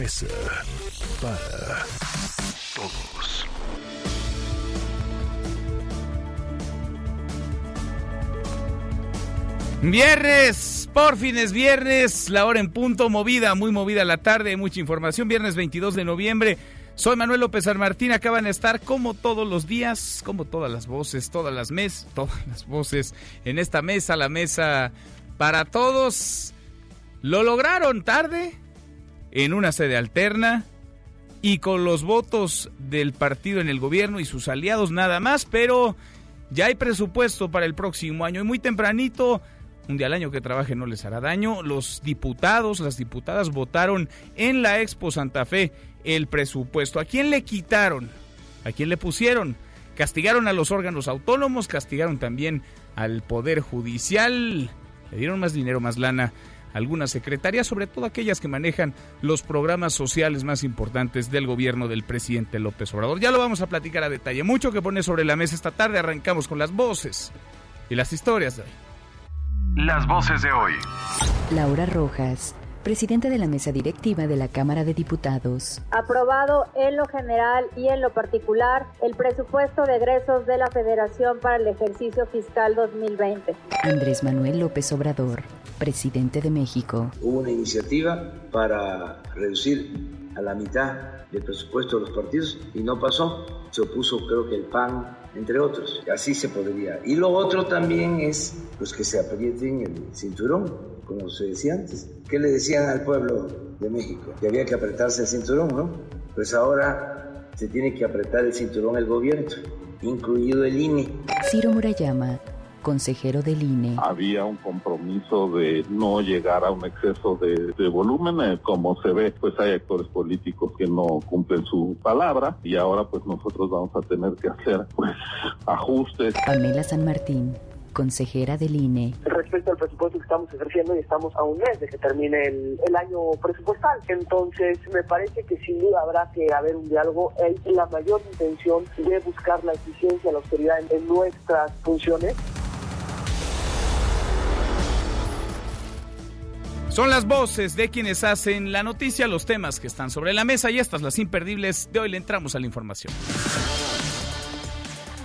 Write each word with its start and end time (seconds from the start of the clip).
Mesa 0.00 0.26
para 1.20 1.84
Todos. 2.74 3.46
Viernes, 9.82 10.88
por 10.94 11.18
fin 11.18 11.36
es 11.36 11.52
viernes, 11.52 12.30
la 12.30 12.46
hora 12.46 12.60
en 12.60 12.70
punto, 12.70 13.10
movida, 13.10 13.54
muy 13.54 13.72
movida 13.72 14.06
la 14.06 14.16
tarde, 14.16 14.56
mucha 14.56 14.80
información. 14.80 15.28
Viernes 15.28 15.54
22 15.54 15.94
de 15.94 16.06
noviembre. 16.06 16.56
Soy 16.94 17.16
Manuel 17.16 17.40
López 17.40 17.64
San 17.64 17.76
Martín, 17.76 18.12
acaban 18.12 18.44
de 18.44 18.50
estar 18.50 18.80
como 18.80 19.12
todos 19.12 19.46
los 19.46 19.66
días, 19.66 20.22
como 20.24 20.46
todas 20.46 20.72
las 20.72 20.86
voces, 20.86 21.28
todas 21.28 21.52
las 21.52 21.70
mes, 21.72 22.08
todas 22.14 22.46
las 22.46 22.66
voces 22.66 23.14
en 23.44 23.58
esta 23.58 23.82
mesa, 23.82 24.16
la 24.16 24.30
mesa 24.30 24.92
para 25.36 25.66
todos. 25.66 26.54
Lo 27.20 27.42
lograron 27.42 28.02
tarde, 28.02 28.58
en 29.32 29.54
una 29.54 29.72
sede 29.72 29.96
alterna 29.96 30.64
y 31.42 31.58
con 31.58 31.84
los 31.84 32.02
votos 32.02 32.70
del 32.78 33.12
partido 33.12 33.60
en 33.60 33.68
el 33.68 33.80
gobierno 33.80 34.20
y 34.20 34.24
sus 34.24 34.48
aliados 34.48 34.90
nada 34.90 35.20
más, 35.20 35.44
pero 35.46 35.96
ya 36.50 36.66
hay 36.66 36.74
presupuesto 36.74 37.50
para 37.50 37.66
el 37.66 37.74
próximo 37.74 38.24
año 38.24 38.40
y 38.40 38.44
muy 38.44 38.58
tempranito, 38.58 39.40
un 39.88 39.96
día 39.96 40.06
al 40.06 40.12
año 40.12 40.30
que 40.30 40.40
trabaje 40.40 40.74
no 40.74 40.86
les 40.86 41.04
hará 41.04 41.20
daño, 41.20 41.62
los 41.62 42.02
diputados, 42.04 42.80
las 42.80 42.96
diputadas 42.96 43.50
votaron 43.50 44.08
en 44.36 44.62
la 44.62 44.80
Expo 44.80 45.10
Santa 45.10 45.44
Fe 45.44 45.72
el 46.04 46.26
presupuesto. 46.26 47.00
¿A 47.00 47.04
quién 47.04 47.30
le 47.30 47.42
quitaron? 47.42 48.10
¿A 48.64 48.72
quién 48.72 48.88
le 48.88 48.96
pusieron? 48.96 49.56
Castigaron 49.96 50.48
a 50.48 50.52
los 50.52 50.70
órganos 50.70 51.08
autónomos, 51.08 51.68
castigaron 51.68 52.18
también 52.18 52.62
al 52.96 53.22
Poder 53.22 53.60
Judicial, 53.60 54.70
le 55.10 55.16
dieron 55.16 55.40
más 55.40 55.52
dinero, 55.52 55.80
más 55.80 55.98
lana 55.98 56.32
algunas 56.72 57.10
secretarias, 57.10 57.66
sobre 57.66 57.86
todo 57.86 58.06
aquellas 58.06 58.40
que 58.40 58.48
manejan 58.48 58.94
los 59.22 59.42
programas 59.42 59.92
sociales 59.92 60.44
más 60.44 60.64
importantes 60.64 61.30
del 61.30 61.46
gobierno 61.46 61.88
del 61.88 62.02
presidente 62.02 62.58
López 62.58 62.92
Obrador. 62.94 63.20
Ya 63.20 63.30
lo 63.30 63.38
vamos 63.38 63.60
a 63.60 63.66
platicar 63.66 64.02
a 64.04 64.08
detalle. 64.08 64.42
Mucho 64.42 64.72
que 64.72 64.82
pone 64.82 65.02
sobre 65.02 65.24
la 65.24 65.36
mesa 65.36 65.54
esta 65.54 65.70
tarde. 65.70 65.98
Arrancamos 65.98 66.48
con 66.48 66.58
las 66.58 66.72
voces 66.72 67.32
y 67.88 67.94
las 67.94 68.12
historias 68.12 68.56
de 68.56 68.62
hoy. 68.62 68.68
Las 69.76 70.06
voces 70.06 70.42
de 70.42 70.52
hoy. 70.52 70.72
Laura 71.54 71.86
Rojas, 71.86 72.54
presidente 72.82 73.30
de 73.30 73.38
la 73.38 73.46
mesa 73.46 73.72
directiva 73.72 74.26
de 74.26 74.36
la 74.36 74.48
Cámara 74.48 74.84
de 74.84 74.94
Diputados. 74.94 75.80
Aprobado 75.90 76.66
en 76.74 76.96
lo 76.96 77.06
general 77.06 77.66
y 77.76 77.88
en 77.88 78.00
lo 78.00 78.10
particular 78.10 78.86
el 79.02 79.14
presupuesto 79.14 79.84
de 79.84 79.96
egresos 79.96 80.46
de 80.46 80.56
la 80.56 80.68
Federación 80.68 81.38
para 81.40 81.56
el 81.56 81.66
ejercicio 81.68 82.26
fiscal 82.26 82.74
2020. 82.74 83.54
Andrés 83.84 84.24
Manuel 84.24 84.60
López 84.60 84.90
Obrador, 84.92 85.42
presidente 85.80 86.40
de 86.40 86.50
México. 86.50 87.10
Hubo 87.20 87.40
una 87.40 87.50
iniciativa 87.50 88.32
para 88.52 89.22
reducir 89.34 89.90
a 90.36 90.42
la 90.42 90.54
mitad 90.54 90.92
el 91.32 91.42
presupuesto 91.42 91.98
de 91.98 92.06
los 92.06 92.10
partidos 92.14 92.58
y 92.74 92.82
no 92.82 93.00
pasó. 93.00 93.46
Se 93.70 93.80
opuso 93.80 94.26
creo 94.26 94.48
que 94.48 94.56
el 94.56 94.64
PAN, 94.64 95.16
entre 95.34 95.58
otros. 95.58 96.02
Así 96.12 96.34
se 96.34 96.48
podría. 96.48 97.00
Y 97.04 97.16
lo 97.16 97.30
otro 97.30 97.66
también 97.66 98.20
es 98.20 98.54
pues, 98.78 98.92
que 98.92 99.04
se 99.04 99.18
aprieten 99.18 99.82
el 99.82 100.14
cinturón, 100.14 100.72
como 101.04 101.28
se 101.30 101.46
decía 101.46 101.74
antes. 101.74 102.10
¿Qué 102.28 102.38
le 102.38 102.50
decían 102.50 102.88
al 102.88 103.02
pueblo 103.02 103.48
de 103.80 103.90
México? 103.90 104.34
Que 104.40 104.48
había 104.48 104.64
que 104.64 104.74
apretarse 104.74 105.22
el 105.22 105.28
cinturón, 105.28 105.68
¿no? 105.68 105.90
Pues 106.34 106.52
ahora 106.52 107.50
se 107.56 107.68
tiene 107.68 107.94
que 107.94 108.04
apretar 108.04 108.44
el 108.44 108.52
cinturón 108.52 108.96
el 108.96 109.06
gobierno, 109.06 109.48
incluido 110.02 110.64
el 110.64 110.80
INE. 110.80 111.08
Ciro 111.50 111.72
Murayama, 111.72 112.40
consejero 112.80 113.42
del 113.42 113.62
INE. 113.62 113.96
había 114.02 114.44
un 114.44 114.56
compromiso 114.56 115.48
de 115.50 115.84
no 115.88 116.20
llegar 116.20 116.64
a 116.64 116.70
un 116.70 116.84
exceso 116.84 117.36
de, 117.36 117.72
de 117.78 117.88
volumen, 117.88 118.40
eh, 118.40 118.58
como 118.62 119.00
se 119.02 119.10
ve, 119.12 119.32
pues 119.32 119.58
hay 119.58 119.72
actores 119.72 120.06
políticos 120.08 120.72
que 120.78 120.86
no 120.86 121.20
cumplen 121.26 121.64
su 121.64 121.96
palabra 122.02 122.56
y 122.62 122.76
ahora 122.76 123.04
pues 123.04 123.24
nosotros 123.26 123.70
vamos 123.70 123.90
a 123.94 124.00
tener 124.00 124.34
que 124.34 124.48
hacer 124.48 124.86
pues 124.96 125.12
ajustes. 125.66 126.34
Pamela 126.46 126.82
San 126.82 127.04
Martín, 127.04 127.54
consejera 127.92 128.56
del 128.56 128.76
INE. 128.76 129.14
respecto 129.24 129.72
al 129.72 129.76
presupuesto 129.76 130.18
que 130.18 130.22
estamos 130.22 130.52
ejerciendo 130.54 130.94
y 130.96 131.00
estamos 131.00 131.34
a 131.36 131.42
un 131.42 131.58
mes 131.58 131.80
de 131.80 131.88
que 131.88 131.98
termine 131.98 132.40
el, 132.42 132.80
el 132.86 132.96
año 132.96 133.18
presupuestal. 133.42 133.98
Entonces, 134.08 134.78
me 134.92 135.02
parece 135.02 135.42
que 135.44 135.56
sin 135.58 135.80
duda 135.80 136.00
habrá 136.02 136.30
que 136.32 136.52
haber 136.52 136.76
un 136.76 136.88
diálogo. 136.88 137.32
Hay 137.44 137.56
la 137.72 137.86
mayor 137.86 138.20
intención 138.32 138.84
de 138.96 139.18
buscar 139.20 139.62
la 139.64 139.72
eficiencia, 139.72 140.30
la 140.32 140.38
austeridad 140.38 140.78
en, 140.80 140.96
en 140.98 141.08
nuestras 141.08 141.72
funciones. 141.82 142.34
Son 147.00 147.08
las 147.08 147.24
voces 147.24 147.76
de 147.76 147.88
quienes 147.88 148.24
hacen 148.24 148.72
la 148.72 148.82
noticia, 148.82 149.26
los 149.26 149.46
temas 149.46 149.80
que 149.80 149.86
están 149.86 150.10
sobre 150.10 150.34
la 150.34 150.44
mesa 150.44 150.70
y 150.70 150.78
estas 150.78 151.00
las 151.00 151.18
imperdibles. 151.18 151.88
De 151.90 151.98
hoy 151.98 152.10
le 152.10 152.18
entramos 152.18 152.54
a 152.54 152.60
la 152.60 152.66
información. 152.66 153.10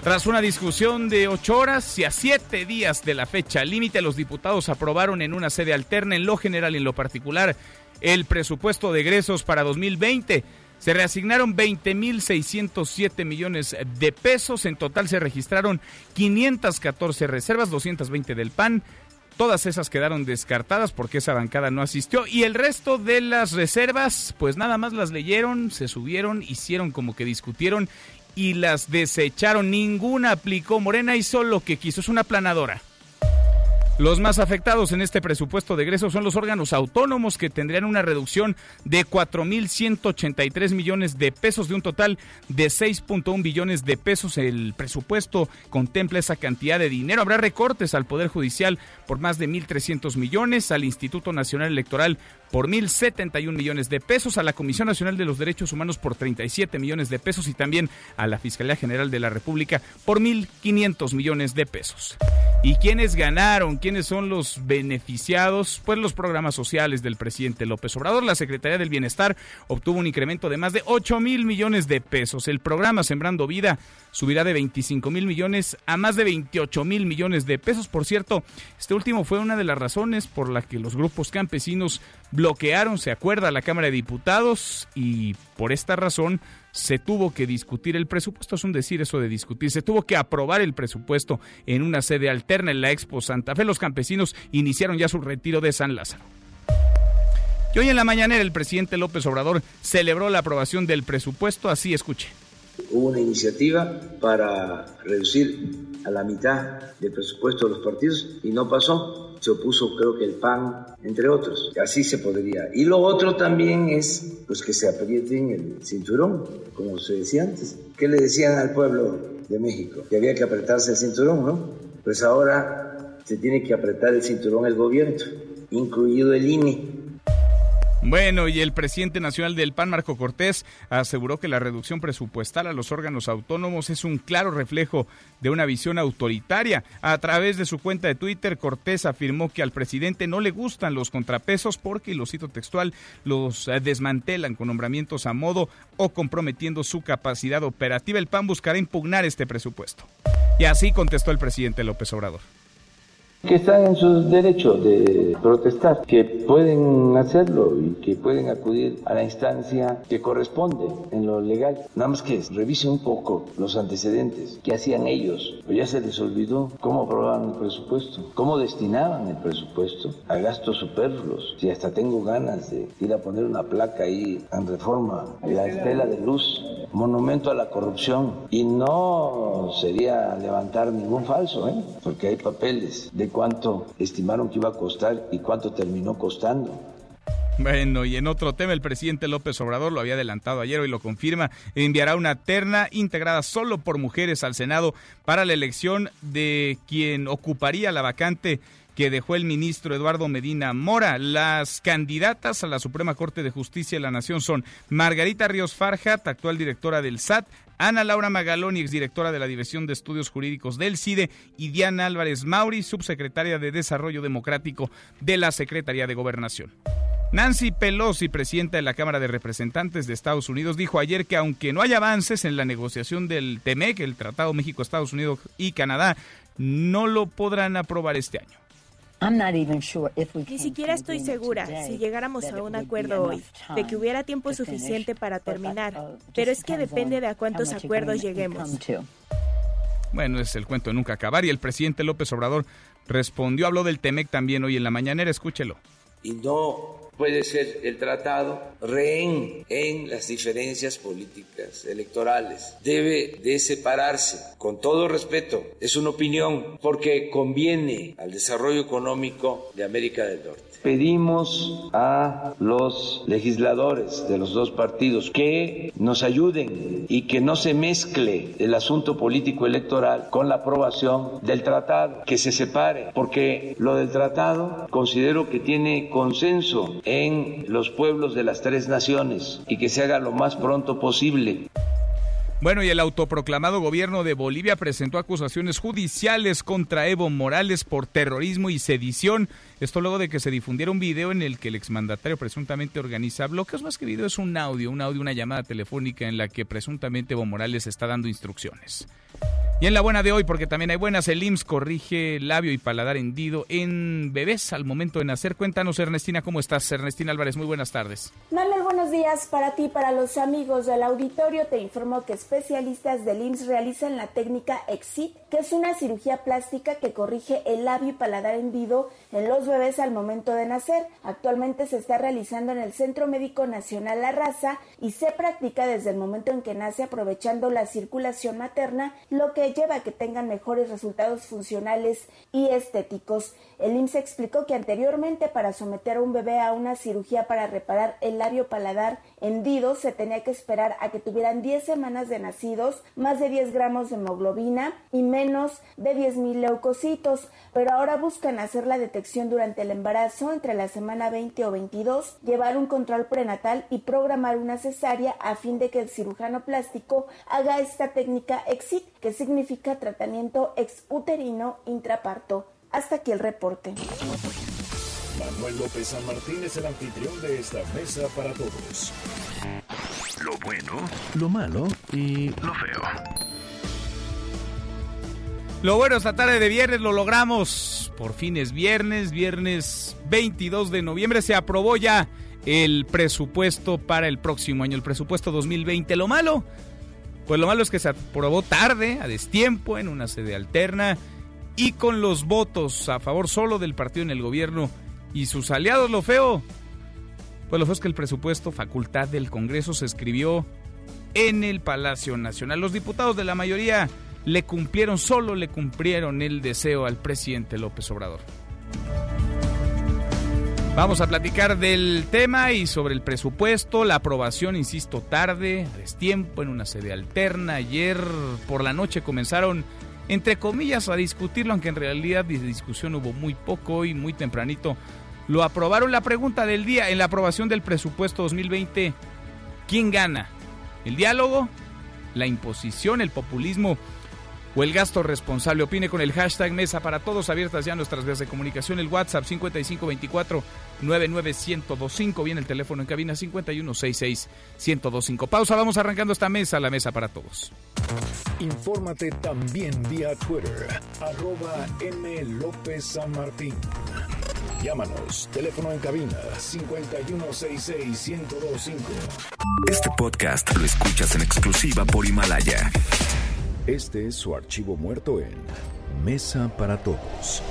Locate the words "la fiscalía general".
58.28-59.12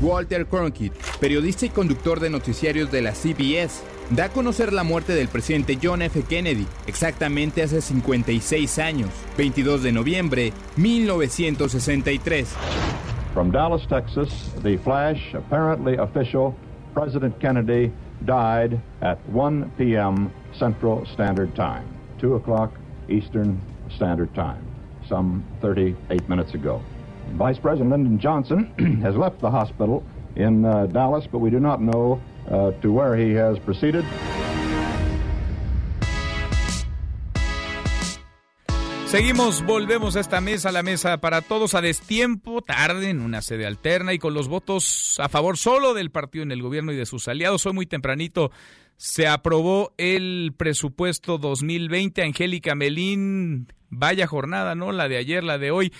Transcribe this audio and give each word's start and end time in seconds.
Walter 0.00 0.46
Cronkite, 0.46 0.96
periodista 1.20 1.66
y 1.66 1.70
conductor 1.70 2.20
de 2.20 2.30
noticiarios 2.30 2.92
de 2.92 3.02
la 3.02 3.12
CBS, 3.12 3.82
da 4.10 4.26
a 4.26 4.28
conocer 4.28 4.72
la 4.72 4.84
muerte 4.84 5.14
del 5.14 5.26
presidente 5.26 5.76
John 5.82 6.02
F. 6.02 6.22
Kennedy, 6.28 6.64
exactamente 6.86 7.60
hace 7.60 7.80
56 7.80 8.78
años, 8.78 9.10
22 9.36 9.82
de 9.82 9.90
noviembre 9.90 10.52
1963. 10.76 12.54
From 13.34 13.50
Dallas, 13.50 13.84
Texas, 13.88 14.52
the 14.62 14.78
flash, 14.78 15.34
apparently 15.34 15.96
official, 15.98 16.54
President 16.94 17.36
Kennedy 17.40 17.90
died 18.24 18.80
at 19.00 19.18
1 19.32 19.72
p.m. 19.76 20.30
Central 20.56 21.04
Standard 21.12 21.52
Time, 21.56 21.86
2 22.20 22.36
o'clock 22.36 22.70
Eastern 23.08 23.60
Standard 23.90 24.32
Time. 24.34 24.71
Some 25.12 25.44
38 25.60 26.26
minutes 26.28 26.54
ago. 26.54 26.80
Vice 27.36 27.58
President 27.60 28.18
Johnson 28.18 28.72
has 29.04 29.14
left 29.14 29.40
the 29.40 29.50
hospital 29.50 30.02
in 30.36 30.64
uh, 30.64 30.86
Dallas, 30.86 31.26
but 31.30 31.40
we 31.40 31.50
do 31.50 31.60
not 31.60 31.80
know 31.80 32.18
uh, 32.50 32.72
to 32.80 32.90
where 32.90 33.14
he 33.14 33.34
has 33.34 33.58
proceeded. 33.58 34.04
Seguimos, 39.06 39.62
volvemos 39.66 40.16
a 40.16 40.20
esta 40.20 40.40
mesa, 40.40 40.72
la 40.72 40.82
mesa 40.82 41.18
para 41.18 41.42
todos 41.42 41.74
a 41.74 41.82
destiempo, 41.82 42.62
tarde, 42.62 43.10
en 43.10 43.20
una 43.20 43.42
sede 43.42 43.66
alterna 43.66 44.14
y 44.14 44.18
con 44.18 44.32
los 44.32 44.48
votos 44.48 45.20
a 45.20 45.28
favor 45.28 45.58
solo 45.58 45.92
del 45.92 46.10
partido 46.10 46.44
en 46.44 46.50
el 46.50 46.62
gobierno 46.62 46.92
y 46.92 46.96
de 46.96 47.04
sus 47.04 47.28
aliados. 47.28 47.66
Hoy 47.66 47.74
muy 47.74 47.84
tempranito 47.84 48.50
se 48.96 49.28
aprobó 49.28 49.92
el 49.98 50.54
presupuesto 50.56 51.36
2020. 51.36 52.22
Angélica 52.22 52.74
Melín, 52.74 53.68
Vaya 53.94 54.26
jornada, 54.26 54.74
¿no? 54.74 54.90
La 54.90 55.06
de 55.06 55.18
ayer, 55.18 55.44
la 55.44 55.58
de 55.58 55.70
hoy. 55.70 55.92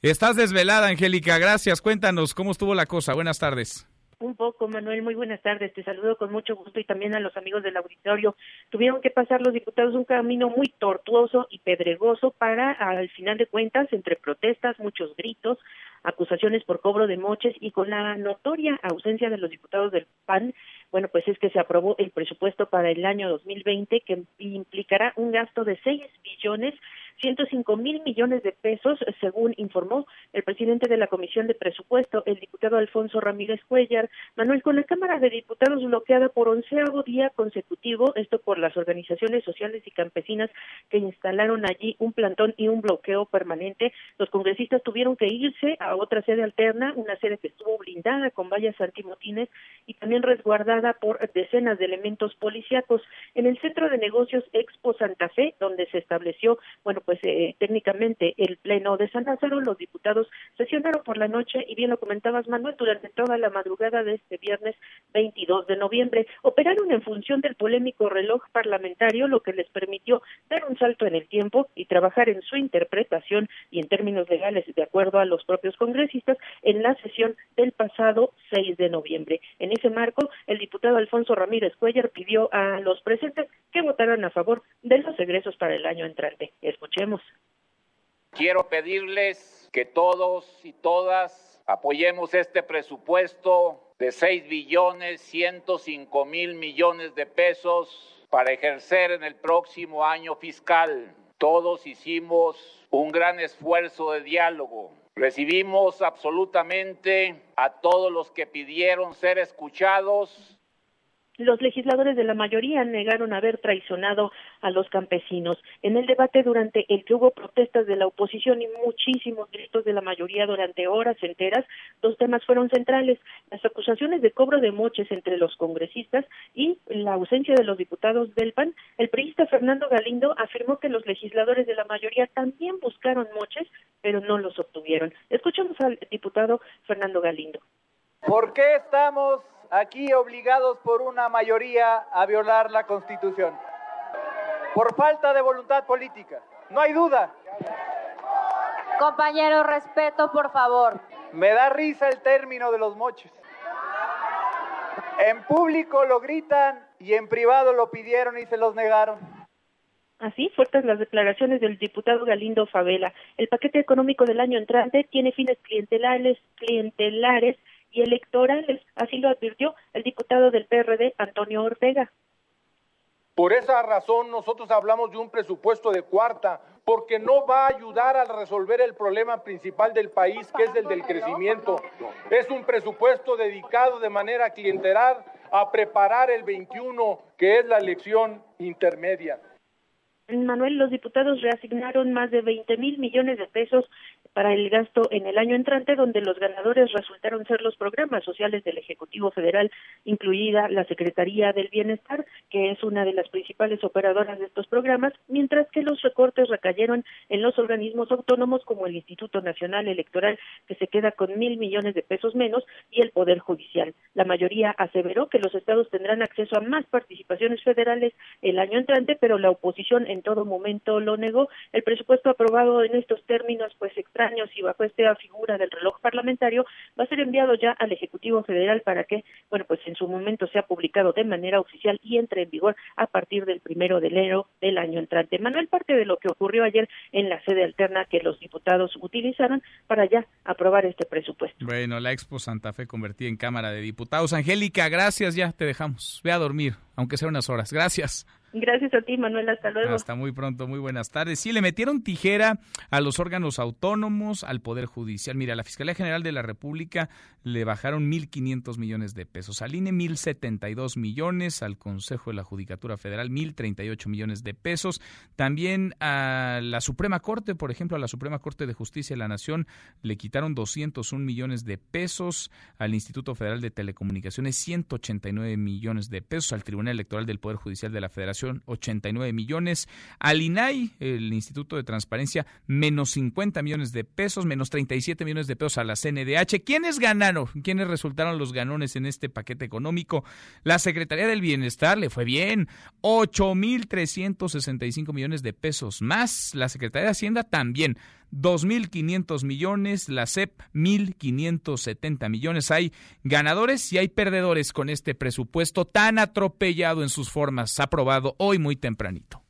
Estás 0.00 0.36
desvelada, 0.36 0.86
Angélica. 0.86 1.38
Gracias. 1.38 1.82
Cuéntanos 1.82 2.34
cómo 2.34 2.52
estuvo 2.52 2.72
la 2.72 2.86
cosa. 2.86 3.14
Buenas 3.14 3.40
tardes. 3.40 3.84
Un 4.20 4.36
poco, 4.36 4.68
Manuel. 4.68 5.02
Muy 5.02 5.16
buenas 5.16 5.42
tardes. 5.42 5.74
Te 5.74 5.82
saludo 5.82 6.16
con 6.16 6.30
mucho 6.30 6.54
gusto 6.54 6.78
y 6.78 6.84
también 6.84 7.16
a 7.16 7.20
los 7.20 7.36
amigos 7.36 7.64
del 7.64 7.76
auditorio. 7.76 8.36
Tuvieron 8.70 9.00
que 9.00 9.10
pasar 9.10 9.42
los 9.42 9.52
diputados 9.52 9.94
un 9.94 10.04
camino 10.04 10.48
muy 10.48 10.72
tortuoso 10.78 11.48
y 11.50 11.58
pedregoso 11.58 12.30
para, 12.30 12.70
al 12.70 13.08
final 13.10 13.38
de 13.38 13.46
cuentas, 13.46 13.92
entre 13.92 14.14
protestas, 14.14 14.78
muchos 14.78 15.14
gritos, 15.16 15.58
acusaciones 16.04 16.62
por 16.62 16.80
cobro 16.80 17.08
de 17.08 17.16
moches 17.16 17.56
y 17.60 17.72
con 17.72 17.90
la 17.90 18.16
notoria 18.16 18.78
ausencia 18.84 19.28
de 19.28 19.38
los 19.38 19.50
diputados 19.50 19.90
del 19.90 20.06
PAN, 20.24 20.54
bueno, 20.92 21.08
pues 21.08 21.26
es 21.26 21.38
que 21.38 21.50
se 21.50 21.58
aprobó 21.58 21.96
el 21.98 22.10
presupuesto 22.10 22.70
para 22.70 22.90
el 22.90 23.04
año 23.04 23.28
2020 23.28 24.00
que 24.00 24.22
implicará 24.38 25.12
un 25.16 25.32
gasto 25.32 25.64
de 25.64 25.78
6 25.82 26.02
billones 26.22 26.74
105 27.20 27.76
mil 27.76 28.02
millones 28.02 28.42
de 28.42 28.52
pesos, 28.52 28.98
según 29.20 29.54
informó 29.56 30.06
el 30.32 30.42
presidente 30.42 30.88
de 30.88 30.96
la 30.96 31.06
Comisión 31.06 31.46
de 31.46 31.54
Presupuesto, 31.54 32.22
el 32.26 32.38
diputado 32.38 32.76
Alfonso 32.76 33.20
Ramírez 33.20 33.60
Cuellar. 33.68 34.10
Manuel, 34.36 34.62
con 34.62 34.76
la 34.76 34.84
Cámara 34.84 35.18
de 35.18 35.30
Diputados 35.30 35.84
bloqueada 35.84 36.28
por 36.28 36.48
onceavo 36.48 37.02
día 37.02 37.30
consecutivo, 37.30 38.14
esto 38.16 38.38
por 38.38 38.58
las 38.58 38.76
organizaciones 38.76 39.44
sociales 39.44 39.82
y 39.86 39.90
campesinas 39.90 40.50
que 40.90 40.98
instalaron 40.98 41.64
allí 41.66 41.96
un 41.98 42.12
plantón 42.12 42.54
y 42.56 42.68
un 42.68 42.80
bloqueo 42.80 43.26
permanente, 43.26 43.92
los 44.18 44.30
congresistas 44.30 44.82
tuvieron 44.82 45.16
que 45.16 45.26
irse 45.26 45.76
a 45.80 45.96
otra 45.96 46.22
sede 46.22 46.42
alterna, 46.42 46.92
una 46.96 47.16
sede 47.16 47.38
que 47.38 47.48
estuvo 47.48 47.78
blindada 47.78 48.30
con 48.30 48.48
vallas 48.50 48.80
antimotines 48.80 49.48
y 49.86 49.94
también 49.94 50.22
resguardada 50.22 50.94
por 50.94 51.18
decenas 51.32 51.78
de 51.78 51.86
elementos 51.86 52.34
policíacos. 52.36 53.02
En 53.34 53.46
el 53.46 53.58
centro 53.60 53.88
de 53.88 53.98
negocios 53.98 54.44
Expo 54.52 54.94
Santa 54.94 55.28
Fe, 55.30 55.54
donde 55.60 55.86
se 55.86 55.98
estableció, 55.98 56.58
bueno, 56.84 57.00
pues 57.06 57.20
eh, 57.22 57.54
técnicamente 57.58 58.34
el 58.36 58.58
Pleno 58.58 58.96
de 58.96 59.08
San 59.08 59.24
Lázaro, 59.24 59.60
los 59.60 59.78
diputados 59.78 60.28
sesionaron 60.58 61.02
por 61.04 61.16
la 61.16 61.28
noche 61.28 61.64
y 61.66 61.76
bien 61.76 61.90
lo 61.90 61.98
comentabas 61.98 62.48
Manuel, 62.48 62.74
durante 62.76 63.08
toda 63.10 63.38
la 63.38 63.48
madrugada 63.48 64.02
de 64.02 64.14
este 64.14 64.36
viernes 64.36 64.74
22 65.14 65.68
de 65.68 65.76
noviembre, 65.76 66.26
operaron 66.42 66.90
en 66.90 67.02
función 67.02 67.40
del 67.40 67.54
polémico 67.54 68.08
reloj 68.08 68.42
parlamentario, 68.50 69.28
lo 69.28 69.40
que 69.40 69.52
les 69.52 69.68
permitió 69.70 70.20
dar 70.50 70.64
un 70.68 70.76
salto 70.76 71.06
en 71.06 71.14
el 71.14 71.28
tiempo 71.28 71.68
y 71.76 71.86
trabajar 71.86 72.28
en 72.28 72.42
su 72.42 72.56
interpretación 72.56 73.48
y 73.70 73.78
en 73.78 73.88
términos 73.88 74.28
legales 74.28 74.64
de 74.74 74.82
acuerdo 74.82 75.20
a 75.20 75.24
los 75.24 75.44
propios 75.44 75.76
congresistas 75.76 76.36
en 76.62 76.82
la 76.82 76.96
sesión 76.96 77.36
del 77.56 77.70
pasado 77.70 78.32
6 78.50 78.76
de 78.76 78.90
noviembre. 78.90 79.40
En 79.60 79.70
ese 79.70 79.90
marco, 79.90 80.28
el 80.48 80.58
diputado 80.58 80.96
Alfonso 80.96 81.36
Ramírez 81.36 81.76
Cuellar 81.76 82.10
pidió 82.10 82.52
a 82.52 82.80
los 82.80 83.00
presentes 83.02 83.46
que 83.72 83.82
votaran 83.82 84.24
a 84.24 84.30
favor 84.30 84.62
de 84.82 84.98
los 84.98 85.18
egresos 85.20 85.56
para 85.56 85.76
el 85.76 85.86
año 85.86 86.04
entrante. 86.04 86.52
Escuchemos. 86.62 86.95
Quiero 88.30 88.68
pedirles 88.68 89.68
que 89.72 89.84
todos 89.84 90.64
y 90.64 90.72
todas 90.72 91.60
apoyemos 91.66 92.32
este 92.32 92.62
presupuesto 92.62 93.82
de 93.98 94.12
6 94.12 94.48
billones 94.48 95.20
105 95.20 96.24
mil 96.24 96.54
millones 96.54 97.14
de 97.14 97.26
pesos 97.26 98.24
para 98.30 98.52
ejercer 98.52 99.12
en 99.12 99.24
el 99.24 99.34
próximo 99.34 100.04
año 100.04 100.36
fiscal. 100.36 101.14
Todos 101.38 101.86
hicimos 101.86 102.86
un 102.90 103.10
gran 103.10 103.40
esfuerzo 103.40 104.12
de 104.12 104.22
diálogo. 104.22 104.90
Recibimos 105.14 106.02
absolutamente 106.02 107.42
a 107.56 107.70
todos 107.80 108.12
los 108.12 108.30
que 108.30 108.46
pidieron 108.46 109.14
ser 109.14 109.38
escuchados 109.38 110.55
los 111.38 111.60
legisladores 111.60 112.16
de 112.16 112.24
la 112.24 112.34
mayoría 112.34 112.84
negaron 112.84 113.32
haber 113.32 113.58
traicionado 113.58 114.32
a 114.60 114.70
los 114.70 114.88
campesinos. 114.88 115.58
En 115.82 115.96
el 115.96 116.06
debate 116.06 116.42
durante 116.42 116.86
el 116.92 117.04
que 117.04 117.14
hubo 117.14 117.30
protestas 117.30 117.86
de 117.86 117.96
la 117.96 118.06
oposición 118.06 118.62
y 118.62 118.68
muchísimos 118.84 119.50
gritos 119.50 119.84
de 119.84 119.92
la 119.92 120.00
mayoría 120.00 120.46
durante 120.46 120.88
horas 120.88 121.16
enteras, 121.22 121.64
dos 122.02 122.16
temas 122.16 122.44
fueron 122.44 122.70
centrales, 122.70 123.18
las 123.50 123.64
acusaciones 123.64 124.22
de 124.22 124.30
cobro 124.30 124.60
de 124.60 124.72
moches 124.72 125.10
entre 125.10 125.36
los 125.36 125.56
congresistas 125.56 126.24
y 126.54 126.78
la 126.86 127.14
ausencia 127.14 127.54
de 127.54 127.64
los 127.64 127.78
diputados 127.78 128.34
del 128.34 128.52
PAN. 128.52 128.74
El 128.98 129.08
priista 129.08 129.46
Fernando 129.46 129.88
Galindo 129.88 130.34
afirmó 130.38 130.78
que 130.78 130.88
los 130.88 131.06
legisladores 131.06 131.66
de 131.66 131.74
la 131.74 131.84
mayoría 131.84 132.26
también 132.28 132.78
buscaron 132.80 133.28
moches, 133.34 133.68
pero 134.00 134.20
no 134.20 134.38
los 134.38 134.58
obtuvieron. 134.58 135.12
Escuchamos 135.30 135.78
al 135.80 135.98
diputado 136.10 136.60
Fernando 136.86 137.20
Galindo. 137.20 137.60
¿Por 138.20 138.52
qué 138.52 138.76
estamos 138.76 139.40
aquí 139.70 140.12
obligados 140.12 140.78
por 140.78 141.02
una 141.02 141.28
mayoría 141.28 141.96
a 142.12 142.26
violar 142.26 142.70
la 142.70 142.84
Constitución. 142.84 143.56
Por 144.74 144.94
falta 144.94 145.32
de 145.32 145.40
voluntad 145.40 145.86
política. 145.86 146.40
No 146.70 146.80
hay 146.80 146.92
duda. 146.92 147.32
Compañero, 148.98 149.62
respeto, 149.62 150.30
por 150.32 150.52
favor. 150.52 151.00
Me 151.32 151.50
da 151.50 151.70
risa 151.70 152.08
el 152.08 152.20
término 152.20 152.70
de 152.72 152.78
los 152.78 152.96
moches. 152.96 153.32
En 155.18 155.42
público 155.44 156.04
lo 156.04 156.20
gritan 156.20 156.86
y 156.98 157.14
en 157.14 157.28
privado 157.28 157.72
lo 157.72 157.90
pidieron 157.90 158.38
y 158.38 158.46
se 158.46 158.56
los 158.56 158.74
negaron. 158.74 159.18
Así, 160.18 160.50
fuertes 160.56 160.84
las 160.84 160.98
declaraciones 160.98 161.60
del 161.60 161.78
diputado 161.78 162.24
Galindo 162.24 162.66
Favela. 162.66 163.12
El 163.36 163.48
paquete 163.48 163.78
económico 163.78 164.24
del 164.24 164.40
año 164.40 164.58
entrante 164.58 165.06
tiene 165.10 165.32
fines 165.32 165.58
clientelares, 165.62 166.38
clientelares 166.56 167.56
y 167.96 168.02
electorales, 168.02 168.82
así 168.94 169.18
lo 169.18 169.30
advirtió 169.30 169.74
el 169.94 170.02
diputado 170.02 170.50
del 170.50 170.66
PRD, 170.66 171.14
Antonio 171.16 171.62
Ortega. 171.62 172.12
Por 173.34 173.52
esa 173.52 173.82
razón 173.82 174.30
nosotros 174.30 174.70
hablamos 174.70 175.10
de 175.10 175.18
un 175.18 175.30
presupuesto 175.30 175.90
de 175.90 176.02
cuarta, 176.02 176.60
porque 176.84 177.18
no 177.18 177.46
va 177.46 177.66
a 177.66 177.76
ayudar 177.76 178.16
a 178.16 178.24
resolver 178.24 178.80
el 178.80 178.94
problema 178.94 179.42
principal 179.42 179.92
del 179.92 180.10
país, 180.10 180.50
que 180.56 180.64
es 180.64 180.76
el 180.76 180.86
del 180.86 181.02
crecimiento. 181.02 181.76
Es 182.30 182.48
un 182.50 182.64
presupuesto 182.64 183.36
dedicado 183.36 183.98
de 183.98 184.08
manera 184.08 184.50
clientelar 184.50 185.24
a 185.50 185.70
preparar 185.70 186.30
el 186.30 186.44
21, 186.44 187.18
que 187.36 187.58
es 187.58 187.66
la 187.66 187.78
elección 187.78 188.42
intermedia. 188.58 189.40
Manuel, 190.28 190.76
los 190.76 190.90
diputados 190.90 191.40
reasignaron 191.40 192.12
más 192.12 192.30
de 192.30 192.42
20 192.42 192.76
mil 192.78 192.98
millones 192.98 193.38
de 193.38 193.46
pesos 193.46 193.84
para 194.36 194.52
el 194.52 194.68
gasto 194.68 195.08
en 195.10 195.26
el 195.26 195.38
año 195.38 195.56
entrante, 195.56 195.96
donde 195.96 196.20
los 196.20 196.38
ganadores 196.38 196.92
resultaron 196.92 197.46
ser 197.46 197.62
los 197.62 197.74
programas 197.76 198.22
sociales 198.22 198.62
del 198.64 198.76
Ejecutivo 198.76 199.30
Federal, 199.30 199.70
incluida 200.04 200.68
la 200.68 200.84
Secretaría 200.84 201.54
del 201.54 201.68
Bienestar, 201.68 202.26
que 202.50 202.70
es 202.70 202.82
una 202.84 203.06
de 203.06 203.14
las 203.14 203.30
principales 203.30 203.82
operadoras 203.82 204.38
de 204.38 204.44
estos 204.44 204.66
programas, 204.66 205.14
mientras 205.26 205.70
que 205.70 205.80
los 205.80 206.02
recortes 206.02 206.50
recayeron 206.50 207.02
en 207.30 207.40
los 207.40 207.58
organismos 207.58 208.12
autónomos 208.12 208.62
como 208.66 208.86
el 208.86 208.96
Instituto 208.96 209.40
Nacional 209.40 209.88
Electoral, 209.88 210.38
que 210.66 210.74
se 210.74 210.88
queda 210.88 211.12
con 211.12 211.38
mil 211.38 211.56
millones 211.56 211.94
de 211.94 212.02
pesos 212.02 212.34
menos, 212.34 212.62
y 212.90 213.00
el 213.00 213.12
Poder 213.12 213.38
Judicial. 213.38 213.94
La 214.12 214.26
mayoría 214.26 214.70
aseveró 214.76 215.30
que 215.30 215.38
los 215.38 215.54
estados 215.54 215.88
tendrán 215.88 216.20
acceso 216.20 216.58
a 216.58 216.60
más 216.60 216.84
participaciones 216.84 217.62
federales 217.62 218.12
el 218.42 218.58
año 218.58 218.78
entrante, 218.78 219.16
pero 219.18 219.38
la 219.38 219.48
oposición 219.48 220.06
en 220.06 220.20
todo 220.20 220.44
momento 220.44 221.00
lo 221.00 221.16
negó. 221.16 221.48
El 221.72 221.84
presupuesto 221.84 222.28
aprobado 222.28 222.84
en 222.84 222.96
estos 222.96 223.24
términos, 223.24 223.74
pues 223.78 223.96
extraños 224.26 224.50
y 224.56 224.62
bajo 224.62 224.84
esta 224.84 225.14
figura 225.16 225.58
del 225.58 225.70
reloj 225.70 226.00
parlamentario, 226.00 226.64
va 226.98 227.04
a 227.04 227.06
ser 227.06 227.20
enviado 227.20 227.54
ya 227.54 227.72
al 227.72 227.92
Ejecutivo 227.92 228.42
Federal 228.42 228.82
para 228.82 229.04
que, 229.04 229.24
bueno, 229.50 229.64
pues 229.66 229.80
en 229.86 229.94
su 229.94 230.08
momento 230.08 230.46
sea 230.48 230.62
publicado 230.62 231.12
de 231.12 231.24
manera 231.24 231.60
oficial 231.60 231.98
y 232.02 232.18
entre 232.18 232.42
en 232.42 232.50
vigor 232.50 232.76
a 232.96 233.06
partir 233.06 233.44
del 233.44 233.60
primero 233.60 234.00
de 234.00 234.08
enero 234.08 234.48
del 234.60 234.78
año 234.78 234.98
entrante. 234.98 235.38
Manuel, 235.38 235.68
parte 235.68 235.94
de 235.94 236.04
lo 236.04 236.16
que 236.18 236.28
ocurrió 236.28 236.64
ayer 236.64 236.88
en 237.12 237.28
la 237.28 237.42
sede 237.44 237.64
alterna 237.64 238.06
que 238.06 238.20
los 238.20 238.38
diputados 238.40 238.96
utilizaron 239.00 239.62
para 239.86 240.08
ya 240.08 240.26
aprobar 240.44 240.86
este 240.86 241.06
presupuesto. 241.06 241.64
Bueno, 241.64 242.00
la 242.00 242.12
Expo 242.12 242.38
Santa 242.38 242.72
Fe 242.72 242.86
convertida 242.86 243.28
en 243.28 243.36
Cámara 243.36 243.70
de 243.70 243.80
Diputados. 243.80 244.32
Angélica, 244.32 244.88
gracias, 244.88 245.34
ya 245.34 245.52
te 245.52 245.64
dejamos. 245.64 246.20
Ve 246.24 246.32
a 246.32 246.38
dormir, 246.38 246.74
aunque 246.96 247.16
sea 247.16 247.28
unas 247.28 247.48
horas. 247.48 247.72
Gracias. 247.72 248.26
Gracias 248.52 248.94
a 248.94 249.02
ti, 249.02 249.16
Manuel. 249.18 249.48
Hasta 249.48 249.70
luego. 249.70 249.94
Hasta 249.94 250.14
muy 250.14 250.32
pronto. 250.32 250.66
Muy 250.66 250.78
buenas 250.78 251.10
tardes. 251.10 251.40
Sí, 251.40 251.52
le 251.52 251.60
metieron 251.60 252.02
tijera 252.02 252.58
a 252.90 253.00
los 253.00 253.18
órganos 253.18 253.58
autónomos, 253.58 254.44
al 254.44 254.60
Poder 254.60 254.86
Judicial. 254.86 255.36
Mira, 255.36 255.52
a 255.52 255.56
la 255.56 255.64
Fiscalía 255.64 255.94
General 255.94 256.22
de 256.22 256.32
la 256.32 256.42
República 256.42 257.10
le 257.42 257.64
bajaron 257.64 258.10
1.500 258.10 258.78
millones 258.78 259.14
de 259.14 259.26
pesos. 259.26 259.62
Al 259.62 259.74
INE, 259.74 259.92
1.072 259.92 260.96
millones. 260.96 261.62
Al 261.62 261.76
Consejo 261.76 262.30
de 262.30 262.36
la 262.36 262.44
Judicatura 262.44 262.96
Federal, 262.96 263.30
1.038 263.30 264.08
millones 264.08 264.42
de 264.42 264.54
pesos. 264.54 265.02
También 265.34 265.94
a 266.00 266.60
la 266.62 266.80
Suprema 266.80 267.20
Corte, 267.20 267.54
por 267.54 267.70
ejemplo, 267.70 267.96
a 267.96 268.00
la 268.00 268.08
Suprema 268.08 268.38
Corte 268.38 268.66
de 268.66 268.72
Justicia 268.72 269.14
de 269.14 269.18
la 269.18 269.28
Nación 269.28 269.66
le 270.02 270.16
quitaron 270.16 270.54
201 270.54 271.24
millones 271.24 271.64
de 271.64 271.78
pesos. 271.78 272.50
Al 272.78 272.94
Instituto 272.94 273.34
Federal 273.34 273.60
de 273.60 273.70
Telecomunicaciones, 273.70 274.56
189 274.56 275.56
millones 275.56 276.10
de 276.10 276.22
pesos. 276.22 276.52
Al 276.52 276.64
Tribunal 276.64 276.92
Electoral 276.92 277.26
del 277.26 277.38
Poder 277.38 277.56
Judicial 277.56 277.92
de 277.92 278.00
la 278.00 278.08
Federación, 278.08 278.35
89 278.42 279.32
millones. 279.32 279.88
Al 280.18 280.42
INAI, 280.42 280.92
el 281.00 281.32
Instituto 281.32 281.76
de 281.76 281.84
Transparencia, 281.84 282.46
menos 282.66 283.10
50 283.10 283.62
millones 283.62 283.92
de 283.92 284.04
pesos, 284.04 284.46
menos 284.46 284.70
37 284.70 285.24
millones 285.24 285.46
de 285.46 285.56
pesos 285.56 285.78
a 285.78 285.84
la 285.84 285.94
CNDH. 285.94 286.64
¿Quiénes 286.64 286.98
ganaron? 286.98 287.46
¿Quiénes 287.62 287.88
resultaron 287.88 288.38
los 288.38 288.52
ganones 288.52 288.96
en 288.96 289.06
este 289.06 289.28
paquete 289.28 289.64
económico? 289.64 290.24
La 290.64 290.78
Secretaría 290.78 291.26
del 291.26 291.40
Bienestar 291.40 291.98
le 291.98 292.10
fue 292.10 292.24
bien, 292.24 292.68
8.365 293.02 295.12
millones 295.12 295.42
de 295.42 295.52
pesos 295.52 296.02
más. 296.02 296.54
La 296.54 296.68
Secretaría 296.68 297.06
de 297.06 297.12
Hacienda 297.12 297.42
también. 297.44 297.96
2.500 298.32 299.44
millones, 299.44 300.08
la 300.08 300.26
CEP 300.26 300.60
1.570 300.74 302.28
millones. 302.28 302.70
Hay 302.70 302.92
ganadores 303.24 303.92
y 303.92 303.98
hay 303.98 304.08
perdedores 304.08 304.72
con 304.72 304.88
este 304.88 305.14
presupuesto 305.14 305.84
tan 305.84 306.18
atropellado 306.18 307.02
en 307.02 307.08
sus 307.08 307.30
formas, 307.30 307.78
aprobado 307.80 308.34
hoy 308.38 308.58
muy 308.58 308.76
tempranito. 308.76 309.45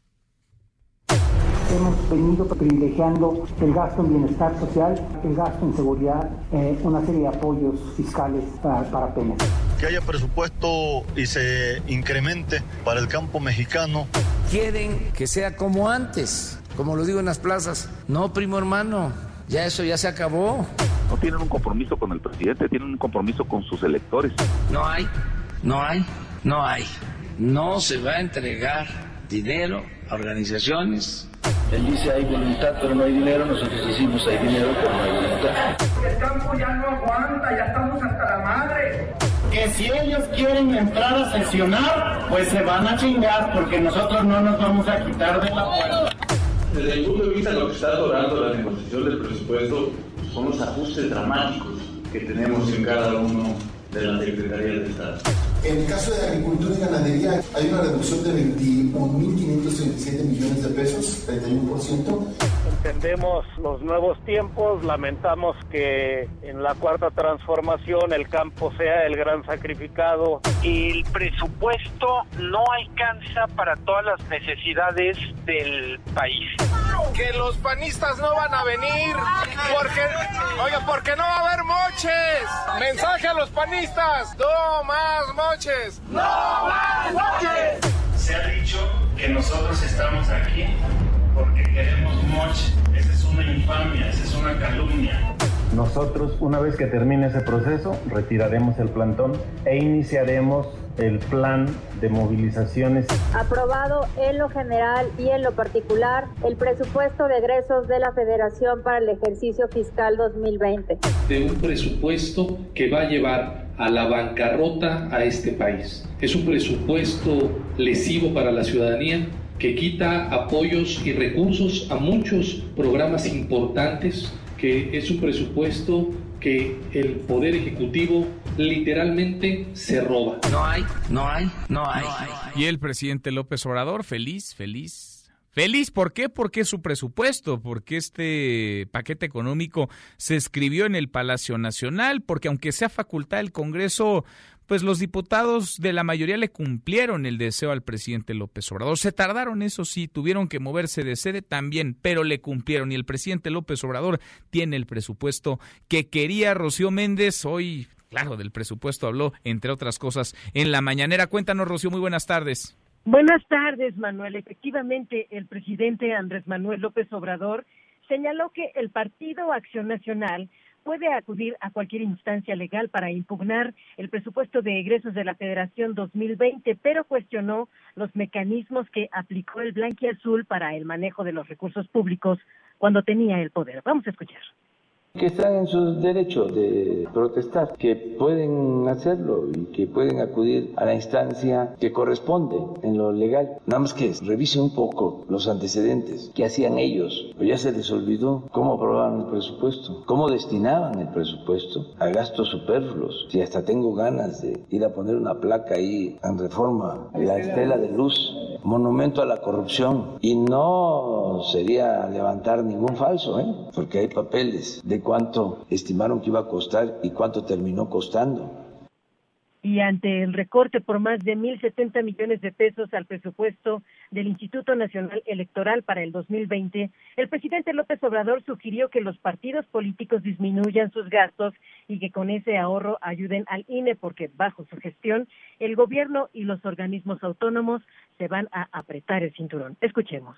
Hemos 1.75 2.11
venido 2.11 2.47
privilegiando 2.47 3.45
el 3.61 3.75
gasto 3.75 4.03
en 4.03 4.09
bienestar 4.11 4.59
social, 4.61 4.95
el 5.25 5.35
gasto 5.35 5.67
en 5.67 5.77
seguridad, 5.77 6.31
eh, 6.53 6.79
una 6.83 7.05
serie 7.05 7.23
de 7.23 7.29
apoyos 7.29 7.75
fiscales 7.97 8.45
para, 8.63 8.83
para 8.91 9.15
Pemex. 9.15 9.45
Que 9.81 9.87
haya 9.87 10.01
presupuesto 10.01 11.05
y 11.17 11.27
se 11.27 11.83
incremente 11.89 12.63
para 12.85 13.01
el 13.01 13.09
campo 13.09 13.41
mexicano. 13.41 14.07
Quieren 14.51 15.13
que 15.13 15.27
sea 15.27 15.57
como 15.57 15.89
antes 15.89 16.61
como 16.77 16.95
lo 16.95 17.05
digo 17.05 17.19
en 17.19 17.27
las 17.27 17.39
plazas. 17.39 17.89
No, 18.07 18.33
primo 18.33 18.59
hermano, 18.59 19.13
ya 19.49 19.65
eso 19.65 19.83
ya 19.83 19.97
se 19.97 20.09
acabó. 20.09 20.67
No 21.09 21.17
tienen 21.17 21.41
un 21.41 21.49
compromiso 21.49 21.97
con 21.97 22.13
el 22.13 22.21
presidente, 22.21 22.69
tienen 22.69 22.91
un 22.91 22.99
compromiso 22.99 23.45
con 23.45 23.63
sus 23.65 23.83
electores. 23.83 24.33
No 24.71 24.87
hay, 24.87 25.09
no 25.63 25.83
hay, 25.83 26.05
no 26.45 26.65
hay. 26.65 26.85
No 27.39 27.81
se 27.81 27.99
va 27.99 28.13
a 28.13 28.21
entregar 28.21 28.87
dinero 29.29 29.83
a 30.11 30.15
organizaciones. 30.15 31.29
Él 31.73 31.87
dice 31.87 32.13
hay 32.13 32.25
voluntad 32.25 32.75
pero 32.81 32.95
no 32.95 33.05
hay 33.05 33.13
dinero, 33.13 33.45
nosotros 33.45 33.87
decimos 33.87 34.27
hay 34.27 34.39
dinero 34.39 34.69
pero 34.81 34.95
no 34.95 35.03
hay 35.03 35.13
voluntad. 35.13 36.09
El 36.09 36.19
campo 36.19 36.55
ya 36.59 36.69
no 36.69 36.89
aguanta, 36.89 37.57
ya 37.57 37.65
estamos 37.67 38.03
hasta 38.03 38.37
la 38.37 38.45
madre. 38.45 39.15
Que 39.51 39.69
si 39.71 39.91
ellos 39.91 40.25
quieren 40.35 40.75
entrar 40.75 41.15
a 41.15 41.33
sesionar, 41.33 42.27
pues 42.29 42.49
se 42.49 42.63
van 42.63 42.87
a 42.87 42.97
chingar 42.97 43.53
porque 43.55 43.81
nosotros 43.81 44.25
no 44.25 44.41
nos 44.41 44.59
vamos 44.59 44.89
a 44.89 45.05
quitar 45.05 45.41
de 45.41 45.51
la 45.51 45.65
puerta. 45.65 46.11
Desde 46.75 46.97
mi 46.97 47.07
punto 47.07 47.25
de 47.25 47.35
vista, 47.35 47.51
lo 47.53 47.69
que 47.69 47.75
está 47.75 47.89
atorando 47.89 48.49
la 48.49 48.55
negociación 48.55 49.05
del 49.05 49.19
presupuesto 49.19 49.93
son 50.33 50.51
los 50.51 50.61
ajustes 50.61 51.09
dramáticos 51.09 51.81
que 52.13 52.21
tenemos 52.21 52.71
en 52.73 52.85
cada 52.85 53.15
uno 53.15 53.55
de 53.97 54.07
las 54.07 54.25
secretarías 54.25 54.81
de 54.81 54.87
Estado. 54.91 55.19
En 55.65 55.79
el 55.79 55.87
caso 55.87 56.13
de 56.13 56.29
agricultura 56.29 56.75
y 56.77 56.81
ganadería 56.81 57.41
hay 57.55 57.69
una 57.69 57.81
reducción 57.83 58.23
de 58.23 58.31
21.537 58.31 60.25
millones 60.25 60.63
de 60.63 60.69
pesos, 60.69 61.29
31%. 61.29 62.57
Entendemos 62.77 63.45
los 63.59 63.83
nuevos 63.83 64.17
tiempos, 64.25 64.85
lamentamos 64.85 65.57
que 65.71 66.29
en 66.43 66.63
la 66.63 66.75
cuarta 66.77 67.11
transformación 67.11 68.13
el 68.13 68.29
campo 68.29 68.73
sea 68.77 69.07
el 69.07 69.17
gran 69.17 69.45
sacrificado. 69.45 70.41
El 70.63 71.03
presupuesto 71.13 72.23
no 72.39 72.65
alcanza 72.71 73.47
para 73.57 73.75
todas 73.77 74.05
las 74.05 74.29
necesidades 74.29 75.19
del 75.47 75.99
país. 76.15 76.49
Que 77.13 77.37
los 77.37 77.57
panistas 77.57 78.19
no 78.19 78.35
van 78.37 78.55
a 78.55 78.63
venir 78.65 79.17
porque, 79.75 80.01
oiga, 80.63 80.87
porque 80.87 81.17
no 81.17 81.23
va 81.23 81.37
a 81.37 81.49
haber 81.49 81.65
moches. 81.65 82.47
Mensaje 82.79 83.27
a 83.27 83.35
los 83.35 83.49
panistas, 83.51 83.86
no 84.39 84.85
más 84.85 85.35
moches. 85.35 86.01
¡No 86.11 86.19
más 86.19 87.13
moches! 87.13 87.93
Se 88.17 88.35
ha 88.35 88.47
dicho 88.49 88.79
que 89.17 89.29
nosotros 89.29 89.83
estamos 89.83 90.29
aquí 90.29 90.65
porque 91.35 91.63
queremos 91.63 92.15
moche. 92.25 92.73
Esa 92.97 93.13
es 93.13 93.25
una 93.25 93.43
infamia, 93.43 94.09
esa 94.09 94.25
es 94.25 94.35
una 94.35 94.59
calumnia. 94.59 95.37
Nosotros, 95.75 96.37
una 96.41 96.59
vez 96.59 96.77
que 96.77 96.87
termine 96.87 97.27
ese 97.27 97.41
proceso, 97.43 97.99
retiraremos 98.09 98.79
el 98.79 98.89
plantón 98.89 99.33
e 99.67 99.77
iniciaremos 99.77 100.69
el 100.97 101.19
plan 101.19 101.67
de 102.01 102.09
movilizaciones. 102.09 103.07
Aprobado 103.35 104.07
en 104.17 104.39
lo 104.39 104.49
general 104.49 105.11
y 105.19 105.29
en 105.29 105.43
lo 105.43 105.53
particular 105.53 106.25
el 106.45 106.57
presupuesto 106.57 107.29
de 107.29 107.39
egresos 107.39 107.87
de 107.89 107.99
la 107.99 108.13
Federación 108.13 108.83
para 108.83 108.99
el 108.99 109.09
ejercicio 109.11 109.69
fiscal 109.69 110.17
2020. 110.17 110.99
De 111.29 111.45
un 111.45 111.55
presupuesto 111.57 112.59
que 112.75 112.91
va 112.91 113.03
a 113.03 113.05
llevar 113.05 113.66
a 113.79 113.91
la 113.91 114.07
bancarrota 114.07 115.09
a 115.11 115.25
este 115.25 115.53
país. 115.53 116.07
Es 116.21 116.35
un 116.35 116.45
presupuesto 116.45 117.59
lesivo 117.77 118.33
para 118.33 118.53
la 118.53 118.65
ciudadanía 118.65 119.27
que 119.59 119.75
quita 119.75 120.27
apoyos 120.27 121.01
y 121.05 121.13
recursos 121.13 121.89
a 121.91 121.97
muchos 121.97 122.63
programas 122.75 123.27
importantes, 123.27 124.33
que 124.59 124.97
es 124.97 125.11
un 125.11 125.19
presupuesto 125.19 126.11
que 126.41 126.79
el 126.93 127.13
Poder 127.27 127.55
Ejecutivo 127.55 128.27
literalmente 128.59 129.67
se 129.73 130.01
roba. 130.01 130.39
No 130.51 130.65
hay, 130.65 130.85
no 131.09 131.29
hay, 131.29 131.51
no 131.69 131.91
hay. 131.91 132.05
Y 132.55 132.65
el 132.65 132.79
presidente 132.79 133.33
López 133.33 133.65
Obrador, 133.67 134.05
feliz, 134.05 134.55
feliz. 134.55 135.16
Feliz, 135.57 135.91
¿por 135.91 136.13
qué? 136.13 136.29
Porque 136.29 136.67
su 136.67 136.83
presupuesto, 136.83 137.63
porque 137.63 137.97
este 137.97 138.87
paquete 138.93 139.25
económico 139.25 139.89
se 140.19 140.37
escribió 140.37 140.85
en 140.85 140.95
el 140.95 141.09
Palacio 141.09 141.57
Nacional, 141.57 142.21
porque 142.21 142.49
aunque 142.49 142.73
sea 142.73 142.91
facultad 142.91 143.39
del 143.39 143.53
Congreso, 143.53 144.27
pues 144.67 144.83
los 144.83 144.99
diputados 144.99 145.79
de 145.79 145.95
la 145.95 146.05
mayoría 146.05 146.37
le 146.37 146.51
cumplieron 146.51 147.25
el 147.25 147.39
deseo 147.39 147.71
al 147.71 147.83
presidente 147.83 148.35
López 148.35 148.71
Obrador. 148.71 148.99
Se 148.99 149.13
tardaron, 149.13 149.63
eso 149.63 149.87
sí, 149.87 150.09
tuvieron 150.09 150.49
que 150.49 150.61
moverse 150.61 151.05
de 151.05 151.17
sede 151.17 151.41
también, 151.41 151.97
pero 152.03 152.23
le 152.23 152.43
cumplieron. 152.43 152.93
Y 152.93 152.95
el 152.95 153.07
presidente 153.07 153.49
López 153.49 153.83
Obrador 153.83 154.21
tiene 154.51 154.77
el 154.77 154.85
presupuesto 154.85 155.59
que 155.89 156.11
quería 156.11 156.53
Rocío 156.53 156.91
Méndez. 156.91 157.47
Hoy, 157.47 157.89
claro, 158.11 158.37
del 158.37 158.51
presupuesto 158.51 159.07
habló, 159.07 159.33
entre 159.43 159.71
otras 159.71 159.99
cosas, 159.99 160.35
en 160.53 160.71
la 160.71 160.83
mañanera. 160.83 161.29
Cuéntanos, 161.29 161.67
Rocío, 161.67 161.91
muy 161.91 162.01
buenas 162.01 162.27
tardes. 162.27 162.77
Buenas 163.07 163.47
tardes, 163.47 163.97
Manuel. 163.97 164.35
Efectivamente, 164.35 165.29
el 165.31 165.47
presidente 165.47 166.13
Andrés 166.13 166.45
Manuel 166.49 166.81
López 166.81 167.07
Obrador 167.13 167.65
señaló 168.09 168.51
que 168.51 168.73
el 168.75 168.91
Partido 168.91 169.53
Acción 169.53 169.87
Nacional 169.87 170.49
puede 170.83 171.07
acudir 171.13 171.57
a 171.61 171.71
cualquier 171.71 172.03
instancia 172.03 172.57
legal 172.57 172.89
para 172.89 173.13
impugnar 173.13 173.75
el 173.97 174.09
presupuesto 174.09 174.61
de 174.61 174.81
egresos 174.81 175.15
de 175.15 175.23
la 175.23 175.37
Federación 175.37 175.95
2020, 175.95 176.77
pero 176.83 177.05
cuestionó 177.05 177.69
los 177.95 178.11
mecanismos 178.17 178.91
que 178.91 179.09
aplicó 179.13 179.61
el 179.61 179.71
Blanquiazul 179.71 180.45
para 180.45 180.75
el 180.75 180.85
manejo 180.85 181.23
de 181.23 181.33
los 181.33 181.47
recursos 181.47 181.87
públicos 181.87 182.41
cuando 182.77 183.05
tenía 183.05 183.41
el 183.41 183.53
poder. 183.53 183.83
Vamos 183.85 184.05
a 184.09 184.11
escuchar 184.11 184.43
que 185.17 185.27
están 185.27 185.55
en 185.57 185.67
su 185.67 186.01
derecho 186.01 186.45
de 186.45 187.09
protestar, 187.13 187.77
que 187.79 187.97
pueden 187.97 188.87
hacerlo 188.89 189.49
y 189.55 189.65
que 189.67 189.87
pueden 189.87 190.21
acudir 190.21 190.73
a 190.77 190.85
la 190.85 190.95
instancia 190.95 191.75
que 191.81 191.93
corresponde 191.93 192.57
en 192.83 192.97
lo 192.97 193.13
legal. 193.13 193.59
Nada 193.67 193.81
más 193.81 193.95
que 193.95 194.13
revisen 194.23 194.63
un 194.63 194.75
poco 194.75 195.25
los 195.29 195.49
antecedentes, 195.49 196.31
qué 196.35 196.45
hacían 196.45 196.79
ellos, 196.79 197.33
pues 197.37 197.49
ya 197.49 197.59
se 197.59 197.73
les 197.73 197.91
olvidó 197.91 198.45
cómo 198.53 198.75
aprobaban 198.75 199.21
el 199.21 199.27
presupuesto, 199.27 200.03
cómo 200.07 200.29
destinaban 200.29 200.99
el 200.99 201.09
presupuesto 201.09 201.87
a 201.99 202.09
gastos 202.09 202.49
superfluos. 202.49 203.27
Si 203.31 203.41
hasta 203.41 203.65
tengo 203.65 203.95
ganas 203.95 204.43
de 204.43 204.65
ir 204.71 204.85
a 204.85 204.93
poner 204.93 205.17
una 205.17 205.41
placa 205.41 205.75
ahí 205.75 206.19
en 206.23 206.39
reforma, 206.39 207.09
la 207.15 207.39
estela 207.39 207.77
de 207.77 207.91
luz, 207.91 208.35
monumento 208.63 209.23
a 209.23 209.27
la 209.27 209.41
corrupción, 209.41 210.19
y 210.21 210.37
no 210.37 211.41
sería 211.53 212.07
levantar 212.09 212.65
ningún 212.65 212.97
falso, 212.97 213.39
¿eh? 213.41 213.55
porque 213.75 214.01
hay 214.01 214.09
papeles 214.09 214.81
de 214.85 215.01
cuánto 215.07 215.67
estimaron 215.71 216.21
que 216.21 216.31
iba 216.31 216.41
a 216.41 216.49
costar 216.49 216.99
y 217.01 217.11
cuánto 217.13 217.45
terminó 217.45 217.89
costando. 217.89 218.51
Y 219.63 219.79
ante 219.79 220.25
el 220.25 220.33
recorte 220.33 220.81
por 220.81 220.99
más 220.99 221.21
de 221.21 221.37
1.070 221.37 222.03
millones 222.03 222.41
de 222.41 222.51
pesos 222.51 222.93
al 222.93 223.07
presupuesto 223.07 223.83
del 224.11 224.27
Instituto 224.27 224.75
Nacional 224.75 225.23
Electoral 225.27 225.85
para 225.85 226.03
el 226.03 226.11
2020, 226.11 226.91
el 227.17 227.29
presidente 227.29 227.73
López 227.73 228.03
Obrador 228.03 228.43
sugirió 228.45 228.89
que 228.89 229.01
los 229.01 229.17
partidos 229.19 229.65
políticos 229.67 230.25
disminuyan 230.25 230.91
sus 230.91 231.09
gastos 231.09 231.55
y 231.87 232.01
que 232.01 232.11
con 232.11 232.29
ese 232.29 232.59
ahorro 232.59 232.99
ayuden 233.01 233.45
al 233.47 233.65
INE, 233.69 233.95
porque 233.95 234.29
bajo 234.37 234.65
su 234.67 234.77
gestión 234.77 235.29
el 235.61 235.77
gobierno 235.77 236.31
y 236.33 236.43
los 236.43 236.65
organismos 236.65 237.23
autónomos 237.23 237.83
se 238.19 238.27
van 238.27 238.49
a 238.51 238.69
apretar 238.73 239.23
el 239.23 239.33
cinturón. 239.35 239.77
Escuchemos. 239.81 240.37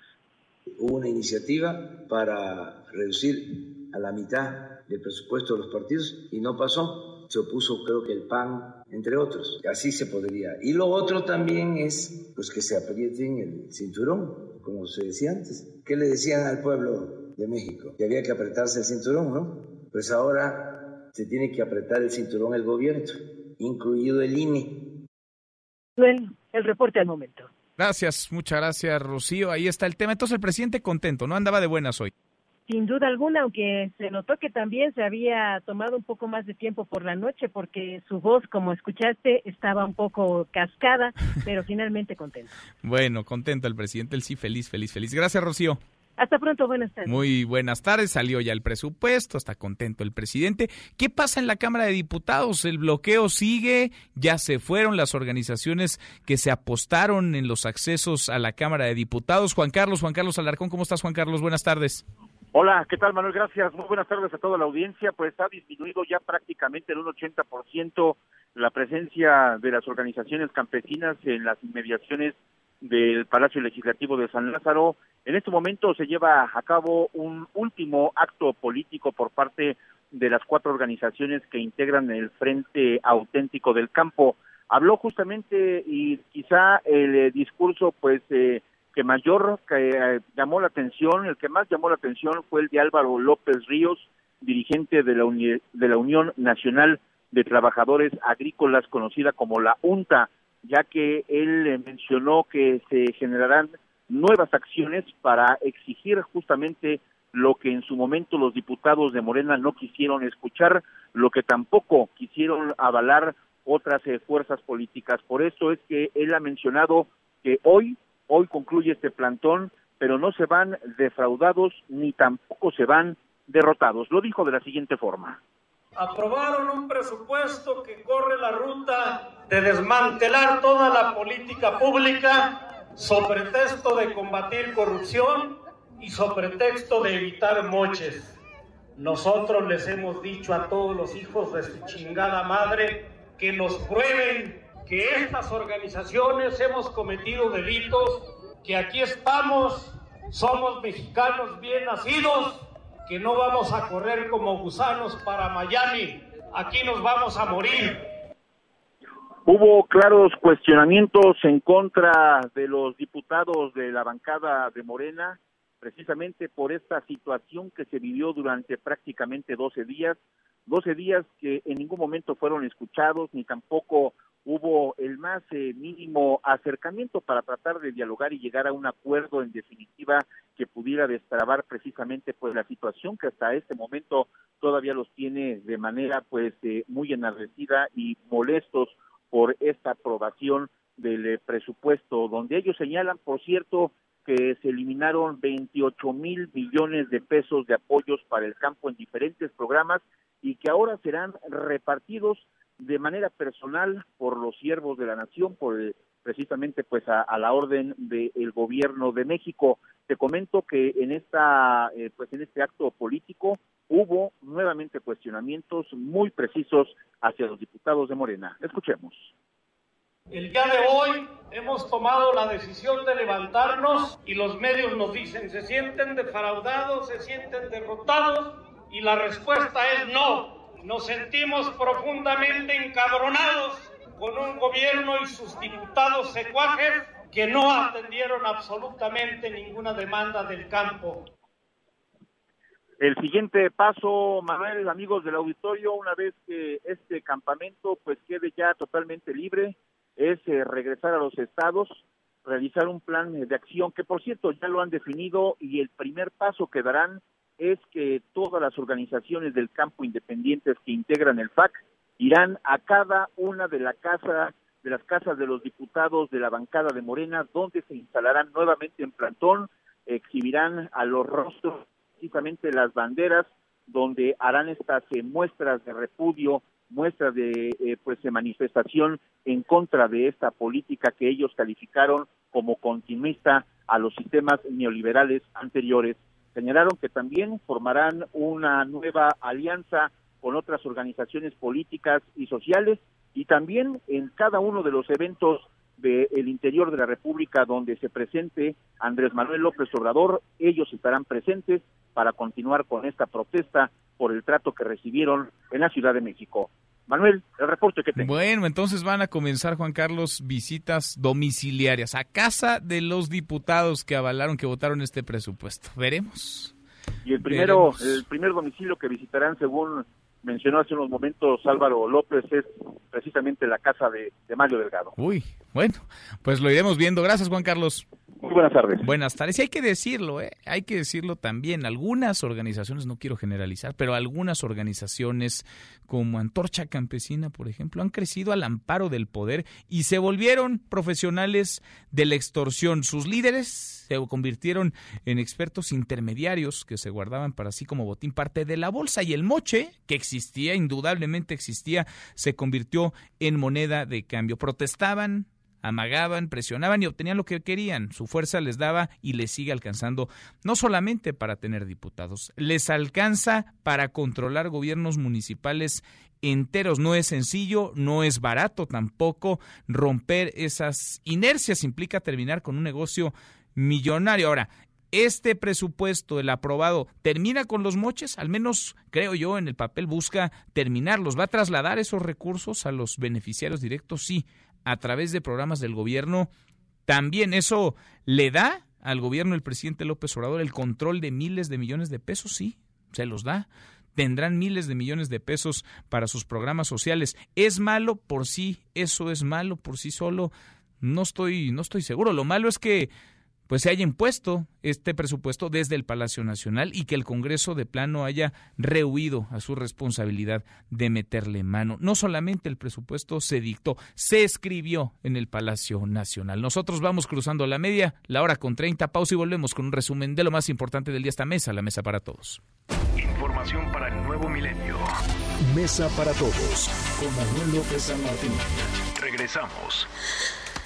Hubo 0.77 0.97
una 0.97 1.09
iniciativa 1.09 2.05
para 2.07 2.83
reducir 2.91 3.89
a 3.93 3.99
la 3.99 4.11
mitad 4.11 4.85
del 4.87 5.01
presupuesto 5.01 5.55
de 5.55 5.61
los 5.61 5.73
partidos 5.73 6.27
y 6.31 6.39
no 6.39 6.57
pasó. 6.57 7.27
Se 7.29 7.39
opuso 7.39 7.83
creo 7.83 8.03
que 8.03 8.13
el 8.13 8.23
PAN, 8.23 8.83
entre 8.89 9.15
otros. 9.15 9.61
Así 9.69 9.91
se 9.91 10.07
podría. 10.07 10.57
Y 10.61 10.73
lo 10.73 10.87
otro 10.87 11.25
también 11.25 11.77
es 11.77 12.31
pues 12.35 12.49
que 12.49 12.61
se 12.61 12.75
aprieten 12.75 13.37
el 13.37 13.71
cinturón, 13.71 14.59
como 14.61 14.87
se 14.87 15.05
decía 15.05 15.31
antes. 15.31 15.81
¿Qué 15.85 15.95
le 15.95 16.07
decían 16.07 16.47
al 16.47 16.61
pueblo 16.61 17.33
de 17.37 17.47
México? 17.47 17.93
Que 17.97 18.05
había 18.05 18.23
que 18.23 18.31
apretarse 18.31 18.79
el 18.79 18.85
cinturón, 18.85 19.33
¿no? 19.33 19.69
Pues 19.91 20.11
ahora 20.11 21.11
se 21.13 21.25
tiene 21.25 21.51
que 21.51 21.61
apretar 21.61 22.01
el 22.01 22.09
cinturón 22.09 22.55
el 22.55 22.63
gobierno, 22.63 23.05
incluido 23.59 24.21
el 24.21 24.37
INE. 24.37 25.05
Bueno, 25.95 26.33
el 26.53 26.63
reporte 26.63 26.99
al 26.99 27.05
momento. 27.05 27.43
Gracias, 27.79 28.29
muchas 28.33 28.59
gracias, 28.59 29.01
Rocío. 29.01 29.51
Ahí 29.51 29.69
está 29.69 29.85
el 29.85 29.95
tema. 29.95 30.11
Entonces 30.11 30.35
el 30.35 30.41
presidente 30.41 30.81
contento, 30.81 31.27
¿no? 31.27 31.37
Andaba 31.37 31.61
de 31.61 31.67
buenas 31.67 32.01
hoy. 32.01 32.11
Sin 32.67 32.85
duda 32.85 33.07
alguna, 33.07 33.43
aunque 33.43 33.91
se 33.97 34.11
notó 34.11 34.35
que 34.35 34.49
también 34.49 34.93
se 34.95 35.01
había 35.01 35.61
tomado 35.65 35.95
un 35.95 36.03
poco 36.03 36.27
más 36.27 36.45
de 36.45 36.53
tiempo 36.53 36.83
por 36.83 37.05
la 37.05 37.15
noche 37.15 37.47
porque 37.47 38.03
su 38.09 38.19
voz, 38.19 38.43
como 38.51 38.73
escuchaste, 38.73 39.43
estaba 39.49 39.85
un 39.85 39.93
poco 39.93 40.45
cascada, 40.51 41.13
pero 41.45 41.63
finalmente 41.63 42.17
contento. 42.17 42.51
Bueno, 42.83 43.23
contento 43.23 43.65
el 43.69 43.75
presidente, 43.75 44.17
él 44.17 44.23
sí 44.23 44.35
feliz, 44.35 44.69
feliz, 44.69 44.91
feliz. 44.91 45.13
Gracias, 45.13 45.41
Rocío. 45.41 45.79
Hasta 46.19 46.37
pronto, 46.37 46.67
buenas 46.67 46.91
tardes. 46.91 47.09
Muy 47.09 47.45
buenas 47.45 47.81
tardes, 47.81 48.11
salió 48.11 48.41
ya 48.41 48.51
el 48.51 48.61
presupuesto, 48.61 49.37
está 49.37 49.55
contento 49.55 50.03
el 50.03 50.11
presidente. 50.11 50.69
¿Qué 50.97 51.09
pasa 51.09 51.39
en 51.39 51.47
la 51.47 51.55
Cámara 51.55 51.85
de 51.85 51.93
Diputados? 51.93 52.65
El 52.65 52.77
bloqueo 52.77 53.29
sigue, 53.29 53.93
ya 54.15 54.37
se 54.37 54.59
fueron 54.59 54.97
las 54.97 55.15
organizaciones 55.15 55.97
que 56.25 56.35
se 56.35 56.51
apostaron 56.51 57.35
en 57.35 57.47
los 57.47 57.65
accesos 57.65 58.27
a 58.27 58.37
la 58.37 58.51
Cámara 58.51 58.83
de 58.83 58.95
Diputados. 58.95 59.53
Juan 59.53 59.69
Carlos, 59.69 60.01
Juan 60.01 60.11
Carlos 60.11 60.37
Alarcón, 60.37 60.69
¿cómo 60.69 60.83
estás, 60.83 61.01
Juan 61.01 61.13
Carlos? 61.13 61.39
Buenas 61.41 61.63
tardes. 61.63 62.05
Hola, 62.51 62.85
¿qué 62.89 62.97
tal 62.97 63.13
Manuel? 63.13 63.31
Gracias. 63.31 63.73
Muy 63.73 63.85
buenas 63.85 64.07
tardes 64.07 64.33
a 64.33 64.37
toda 64.39 64.57
la 64.57 64.65
audiencia. 64.65 65.13
Pues 65.13 65.39
ha 65.39 65.47
disminuido 65.47 66.03
ya 66.03 66.19
prácticamente 66.19 66.91
en 66.91 66.99
un 66.99 67.05
80% 67.05 68.17
la 68.55 68.71
presencia 68.71 69.57
de 69.61 69.71
las 69.71 69.87
organizaciones 69.87 70.51
campesinas 70.51 71.15
en 71.23 71.45
las 71.45 71.63
inmediaciones 71.63 72.33
del 72.81 73.25
Palacio 73.25 73.61
Legislativo 73.61 74.17
de 74.17 74.29
San 74.29 74.51
Lázaro. 74.51 74.95
En 75.25 75.35
este 75.35 75.51
momento 75.51 75.93
se 75.93 76.07
lleva 76.07 76.49
a 76.53 76.61
cabo 76.61 77.09
un 77.13 77.47
último 77.53 78.11
acto 78.15 78.53
político 78.53 79.11
por 79.11 79.31
parte 79.31 79.77
de 80.11 80.29
las 80.29 80.43
cuatro 80.45 80.71
organizaciones 80.71 81.45
que 81.51 81.59
integran 81.59 82.09
el 82.11 82.29
Frente 82.31 82.99
Auténtico 83.03 83.73
del 83.73 83.89
Campo. 83.89 84.37
Habló 84.69 84.97
justamente 84.97 85.83
y 85.85 86.17
quizá 86.31 86.77
el 86.85 87.15
eh, 87.15 87.31
discurso 87.31 87.93
pues 87.99 88.21
eh, 88.29 88.61
que 88.93 89.03
mayor 89.03 89.59
que 89.67 89.89
eh, 89.89 90.19
llamó 90.35 90.61
la 90.61 90.67
atención, 90.67 91.25
el 91.25 91.37
que 91.37 91.49
más 91.49 91.67
llamó 91.69 91.89
la 91.89 91.95
atención 91.95 92.43
fue 92.49 92.61
el 92.61 92.67
de 92.69 92.79
Álvaro 92.79 93.19
López 93.19 93.65
Ríos, 93.67 93.99
dirigente 94.41 95.03
de 95.03 95.15
la, 95.15 95.25
de 95.25 95.87
la 95.87 95.97
Unión 95.97 96.33
Nacional 96.37 96.99
de 97.31 97.43
Trabajadores 97.43 98.11
Agrícolas, 98.23 98.87
conocida 98.87 99.31
como 99.31 99.59
la 99.59 99.77
UNTA, 99.81 100.29
ya 100.63 100.83
que 100.83 101.25
él 101.27 101.67
eh, 101.67 101.77
mencionó 101.83 102.45
que 102.49 102.81
se 102.89 103.13
generarán 103.13 103.69
nuevas 104.07 104.53
acciones 104.53 105.05
para 105.21 105.57
exigir 105.61 106.21
justamente 106.21 106.99
lo 107.31 107.55
que 107.55 107.71
en 107.71 107.83
su 107.83 107.95
momento 107.95 108.37
los 108.37 108.53
diputados 108.53 109.13
de 109.13 109.21
Morena 109.21 109.57
no 109.57 109.73
quisieron 109.73 110.23
escuchar, 110.23 110.83
lo 111.13 111.29
que 111.29 111.43
tampoco 111.43 112.09
quisieron 112.15 112.73
avalar 112.77 113.35
otras 113.65 114.05
eh, 114.07 114.19
fuerzas 114.19 114.61
políticas. 114.61 115.21
Por 115.27 115.43
eso 115.43 115.71
es 115.71 115.79
que 115.87 116.09
él 116.15 116.33
ha 116.33 116.39
mencionado 116.39 117.07
que 117.43 117.59
hoy 117.63 117.97
Hoy 118.31 118.45
concluye 118.45 118.91
este 118.91 119.09
plantón, 119.09 119.71
pero 119.97 120.19
no 120.19 120.31
se 120.31 120.45
van 120.45 120.77
defraudados 120.99 121.73
ni 121.89 122.13
tampoco 122.13 122.71
se 122.71 122.85
van 122.85 123.17
derrotados. 123.47 124.07
Lo 124.11 124.21
dijo 124.21 124.45
de 124.45 124.51
la 124.51 124.59
siguiente 124.59 124.97
forma. 124.97 125.41
Aprobaron 125.95 126.69
un 126.69 126.87
presupuesto 126.87 127.83
que 127.83 128.03
corre 128.03 128.37
la 128.37 128.51
ruta 128.51 129.45
de 129.49 129.59
desmantelar 129.59 130.61
toda 130.61 130.89
la 130.89 131.15
política 131.15 131.77
pública 131.77 132.87
sobre 132.95 133.41
texto 133.51 133.95
de 133.95 134.13
combatir 134.13 134.73
corrupción 134.73 135.59
y 135.99 136.09
sobre 136.09 136.49
texto 136.49 137.01
de 137.01 137.15
evitar 137.15 137.63
moches. 137.63 138.37
Nosotros 138.97 139.67
les 139.67 139.87
hemos 139.87 140.21
dicho 140.21 140.53
a 140.53 140.69
todos 140.69 140.95
los 140.95 141.15
hijos 141.15 141.51
de 141.53 141.63
su 141.63 141.85
chingada 141.85 142.43
madre 142.43 143.05
que 143.37 143.51
nos 143.51 143.75
prueben 143.79 144.65
que 144.87 145.15
estas 145.15 145.51
organizaciones 145.51 146.59
hemos 146.59 146.89
cometido 146.91 147.49
delitos, 147.49 148.23
que 148.63 148.77
aquí 148.77 149.01
estamos, 149.01 149.93
somos 150.29 150.81
mexicanos 150.81 151.59
bien 151.59 151.85
nacidos, 151.85 152.68
que 153.09 153.19
no 153.19 153.35
vamos 153.35 153.73
a 153.73 153.89
correr 153.89 154.29
como 154.29 154.59
gusanos 154.59 155.15
para 155.25 155.49
Miami, 155.49 156.21
aquí 156.53 156.85
nos 156.85 157.01
vamos 157.01 157.35
a 157.37 157.45
morir. 157.45 157.97
Hubo 159.45 159.83
claros 159.87 160.31
cuestionamientos 160.39 161.37
en 161.41 161.59
contra 161.59 162.39
de 162.53 162.67
los 162.67 162.95
diputados 162.97 163.73
de 163.73 163.91
la 163.91 164.03
bancada 164.03 164.69
de 164.69 164.83
Morena, 164.83 165.39
precisamente 165.79 166.49
por 166.49 166.71
esta 166.71 167.01
situación 167.07 167.71
que 167.71 167.85
se 167.85 167.97
vivió 167.97 168.31
durante 168.31 168.77
prácticamente 168.77 169.55
12 169.55 169.85
días, 169.85 170.15
12 170.67 170.93
días 170.93 171.25
que 171.39 171.63
en 171.65 171.79
ningún 171.79 171.97
momento 171.97 172.35
fueron 172.35 172.63
escuchados 172.63 173.31
ni 173.33 173.43
tampoco 173.43 174.13
hubo 174.51 174.95
el 174.97 175.19
más 175.19 175.43
eh, 175.51 175.75
mínimo 175.75 176.39
acercamiento 176.41 177.21
para 177.21 177.43
tratar 177.43 177.79
de 177.79 177.91
dialogar 177.91 178.33
y 178.33 178.39
llegar 178.39 178.65
a 178.65 178.73
un 178.73 178.87
acuerdo 178.87 179.43
en 179.43 179.51
definitiva 179.51 180.25
que 180.55 180.65
pudiera 180.65 181.05
destrabar 181.05 181.65
precisamente 181.65 182.33
pues 182.33 182.55
la 182.55 182.63
situación 182.63 183.15
que 183.15 183.27
hasta 183.27 183.53
este 183.53 183.75
momento 183.75 184.27
todavía 184.59 184.95
los 184.95 185.07
tiene 185.11 185.59
de 185.59 185.77
manera 185.77 186.23
pues 186.27 186.55
eh, 186.63 186.83
muy 186.87 187.13
enardecida 187.13 187.89
y 187.93 188.17
molestos 188.31 188.89
por 189.29 189.55
esta 189.59 189.91
aprobación 189.91 190.71
del 190.97 191.27
eh, 191.27 191.37
presupuesto 191.45 192.27
donde 192.27 192.57
ellos 192.57 192.75
señalan 192.75 193.19
por 193.19 193.39
cierto 193.41 193.91
que 194.25 194.57
se 194.63 194.69
eliminaron 194.69 195.39
28 195.39 196.11
mil 196.13 196.49
millones 196.55 197.07
de 197.11 197.21
pesos 197.21 197.67
de 197.67 197.75
apoyos 197.75 198.19
para 198.27 198.47
el 198.47 198.55
campo 198.55 198.89
en 198.89 198.95
diferentes 198.95 199.51
programas 199.51 200.01
y 200.41 200.55
que 200.55 200.71
ahora 200.71 200.97
serán 201.03 201.35
repartidos 201.49 202.39
de 202.79 202.97
manera 202.97 203.29
personal 203.29 204.05
por 204.17 204.37
los 204.37 204.57
siervos 204.57 204.97
de 204.97 205.05
la 205.05 205.15
nación, 205.15 205.55
por 205.55 205.79
eh, 205.79 205.95
precisamente 206.23 206.83
pues 206.83 207.03
a, 207.07 207.37
la 207.37 207.53
orden 207.53 207.93
del 207.97 208.51
gobierno 208.51 209.11
de 209.11 209.25
México. 209.25 209.79
Te 210.07 210.15
comento 210.15 210.63
que 210.63 210.95
en 210.97 211.11
esta 211.11 211.91
eh, 211.95 212.09
pues 212.15 212.31
en 212.33 212.41
este 212.41 212.61
acto 212.61 212.91
político 212.91 213.59
hubo 213.87 214.33
nuevamente 214.41 214.99
cuestionamientos 214.99 215.87
muy 215.93 216.29
precisos 216.29 216.87
hacia 217.21 217.47
los 217.47 217.59
diputados 217.59 218.09
de 218.09 218.15
Morena. 218.15 218.57
Escuchemos. 218.61 219.13
El 220.31 220.51
día 220.51 220.65
de 220.65 220.87
hoy 220.87 221.27
hemos 221.51 221.89
tomado 221.89 222.33
la 222.33 222.47
decisión 222.47 223.03
de 223.05 223.15
levantarnos 223.15 224.19
y 224.27 224.35
los 224.35 224.59
medios 224.59 224.95
nos 224.95 225.11
dicen, 225.11 225.49
se 225.49 225.63
sienten 225.63 226.15
defraudados, 226.15 227.07
se 227.07 227.19
sienten 227.19 227.69
derrotados 227.71 228.53
Y 228.91 229.01
la 229.01 229.15
respuesta 229.15 229.79
es 229.93 230.13
no. 230.13 230.58
Nos 230.83 231.05
sentimos 231.05 231.69
profundamente 231.71 232.75
encabronados 232.75 233.77
con 234.17 234.37
un 234.37 234.57
gobierno 234.59 235.21
y 235.21 235.25
sus 235.25 235.59
diputados 235.59 236.31
secuajes 236.31 237.03
que 237.31 237.47
no 237.47 237.71
atendieron 237.71 238.45
absolutamente 238.45 239.49
ninguna 239.51 239.93
demanda 239.93 240.43
del 240.43 240.67
campo. 240.67 241.25
El 242.99 243.15
siguiente 243.15 243.71
paso, 243.71 244.41
Manuel, 244.41 244.89
amigos 244.89 245.23
del 245.23 245.35
auditorio, 245.35 245.93
una 245.93 246.15
vez 246.15 246.33
que 246.45 246.81
este 246.83 247.21
campamento 247.21 247.97
pues 248.03 248.17
quede 248.27 248.51
ya 248.57 248.73
totalmente 248.73 249.33
libre, 249.33 249.77
es 250.15 250.39
eh, 250.47 250.63
regresar 250.65 251.13
a 251.13 251.17
los 251.17 251.37
estados, 251.37 251.87
realizar 252.43 252.87
un 252.87 252.99
plan 252.99 253.47
de 253.47 253.55
acción 253.55 253.91
que 253.93 254.03
por 254.03 254.21
cierto 254.21 254.51
ya 254.51 254.67
lo 254.67 254.81
han 254.81 254.89
definido 254.89 255.55
y 255.59 255.79
el 255.79 255.89
primer 255.89 256.31
paso 256.31 256.67
que 256.67 256.81
darán 256.81 257.21
es 257.59 257.79
que 257.91 258.21
todas 258.33 258.61
las 258.61 258.77
organizaciones 258.79 259.53
del 259.53 259.69
campo 259.69 260.03
independientes 260.03 260.77
que 260.85 260.91
integran 260.91 261.39
el 261.39 261.49
FAC 261.49 261.71
irán 262.17 262.57
a 262.63 262.79
cada 262.79 263.29
una 263.37 263.67
de 263.67 263.79
la 263.79 263.93
casa 263.93 264.53
de 264.83 264.89
las 264.89 265.03
casas 265.03 265.37
de 265.37 265.45
los 265.45 265.61
diputados 265.61 266.29
de 266.29 266.39
la 266.39 266.49
bancada 266.49 266.89
de 266.93 267.01
Morena 267.01 267.45
donde 267.53 267.81
se 267.83 267.95
instalarán 267.95 268.51
nuevamente 268.53 269.03
en 269.03 269.11
plantón, 269.11 269.69
exhibirán 270.05 270.89
a 270.93 271.05
los 271.05 271.25
rostros 271.25 271.85
precisamente 272.13 272.71
las 272.71 272.93
banderas 272.93 273.45
donde 273.87 274.35
harán 274.39 274.69
estas 274.69 275.03
eh, 275.11 275.23
muestras 275.23 275.83
de 275.83 275.93
repudio, 275.93 276.61
muestras 276.89 277.33
de 277.35 277.75
eh, 277.79 277.97
pues 278.03 278.21
de 278.21 278.31
manifestación 278.31 279.19
en 279.45 279.63
contra 279.63 280.07
de 280.07 280.27
esta 280.27 280.51
política 280.51 281.11
que 281.11 281.29
ellos 281.29 281.51
calificaron 281.55 282.27
como 282.51 282.75
continuista 282.75 283.65
a 283.87 283.99
los 283.99 284.13
sistemas 284.15 284.59
neoliberales 284.69 285.41
anteriores. 285.53 286.15
Señalaron 286.53 286.97
que 286.99 287.09
también 287.09 287.59
formarán 287.65 288.25
una 288.33 288.85
nueva 288.85 289.35
alianza 289.41 290.11
con 290.41 290.55
otras 290.55 290.85
organizaciones 290.85 291.53
políticas 291.55 292.23
y 292.35 292.47
sociales 292.47 292.99
y 293.33 293.45
también 293.45 294.01
en 294.07 294.31
cada 294.35 294.59
uno 294.59 294.83
de 294.83 294.91
los 294.91 295.09
eventos 295.09 295.61
del 295.97 296.47
interior 296.47 296.91
de 296.91 296.97
la 296.97 297.05
República 297.05 297.65
donde 297.65 297.97
se 297.97 298.09
presente 298.09 298.75
Andrés 298.99 299.33
Manuel 299.33 299.61
López 299.61 299.89
Obrador, 299.93 300.41
ellos 300.57 300.91
estarán 300.93 301.25
presentes 301.25 301.81
para 302.13 302.31
continuar 302.31 302.85
con 302.85 303.05
esta 303.05 303.25
protesta 303.25 303.91
por 304.17 304.31
el 304.31 304.43
trato 304.43 304.73
que 304.73 304.85
recibieron 304.85 305.49
en 305.71 305.81
la 305.81 305.89
Ciudad 305.89 306.13
de 306.13 306.21
México. 306.21 306.69
Manuel, 307.09 307.41
el 307.57 307.67
reporte 307.67 308.03
que 308.03 308.13
tengo. 308.13 308.31
Bueno, 308.33 308.67
entonces 308.67 309.03
van 309.03 309.21
a 309.21 309.27
comenzar, 309.27 309.75
Juan 309.75 309.93
Carlos, 309.93 310.43
visitas 310.45 311.15
domiciliarias 311.19 312.13
a 312.13 312.23
casa 312.23 312.79
de 312.79 313.01
los 313.01 313.29
diputados 313.29 314.05
que 314.05 314.15
avalaron, 314.15 314.57
que 314.57 314.67
votaron 314.67 315.01
este 315.01 315.23
presupuesto. 315.23 315.89
Veremos. 315.97 316.75
Y 317.25 317.33
el 317.33 317.41
primero, 317.41 317.91
el 317.99 318.23
primer 318.25 318.53
domicilio 318.53 318.95
que 318.95 319.07
visitarán, 319.07 319.57
según 319.57 320.05
mencionó 320.43 320.79
hace 320.79 320.93
unos 320.93 321.09
momentos 321.09 321.59
Álvaro 321.65 322.07
López, 322.07 322.45
es 322.51 322.65
precisamente 323.09 323.65
la 323.65 323.79
casa 323.79 324.11
de, 324.11 324.31
de 324.47 324.55
Mario 324.55 324.77
Delgado. 324.77 325.11
Uy, 325.17 325.43
bueno, 325.73 325.95
pues 326.41 326.59
lo 326.59 326.71
iremos 326.71 326.97
viendo. 326.97 327.21
Gracias, 327.21 327.49
Juan 327.49 327.63
Carlos. 327.63 328.07
Muy 328.41 328.53
buenas 328.53 328.71
tardes. 328.71 329.05
Buenas 329.05 329.35
tardes. 329.35 329.59
Y 329.59 329.63
hay 329.63 329.67
que 329.67 329.81
decirlo, 329.81 330.41
¿eh? 330.41 330.51
hay 330.65 330.83
que 330.83 330.95
decirlo 330.95 331.35
también. 331.35 331.85
Algunas 331.85 332.43
organizaciones, 332.43 333.05
no 333.05 333.17
quiero 333.17 333.35
generalizar, 333.35 333.95
pero 333.95 334.13
algunas 334.13 334.63
organizaciones 334.63 335.65
como 336.05 336.39
Antorcha 336.39 336.85
Campesina, 336.85 337.49
por 337.49 337.67
ejemplo, 337.67 338.01
han 338.01 338.09
crecido 338.09 338.53
al 338.53 338.63
amparo 338.63 339.09
del 339.09 339.27
poder 339.27 339.65
y 339.89 340.03
se 340.03 340.19
volvieron 340.19 340.79
profesionales 340.79 341.83
de 342.11 342.25
la 342.25 342.35
extorsión. 342.35 343.03
Sus 343.03 343.27
líderes 343.27 344.05
se 344.07 344.15
convirtieron 344.27 344.93
en 345.25 345.37
expertos 345.37 345.91
intermediarios 345.91 346.85
que 346.85 346.97
se 346.97 347.09
guardaban 347.09 347.51
para 347.51 347.73
sí 347.73 347.83
como 347.83 348.05
botín 348.05 348.31
parte 348.31 348.63
de 348.63 348.77
la 348.77 348.87
bolsa 348.87 349.21
y 349.21 349.33
el 349.33 349.43
moche, 349.43 349.91
que 350.07 350.15
existía, 350.15 350.75
indudablemente 350.75 351.53
existía, 351.53 352.07
se 352.35 352.55
convirtió 352.55 353.13
en 353.41 353.59
moneda 353.59 354.05
de 354.05 354.23
cambio. 354.23 354.57
Protestaban, 354.57 355.45
amagaban, 355.81 356.49
presionaban 356.49 357.01
y 357.03 357.05
obtenían 357.05 357.37
lo 357.37 357.45
que 357.45 357.61
querían. 357.61 358.11
Su 358.11 358.27
fuerza 358.27 358.61
les 358.61 358.77
daba 358.77 359.09
y 359.21 359.33
les 359.33 359.51
sigue 359.51 359.71
alcanzando 359.71 360.29
no 360.63 360.75
solamente 360.75 361.33
para 361.33 361.55
tener 361.55 361.85
diputados, 361.85 362.53
les 362.55 362.89
alcanza 362.89 363.73
para 363.83 364.09
controlar 364.09 364.69
gobiernos 364.69 365.17
municipales 365.17 366.03
enteros. 366.41 366.99
No 366.99 367.15
es 367.15 367.27
sencillo, 367.27 367.91
no 367.95 368.23
es 368.23 368.39
barato 368.39 368.85
tampoco. 368.85 369.59
Romper 369.87 370.51
esas 370.55 371.21
inercias 371.23 371.83
implica 371.83 372.19
terminar 372.19 372.61
con 372.61 372.77
un 372.77 372.83
negocio 372.83 373.33
millonario. 373.75 374.47
Ahora, 374.47 374.69
este 375.11 375.55
presupuesto, 375.55 376.39
el 376.39 376.49
aprobado, 376.49 377.07
termina 377.21 377.65
con 377.65 377.81
los 377.81 377.95
moches, 377.95 378.37
al 378.37 378.49
menos 378.49 378.95
creo 379.09 379.33
yo 379.33 379.57
en 379.57 379.67
el 379.67 379.75
papel 379.75 380.05
busca 380.05 380.51
terminarlos, 380.73 381.37
va 381.37 381.45
a 381.45 381.47
trasladar 381.47 381.97
esos 381.97 382.21
recursos 382.21 382.85
a 382.85 382.91
los 382.91 383.17
beneficiarios 383.17 383.81
directos, 383.81 384.23
sí, 384.23 384.45
a 384.89 384.97
través 384.97 385.31
de 385.31 385.39
programas 385.39 385.79
del 385.79 385.93
gobierno, 385.93 386.49
también 387.05 387.53
eso 387.53 387.95
le 388.25 388.49
da 388.49 388.87
al 389.01 389.21
gobierno 389.21 389.51
del 389.51 389.61
presidente 389.61 390.03
López 390.03 390.35
Obrador 390.35 390.61
el 390.61 390.71
control 390.71 391.21
de 391.21 391.29
miles 391.29 391.69
de 391.69 391.77
millones 391.77 392.09
de 392.09 392.19
pesos, 392.19 392.53
sí, 392.53 392.79
se 393.11 393.27
los 393.27 393.43
da. 393.43 393.69
Tendrán 394.15 394.57
miles 394.57 394.87
de 394.87 394.95
millones 394.95 395.29
de 395.29 395.39
pesos 395.39 395.85
para 396.09 396.27
sus 396.27 396.43
programas 396.43 396.87
sociales. 396.87 397.37
¿Es 397.55 397.79
malo 397.79 398.15
por 398.15 398.47
sí? 398.47 398.79
¿Eso 398.95 399.29
es 399.29 399.43
malo 399.43 399.77
por 399.77 399.99
sí 399.99 400.09
solo? 400.09 400.51
No 400.99 401.21
estoy, 401.21 401.71
no 401.71 401.83
estoy 401.83 402.01
seguro. 402.01 402.33
Lo 402.33 402.43
malo 402.43 402.67
es 402.67 402.79
que 402.79 403.11
pues 403.69 403.83
se 403.83 403.91
haya 403.91 404.01
impuesto 404.01 404.65
este 404.81 405.13
presupuesto 405.13 405.69
desde 405.69 405.93
el 405.93 406.03
Palacio 406.03 406.43
Nacional 406.43 406.89
y 406.91 407.05
que 407.05 407.13
el 407.13 407.23
Congreso 407.23 407.75
de 407.75 407.85
plano 407.85 408.25
haya 408.25 408.51
rehuido 408.79 409.45
a 409.51 409.59
su 409.59 409.75
responsabilidad 409.75 410.65
de 410.89 411.11
meterle 411.11 411.61
mano. 411.61 411.95
No 411.99 412.15
solamente 412.15 412.67
el 412.67 412.77
presupuesto 412.77 413.39
se 413.39 413.61
dictó, 413.61 413.95
se 414.15 414.43
escribió 414.43 415.13
en 415.21 415.37
el 415.37 415.47
Palacio 415.47 416.03
Nacional. 416.07 416.63
Nosotros 416.63 416.99
vamos 416.99 417.27
cruzando 417.27 417.67
la 417.67 417.77
media, 417.77 418.15
la 418.25 418.41
hora 418.41 418.55
con 418.55 418.75
30, 418.75 419.09
pausa 419.09 419.35
y 419.35 419.37
volvemos 419.37 419.75
con 419.75 419.85
un 419.85 419.91
resumen 419.91 420.33
de 420.33 420.45
lo 420.45 420.49
más 420.49 420.67
importante 420.69 421.11
del 421.11 421.21
día 421.21 421.29
esta 421.29 421.45
mesa, 421.45 421.71
la 421.71 421.83
mesa 421.83 422.01
para 422.01 422.21
todos. 422.21 422.63
Información 423.15 423.91
para 423.91 424.07
el 424.07 424.23
nuevo 424.23 424.49
milenio. 424.49 424.97
Mesa 425.75 426.09
para 426.17 426.33
todos 426.33 426.89
con 427.19 427.35
Manuel 427.35 427.75
López 427.75 428.01
San 428.01 428.19
Martín. 428.23 428.51
Regresamos. 429.21 430.07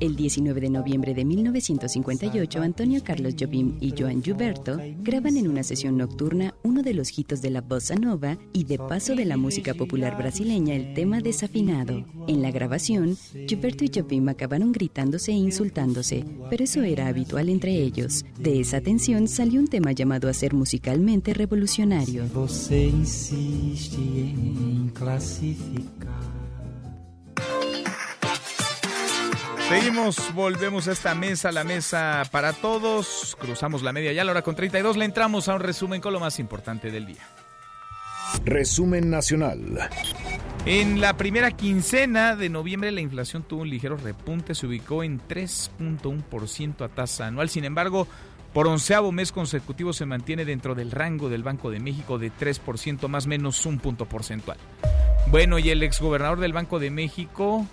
El 0.00 0.16
19 0.16 0.60
de 0.60 0.68
noviembre 0.68 1.14
de 1.14 1.24
1958, 1.24 2.60
Antonio 2.60 3.02
Carlos 3.04 3.34
Jobim 3.38 3.76
y 3.80 3.94
Joan 3.96 4.22
Gilberto 4.22 4.78
graban 4.98 5.36
en 5.36 5.48
una 5.48 5.62
sesión 5.62 5.96
nocturna 5.96 6.54
uno 6.62 6.82
de 6.82 6.92
los 6.92 7.16
hitos 7.18 7.40
de 7.40 7.50
la 7.50 7.60
bossa 7.60 7.94
nova 7.94 8.36
y 8.52 8.64
de 8.64 8.78
paso 8.78 9.14
de 9.14 9.24
la 9.24 9.36
música 9.36 9.74
popular 9.74 10.18
brasileña, 10.18 10.74
el 10.74 10.92
tema 10.94 11.20
desafinado. 11.20 12.04
En 12.26 12.42
la 12.42 12.50
grabación, 12.50 13.16
Gilberto 13.46 13.84
y 13.84 13.90
Jobim 13.94 14.28
acabaron 14.28 14.72
gritándose 14.72 15.32
e 15.32 15.36
insultándose, 15.36 16.24
pero 16.50 16.64
eso 16.64 16.82
era 16.82 17.06
habitual 17.06 17.48
entre 17.48 17.72
ellos. 17.76 18.24
De 18.38 18.60
esa 18.60 18.80
tensión 18.80 19.28
salió 19.28 19.60
un 19.60 19.68
tema 19.68 19.92
llamado 19.92 20.28
a 20.28 20.34
ser 20.34 20.52
musicalmente 20.52 21.32
revolucionario. 21.32 22.24
Seguimos, 29.68 30.34
volvemos 30.34 30.86
a 30.86 30.92
esta 30.92 31.14
mesa, 31.14 31.50
la 31.50 31.64
mesa 31.64 32.24
para 32.30 32.52
todos. 32.52 33.36
Cruzamos 33.40 33.82
la 33.82 33.92
media 33.92 34.12
ya 34.12 34.20
a 34.20 34.24
la 34.24 34.32
hora 34.32 34.42
con 34.42 34.54
32. 34.54 34.98
Le 34.98 35.06
entramos 35.06 35.48
a 35.48 35.54
un 35.54 35.60
resumen 35.60 36.00
con 36.00 36.12
lo 36.12 36.20
más 36.20 36.38
importante 36.38 36.90
del 36.90 37.06
día. 37.06 37.26
Resumen 38.44 39.08
nacional. 39.08 39.88
En 40.66 41.00
la 41.00 41.16
primera 41.16 41.50
quincena 41.50 42.36
de 42.36 42.48
noviembre 42.48 42.92
la 42.92 43.00
inflación 43.00 43.42
tuvo 43.42 43.62
un 43.62 43.70
ligero 43.70 43.96
repunte, 43.96 44.54
se 44.54 44.66
ubicó 44.66 45.02
en 45.02 45.20
3.1% 45.20 46.84
a 46.84 46.88
tasa 46.88 47.26
anual. 47.26 47.48
Sin 47.48 47.64
embargo, 47.64 48.06
por 48.52 48.66
onceavo 48.66 49.12
mes 49.12 49.32
consecutivo 49.32 49.92
se 49.92 50.06
mantiene 50.06 50.44
dentro 50.44 50.74
del 50.74 50.90
rango 50.90 51.28
del 51.28 51.42
Banco 51.42 51.70
de 51.70 51.80
México 51.80 52.18
de 52.18 52.30
3%, 52.30 53.08
más 53.08 53.26
menos 53.26 53.64
un 53.66 53.78
punto 53.78 54.06
porcentual. 54.06 54.58
Bueno, 55.28 55.58
y 55.58 55.70
el 55.70 55.82
exgobernador 55.82 56.40
del 56.40 56.52
Banco 56.52 56.78
de 56.78 56.90
México 56.90 57.66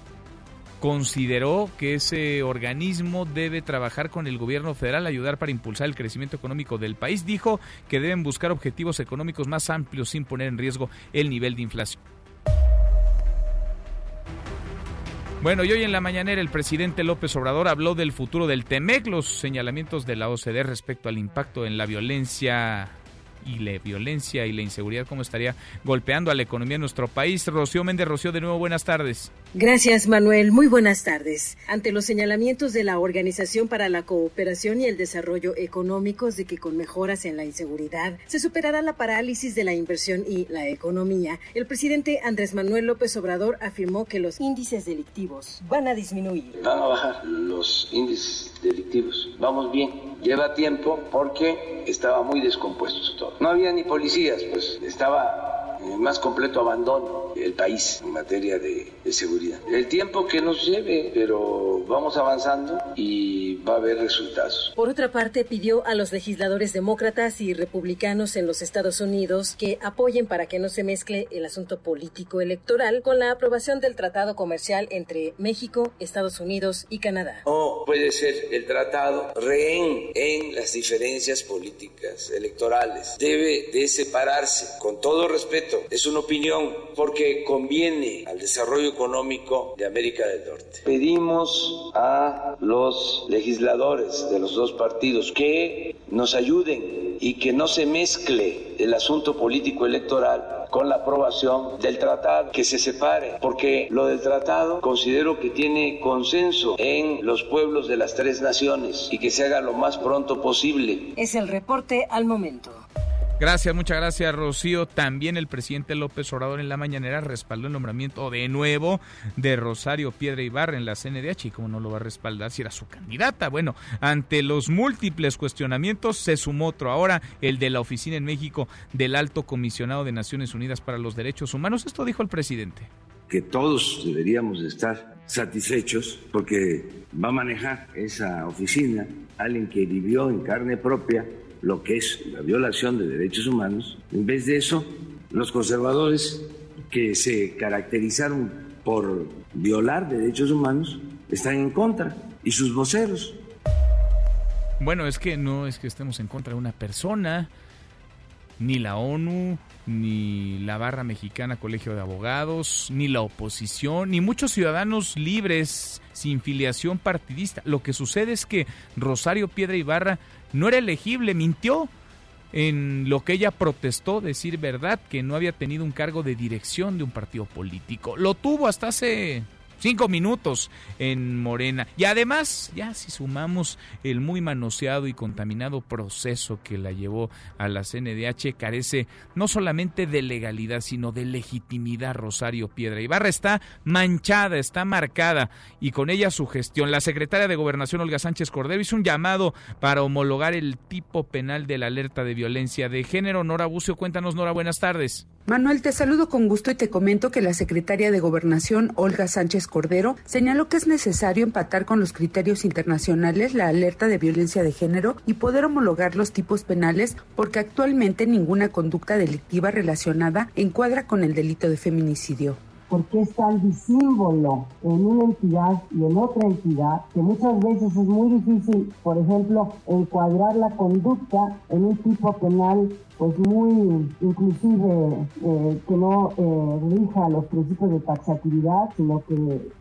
consideró 0.79 1.69
que 1.77 1.95
ese 1.95 2.41
organismo 2.43 3.25
debe 3.25 3.61
trabajar 3.61 4.09
con 4.09 4.27
el 4.27 4.37
gobierno 4.37 4.73
federal, 4.73 5.05
ayudar 5.05 5.37
para 5.37 5.51
impulsar 5.51 5.87
el 5.87 5.95
crecimiento 5.95 6.37
económico 6.37 6.77
del 6.77 6.95
país. 6.95 7.25
Dijo 7.25 7.59
que 7.89 7.99
deben 7.99 8.23
buscar 8.23 8.51
objetivos 8.51 9.01
económicos 9.01 9.47
más 9.47 9.69
amplios 9.69 10.09
sin 10.09 10.23
poner 10.23 10.47
en 10.47 10.57
riesgo 10.57 10.89
el 11.11 11.29
nivel 11.29 11.55
de 11.55 11.63
inflación. 11.63 12.01
Bueno, 15.41 15.63
y 15.63 15.71
hoy 15.71 15.83
en 15.83 15.93
la 15.93 16.01
mañanera 16.01 16.41
el 16.41 16.49
presidente 16.49 17.05
López 17.05 17.33
Obrador 17.37 17.69
habló 17.69 17.95
del 17.95 18.11
futuro 18.11 18.45
del 18.45 18.65
TEMEC, 18.65 19.07
los 19.07 19.25
señalamientos 19.25 20.05
de 20.05 20.17
la 20.17 20.27
OCDE 20.27 20.63
respecto 20.63 21.07
al 21.07 21.17
impacto 21.17 21.65
en 21.65 21.77
la 21.77 21.85
violencia 21.85 22.89
y 23.45 23.59
la 23.59 23.77
violencia 23.79 24.45
y 24.45 24.53
la 24.53 24.61
inseguridad, 24.61 25.07
cómo 25.07 25.21
estaría 25.21 25.55
golpeando 25.83 26.31
a 26.31 26.35
la 26.35 26.43
economía 26.43 26.75
de 26.75 26.79
nuestro 26.79 27.07
país. 27.07 27.45
Rocío 27.47 27.83
Méndez, 27.83 28.07
Rocío, 28.07 28.31
de 28.31 28.41
nuevo, 28.41 28.57
buenas 28.57 28.83
tardes. 28.83 29.31
Gracias, 29.53 30.07
Manuel. 30.07 30.51
Muy 30.51 30.67
buenas 30.67 31.03
tardes. 31.03 31.57
Ante 31.67 31.91
los 31.91 32.05
señalamientos 32.05 32.73
de 32.73 32.83
la 32.83 32.99
Organización 32.99 33.67
para 33.67 33.89
la 33.89 34.03
Cooperación 34.03 34.81
y 34.81 34.85
el 34.85 34.97
Desarrollo 34.97 35.53
Económicos 35.57 36.35
de 36.35 36.45
que 36.45 36.57
con 36.57 36.77
mejoras 36.77 37.25
en 37.25 37.37
la 37.37 37.45
inseguridad 37.45 38.17
se 38.27 38.39
superará 38.39 38.81
la 38.81 38.93
parálisis 38.93 39.55
de 39.55 39.63
la 39.63 39.73
inversión 39.73 40.23
y 40.27 40.45
la 40.49 40.67
economía, 40.67 41.39
el 41.53 41.65
presidente 41.65 42.19
Andrés 42.23 42.53
Manuel 42.53 42.85
López 42.85 43.15
Obrador 43.17 43.57
afirmó 43.61 44.05
que 44.05 44.19
los 44.19 44.39
índices 44.39 44.85
delictivos 44.85 45.61
van 45.67 45.87
a 45.87 45.95
disminuir. 45.95 46.59
Van 46.63 46.79
a 46.79 46.85
bajar 46.87 47.25
los 47.25 47.89
índices 47.91 48.53
delictivos. 48.61 49.29
Vamos 49.39 49.71
bien. 49.71 50.08
Lleva 50.21 50.53
tiempo 50.53 50.99
porque 51.11 51.83
estaba 51.87 52.21
muy 52.23 52.41
descompuesto 52.41 53.15
todo. 53.17 53.33
No 53.39 53.49
había 53.49 53.71
ni 53.71 53.83
policías, 53.83 54.43
pues 54.51 54.79
estaba 54.83 55.77
en 55.81 56.01
más 56.01 56.19
completo 56.19 56.59
abandono 56.59 57.28
el 57.43 57.53
país 57.53 58.01
en 58.03 58.11
materia 58.11 58.59
de, 58.59 58.91
de, 59.03 59.13
seguridad. 59.13 59.59
El 59.71 59.87
tiempo 59.87 60.27
que 60.27 60.41
nos 60.41 60.65
lleve, 60.65 61.11
pero 61.13 61.83
vamos 61.87 62.17
avanzando 62.17 62.77
y 62.95 63.55
va 63.57 63.73
a 63.73 63.77
haber 63.77 63.97
resultados. 63.97 64.73
Por 64.75 64.89
otra 64.89 65.11
parte, 65.11 65.43
pidió 65.43 65.85
a 65.85 65.95
los 65.95 66.11
legisladores 66.11 66.73
demócratas 66.73 67.41
y 67.41 67.53
republicanos 67.53 68.35
en 68.35 68.47
los 68.47 68.61
Estados 68.61 69.01
Unidos 69.01 69.55
que 69.57 69.79
apoyen 69.81 70.27
para 70.27 70.47
que 70.47 70.59
no 70.59 70.69
se 70.69 70.83
mezcle 70.83 71.27
el 71.31 71.45
asunto 71.45 71.79
político 71.79 72.41
electoral 72.41 73.01
con 73.01 73.19
la 73.19 73.31
aprobación 73.31 73.79
del 73.79 73.95
tratado 73.95 74.35
comercial 74.35 74.87
entre 74.91 75.33
México, 75.37 75.91
Estados 75.99 76.39
Unidos 76.39 76.85
y 76.89 76.99
Canadá. 76.99 77.41
No 77.45 77.83
puede 77.85 78.11
ser 78.11 78.47
el 78.51 78.65
tratado 78.65 79.33
rehén 79.35 80.11
en 80.15 80.55
las 80.55 80.73
diferencias 80.73 81.43
políticas 81.43 82.29
electorales. 82.29 83.15
Debe 83.19 83.69
de 83.71 83.87
separarse 83.87 84.77
con 84.79 85.01
todo 85.01 85.27
respeto. 85.27 85.83
Es 85.89 86.05
una 86.05 86.19
opinión 86.19 86.75
porque 86.95 87.28
conviene 87.45 88.23
al 88.27 88.39
desarrollo 88.39 88.89
económico 88.89 89.73
de 89.77 89.85
América 89.85 90.27
del 90.27 90.45
Norte. 90.45 90.81
Pedimos 90.83 91.91
a 91.95 92.55
los 92.59 93.25
legisladores 93.29 94.29
de 94.29 94.39
los 94.39 94.55
dos 94.55 94.73
partidos 94.73 95.31
que 95.31 95.95
nos 96.09 96.35
ayuden 96.35 97.17
y 97.19 97.35
que 97.35 97.53
no 97.53 97.67
se 97.67 97.85
mezcle 97.85 98.75
el 98.77 98.93
asunto 98.93 99.35
político 99.35 99.85
electoral 99.85 100.59
con 100.69 100.87
la 100.87 100.97
aprobación 100.97 101.79
del 101.79 101.97
tratado, 101.97 102.51
que 102.51 102.63
se 102.63 102.77
separe, 102.77 103.37
porque 103.41 103.87
lo 103.89 104.05
del 104.05 104.21
tratado 104.21 104.81
considero 104.81 105.39
que 105.39 105.49
tiene 105.49 105.99
consenso 105.99 106.75
en 106.77 107.25
los 107.25 107.43
pueblos 107.43 107.87
de 107.87 107.97
las 107.97 108.15
tres 108.15 108.41
naciones 108.41 109.09
y 109.11 109.17
que 109.17 109.31
se 109.31 109.45
haga 109.45 109.61
lo 109.61 109.73
más 109.73 109.97
pronto 109.97 110.41
posible. 110.41 111.13
Es 111.15 111.35
el 111.35 111.47
reporte 111.47 112.07
al 112.09 112.25
momento. 112.25 112.71
Gracias, 113.39 113.73
muchas 113.73 113.95
gracias, 113.95 114.35
Rocío. 114.35 114.85
También 114.85 115.37
el 115.37 115.47
presidente 115.47 115.95
López 115.95 116.33
Obrador 116.33 116.59
en 116.59 116.67
la 116.67 116.75
mañanera 116.75 117.21
respaldó 117.21 117.67
el 117.67 117.73
nombramiento 117.73 118.29
de 118.29 118.49
nuevo 118.49 118.99
de 119.37 119.55
Rosario 119.55 120.11
Piedra 120.11 120.41
Ibarra 120.41 120.75
en 120.75 120.83
la 120.83 120.95
CNDH. 120.95 121.45
¿Y 121.45 121.51
cómo 121.51 121.69
no 121.69 121.79
lo 121.79 121.89
va 121.89 121.97
a 121.97 122.01
respaldar 122.01 122.51
si 122.51 122.63
era 122.63 122.71
su 122.71 122.89
candidata? 122.89 123.47
Bueno, 123.47 123.75
ante 124.01 124.43
los 124.43 124.69
múltiples 124.69 125.37
cuestionamientos 125.37 126.17
se 126.17 126.35
sumó 126.35 126.67
otro 126.67 126.91
ahora, 126.91 127.21
el 127.39 127.59
de 127.59 127.69
la 127.69 127.79
oficina 127.79 128.17
en 128.17 128.25
México 128.25 128.67
del 128.91 129.15
Alto 129.15 129.43
Comisionado 129.43 130.03
de 130.03 130.11
Naciones 130.11 130.53
Unidas 130.53 130.81
para 130.81 130.97
los 130.97 131.15
Derechos 131.15 131.53
Humanos. 131.53 131.85
Esto 131.85 132.03
dijo 132.03 132.21
el 132.21 132.27
presidente. 132.27 132.81
Que 133.29 133.41
todos 133.41 134.03
deberíamos 134.05 134.61
estar 134.61 135.15
satisfechos 135.27 136.19
porque 136.33 137.05
va 137.15 137.29
a 137.29 137.31
manejar 137.31 137.87
esa 137.95 138.45
oficina 138.45 139.07
alguien 139.37 139.69
que 139.69 139.85
vivió 139.85 140.29
en 140.29 140.41
carne 140.41 140.75
propia 140.75 141.25
lo 141.61 141.83
que 141.83 141.97
es 141.97 142.25
la 142.31 142.41
violación 142.41 142.97
de 142.97 143.07
derechos 143.07 143.47
humanos. 143.47 143.97
En 144.11 144.25
vez 144.25 144.45
de 144.45 144.57
eso, 144.57 144.85
los 145.31 145.51
conservadores 145.51 146.41
que 146.89 147.15
se 147.15 147.55
caracterizaron 147.55 148.51
por 148.83 149.27
violar 149.53 150.09
derechos 150.09 150.51
humanos 150.51 150.99
están 151.29 151.55
en 151.55 151.69
contra 151.69 152.15
y 152.43 152.51
sus 152.51 152.73
voceros. 152.73 153.35
Bueno, 154.79 155.07
es 155.07 155.19
que 155.19 155.37
no 155.37 155.67
es 155.67 155.77
que 155.77 155.87
estemos 155.87 156.19
en 156.19 156.27
contra 156.27 156.53
de 156.53 156.59
una 156.59 156.71
persona, 156.71 157.49
ni 158.59 158.79
la 158.79 158.95
ONU, 158.95 159.57
ni 159.85 160.59
la 160.59 160.77
barra 160.77 161.03
mexicana 161.03 161.55
Colegio 161.55 161.95
de 161.95 162.01
Abogados, 162.01 162.89
ni 162.91 163.07
la 163.07 163.21
oposición, 163.21 164.11
ni 164.11 164.21
muchos 164.21 164.51
ciudadanos 164.51 165.17
libres 165.17 166.01
sin 166.13 166.41
filiación 166.41 166.97
partidista. 166.97 167.61
Lo 167.65 167.81
que 167.81 167.93
sucede 167.93 168.33
es 168.33 168.45
que 168.45 168.67
Rosario 168.95 169.47
Piedra 169.47 169.75
Ibarra 169.75 170.19
no 170.53 170.67
era 170.67 170.77
elegible, 170.77 171.33
mintió 171.33 171.89
en 172.51 173.05
lo 173.07 173.23
que 173.23 173.33
ella 173.33 173.51
protestó, 173.51 174.21
decir 174.21 174.57
verdad, 174.57 174.99
que 175.09 175.23
no 175.23 175.35
había 175.35 175.51
tenido 175.51 175.83
un 175.83 175.91
cargo 175.91 176.23
de 176.23 176.35
dirección 176.35 176.97
de 176.97 177.03
un 177.03 177.11
partido 177.11 177.45
político. 177.45 178.17
Lo 178.17 178.33
tuvo 178.33 178.67
hasta 178.67 178.87
hace 178.87 179.43
cinco 179.79 180.07
minutos 180.07 180.69
en 180.99 181.41
Morena. 181.41 181.87
Y 181.97 182.05
además, 182.05 182.71
ya 182.75 182.93
si 182.93 183.11
sumamos 183.11 183.79
el 184.03 184.21
muy 184.21 184.41
manoseado 184.41 185.07
y 185.07 185.13
contaminado 185.13 185.81
proceso 185.81 186.59
que 186.63 186.77
la 186.77 186.91
llevó 186.91 187.29
a 187.57 187.67
la 187.67 187.83
CNDH, 187.83 188.55
carece 188.57 189.07
no 189.35 189.47
solamente 189.47 190.05
de 190.05 190.21
legalidad, 190.21 190.81
sino 190.81 191.11
de 191.11 191.25
legitimidad 191.25 192.15
Rosario 192.15 192.67
Piedra. 192.67 193.01
Ibarra 193.01 193.29
está 193.29 193.61
manchada, 193.83 194.57
está 194.57 194.85
marcada 194.85 195.49
y 195.79 195.91
con 195.91 196.09
ella 196.09 196.31
su 196.31 196.45
gestión. 196.47 196.91
La 196.91 197.01
secretaria 197.01 197.47
de 197.47 197.55
Gobernación, 197.55 198.01
Olga 198.01 198.19
Sánchez 198.19 198.51
Cordero, 198.51 198.81
hizo 198.81 198.95
un 198.95 199.03
llamado 199.03 199.53
para 199.79 200.03
homologar 200.03 200.53
el 200.53 200.77
tipo 200.77 201.23
penal 201.23 201.67
de 201.67 201.77
la 201.77 201.87
alerta 201.87 202.23
de 202.23 202.33
violencia 202.33 202.89
de 202.89 203.03
género. 203.03 203.43
Nora 203.43 203.65
Bucio, 203.65 203.95
cuéntanos, 203.95 204.35
Nora, 204.35 204.51
buenas 204.51 204.79
tardes. 204.79 205.27
Manuel, 205.45 205.81
te 205.81 205.91
saludo 205.91 206.29
con 206.29 206.47
gusto 206.47 206.69
y 206.69 206.75
te 206.75 206.91
comento 206.91 207.31
que 207.31 207.41
la 207.41 207.53
secretaria 207.53 208.11
de 208.11 208.19
Gobernación, 208.19 208.91
Olga 208.95 209.27
Sánchez 209.27 209.65
Cordero, 209.69 210.15
señaló 210.25 210.67
que 210.67 210.77
es 210.77 210.87
necesario 210.87 211.43
empatar 211.43 211.85
con 211.85 211.99
los 211.99 212.13
criterios 212.13 212.65
internacionales 212.65 213.53
la 213.53 213.67
alerta 213.67 214.07
de 214.07 214.17
violencia 214.17 214.63
de 214.63 214.71
género 214.71 215.15
y 215.25 215.35
poder 215.35 215.65
homologar 215.65 216.15
los 216.15 216.31
tipos 216.31 216.63
penales 216.63 217.15
porque 217.35 217.59
actualmente 217.59 218.27
ninguna 218.27 218.69
conducta 218.69 219.17
delictiva 219.17 219.71
relacionada 219.71 220.49
encuadra 220.55 221.07
con 221.07 221.23
el 221.23 221.33
delito 221.33 221.69
de 221.69 221.77
feminicidio. 221.77 222.55
Porque 222.89 223.21
es 223.21 223.35
tan 223.35 223.61
disímbolo 223.61 224.65
en 224.81 225.05
una 225.05 225.25
entidad 225.25 225.83
y 225.91 226.03
en 226.03 226.17
otra 226.17 226.47
entidad 226.47 227.01
que 227.13 227.21
muchas 227.21 227.59
veces 227.59 227.91
es 227.91 228.07
muy 228.07 228.39
difícil, 228.39 228.91
por 229.03 229.17
ejemplo, 229.17 229.73
encuadrar 229.85 230.55
la 230.55 230.71
conducta 230.71 231.55
en 231.69 231.85
un 231.85 231.97
tipo 231.97 232.33
penal 232.33 232.89
pues 233.19 233.37
muy 233.37 234.09
inclusive 234.21 235.27
eh, 235.43 235.81
que 235.85 235.95
no 235.97 236.31
eh, 236.37 236.95
rija 236.95 237.27
los 237.27 237.45
principios 237.45 237.91
de 237.91 237.99
taxatividad, 237.99 238.89
sino 238.95 239.21
que 239.25 239.35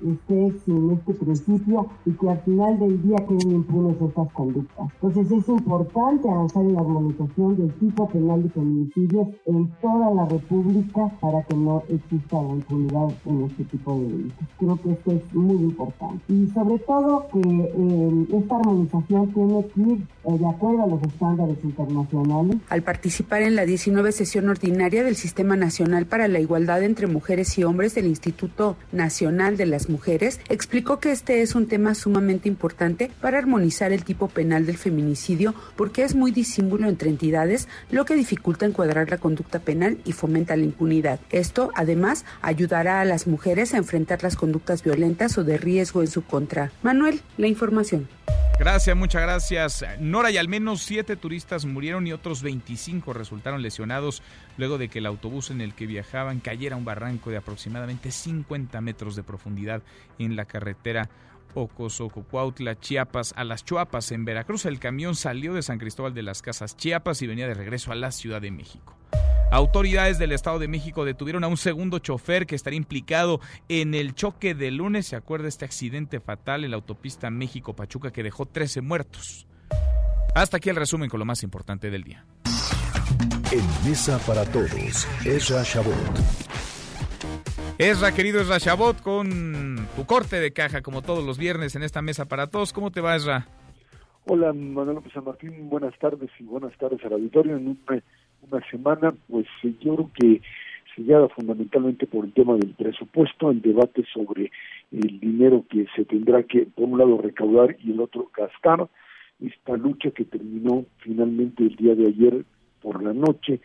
esté 0.05 0.59
sin 0.65 0.91
este 0.91 1.15
principio 1.15 1.87
y 2.05 2.11
que 2.13 2.29
al 2.29 2.41
final 2.41 2.81
del 2.81 3.01
día 3.01 3.17
queden 3.29 3.53
impunes 3.53 3.97
estas 4.03 4.33
conductas. 4.33 4.89
Entonces 5.01 5.31
es 5.31 5.49
importante 5.49 6.29
avanzar 6.29 6.65
en 6.65 6.75
la 6.75 6.81
armonización 6.81 7.57
del 7.57 7.73
tipo 7.75 8.09
penal 8.09 8.43
de 8.43 8.49
feminicidios 8.49 9.29
en 9.47 9.71
toda 9.81 10.11
la 10.11 10.25
República 10.25 11.09
para 11.21 11.41
que 11.45 11.55
no 11.55 11.85
exista 11.89 12.43
la 12.43 12.55
impunidad 12.55 13.09
en 13.25 13.45
este 13.45 13.65
tipo 13.67 13.95
de 13.95 14.09
delitos. 14.09 14.49
Creo 14.59 14.77
que 14.83 14.91
esto 14.91 15.13
es 15.13 15.35
muy 15.35 15.63
importante. 15.63 16.25
Y 16.29 16.49
sobre 16.49 16.81
todo 16.81 17.27
que 17.33 17.41
eh, 17.41 18.27
esta 18.33 18.57
armonización 18.57 19.33
tiene 19.33 19.65
que 19.67 19.81
ir 19.81 20.07
de 20.25 20.47
acuerdo 20.47 20.83
a 20.83 20.87
los 20.89 21.03
estándares 21.05 21.57
internacionales. 21.63 22.57
Al 22.69 22.83
participar 22.83 23.28
en 23.37 23.55
la 23.55 23.67
19 23.67 24.11
sesión 24.13 24.49
ordinaria 24.49 25.05
del 25.05 25.15
Sistema 25.15 25.55
Nacional 25.55 26.07
para 26.07 26.29
la 26.29 26.41
Igualdad 26.41 26.83
entre 26.83 27.07
Mujeres 27.07 27.59
y 27.59 27.65
Hombres 27.65 27.95
del 27.95 28.07
Instituto 28.07 28.77
Nacional 28.91 29.57
de 29.57 29.67
las 29.67 29.89
Mujeres, 29.91 30.41
explicó 30.49 30.99
que 30.99 31.13
este 31.13 31.43
es 31.43 31.55
un 31.55 31.69
tema 31.69 31.95
sumamente 31.95 32.49
importante 32.49 33.11
para 33.21 33.39
armonizar 33.39 33.93
el 33.93 34.05
tipo 34.05 34.29
penal 34.29 34.65
del 34.65 34.79
feminicidio 34.79 35.55
porque 35.77 36.03
es 36.03 36.15
muy 36.15 36.33
disímbulo 36.33 36.89
entre 36.89 37.11
entidades, 37.11 37.69
lo 37.91 38.05
que 38.05 38.15
dificulta 38.15 38.67
encuadrar 38.67 39.11
la 39.11 39.19
conducta 39.19 39.59
penal 39.59 39.99
y 40.05 40.13
fomenta 40.13 40.57
la 40.57 40.65
impunidad. 40.65 41.21
Esto, 41.31 41.71
además, 41.75 42.25
ayudará 42.41 43.01
a 43.01 43.05
las 43.05 43.27
mujeres 43.27 43.75
a 43.75 43.77
enfrentar 43.77 44.23
las 44.23 44.37
conductas 44.37 44.83
violentas 44.83 45.37
o 45.39 45.45
de 45.45 45.59
riesgo 45.59 46.01
en 46.01 46.09
su 46.09 46.25
contra. 46.25 46.73
Manuel, 46.83 47.21
la 47.37 47.47
información. 47.47 48.09
Gracias, 48.59 48.97
muchas 48.97 49.23
gracias. 49.23 49.85
Nora, 50.01 50.33
y 50.33 50.37
al 50.37 50.49
menos 50.49 50.83
siete 50.83 51.15
turistas 51.15 51.65
murieron 51.65 52.09
y 52.09 52.13
otros 52.13 52.43
25 52.43 53.13
resultaron 53.19 53.63
lesionados 53.63 54.23
luego 54.57 54.79
de 54.79 54.89
que 54.89 55.01
el 55.01 55.07
autobús 55.07 55.51
en 55.51 55.61
el 55.61 55.75
que 55.75 55.87
viajaban 55.87 56.41
cayera 56.41 56.77
a 56.77 56.79
un 56.79 56.85
barranco 56.85 57.31
de 57.31 57.37
aproximadamente 57.37 58.11
50 58.11 58.81
metros 58.81 59.17
de 59.17 59.23
profundidad 59.23 59.83
en 60.19 60.37
la 60.37 60.47
carretera 60.47 61.11
Ocosococuautla, 61.55 62.79
Chiapas, 62.79 63.35
a 63.37 63.45
las 63.45 63.65
Chuapas, 63.65 64.13
en 64.13 64.25
Veracruz. 64.25 64.67
El 64.67 64.79
camión 64.79 65.15
salió 65.15 65.55
de 65.55 65.63
San 65.63 65.79
Cristóbal 65.79 66.15
de 66.15 66.23
las 66.23 66.43
Casas, 66.43 66.77
Chiapas, 66.77 67.23
y 67.23 67.27
venía 67.27 67.49
de 67.49 67.55
regreso 67.55 67.93
a 67.93 67.95
la 67.95 68.13
Ciudad 68.13 68.41
de 68.41 68.51
México. 68.51 68.97
Autoridades 69.51 70.19
del 70.19 70.33
Estado 70.33 70.59
de 70.59 70.69
México 70.69 71.07
detuvieron 71.07 71.43
a 71.43 71.49
un 71.49 71.57
segundo 71.57 72.01
chofer 72.01 72.47
que 72.47 72.55
estaría 72.55 72.77
implicado 72.77 73.41
en 73.69 73.95
el 73.95 74.15
choque 74.15 74.55
de 74.55 74.71
lunes. 74.71 75.07
¿Se 75.07 75.17
acuerda 75.17 75.49
este 75.49 75.65
accidente 75.65 76.21
fatal 76.21 76.65
en 76.65 76.71
la 76.71 76.77
autopista 76.77 77.31
México-Pachuca 77.31 78.13
que 78.13 78.23
dejó 78.23 78.45
13 78.45 78.83
muertos? 78.83 79.47
Hasta 80.35 80.59
aquí 80.59 80.69
el 80.69 80.77
resumen 80.77 81.09
con 81.09 81.19
lo 81.19 81.25
más 81.25 81.43
importante 81.43 81.91
del 81.91 82.05
día. 82.05 82.27
En 83.51 83.89
Mesa 83.89 84.19
para 84.27 84.45
Todos, 84.45 85.07
Ezra 85.25 85.63
Shabot. 85.63 85.95
Ezra, 87.79 88.13
querido 88.13 88.41
Ezra 88.41 88.59
Shabot, 88.59 89.01
con 89.03 89.87
tu 89.97 90.05
corte 90.05 90.41
de 90.41 90.53
caja, 90.53 90.83
como 90.83 91.03
todos 91.03 91.25
los 91.25 91.39
viernes 91.39 91.75
en 91.77 91.83
esta 91.83 92.03
Mesa 92.03 92.27
para 92.27 92.49
Todos. 92.49 92.73
¿Cómo 92.73 92.91
te 92.91 93.01
va, 93.01 93.17
Ezra? 93.17 93.47
Hola, 94.27 94.53
Manuel 94.53 94.97
López 94.97 95.13
San 95.13 95.25
Martín. 95.25 95.71
Buenas 95.71 95.99
tardes 95.99 96.31
y 96.39 96.43
buenas 96.45 96.77
tardes 96.77 97.05
al 97.05 97.15
auditorio. 97.15 97.57
En 97.57 97.69
una, 97.69 98.03
una 98.51 98.71
semana, 98.71 99.15
pues 99.29 99.47
yo 99.63 99.95
creo 99.95 100.11
que 100.15 100.43
sellada 100.95 101.29
fundamentalmente 101.29 102.07
por 102.07 102.25
el 102.25 102.33
tema 102.33 102.57
del 102.57 102.75
presupuesto, 102.75 103.51
el 103.51 103.63
debate 103.63 104.05
sobre 104.13 104.51
el 104.93 105.21
dinero 105.21 105.65
que 105.71 105.87
se 105.97 106.05
tendrá 106.05 106.43
que, 106.43 106.67
por 106.67 106.85
un 106.85 106.99
lado, 106.99 107.19
recaudar 107.23 107.77
y 107.83 107.93
el 107.93 108.01
otro 108.01 108.31
gastar. 108.37 108.89
Esta 109.41 109.77
lucha 109.77 110.11
que 110.11 110.25
terminó 110.25 110.85
finalmente 110.99 111.63
el 111.63 111.77
día 111.77 111.95
de 111.95 112.09
ayer 112.09 112.45
por 112.81 113.03
la 113.03 113.13
noche, 113.13 113.61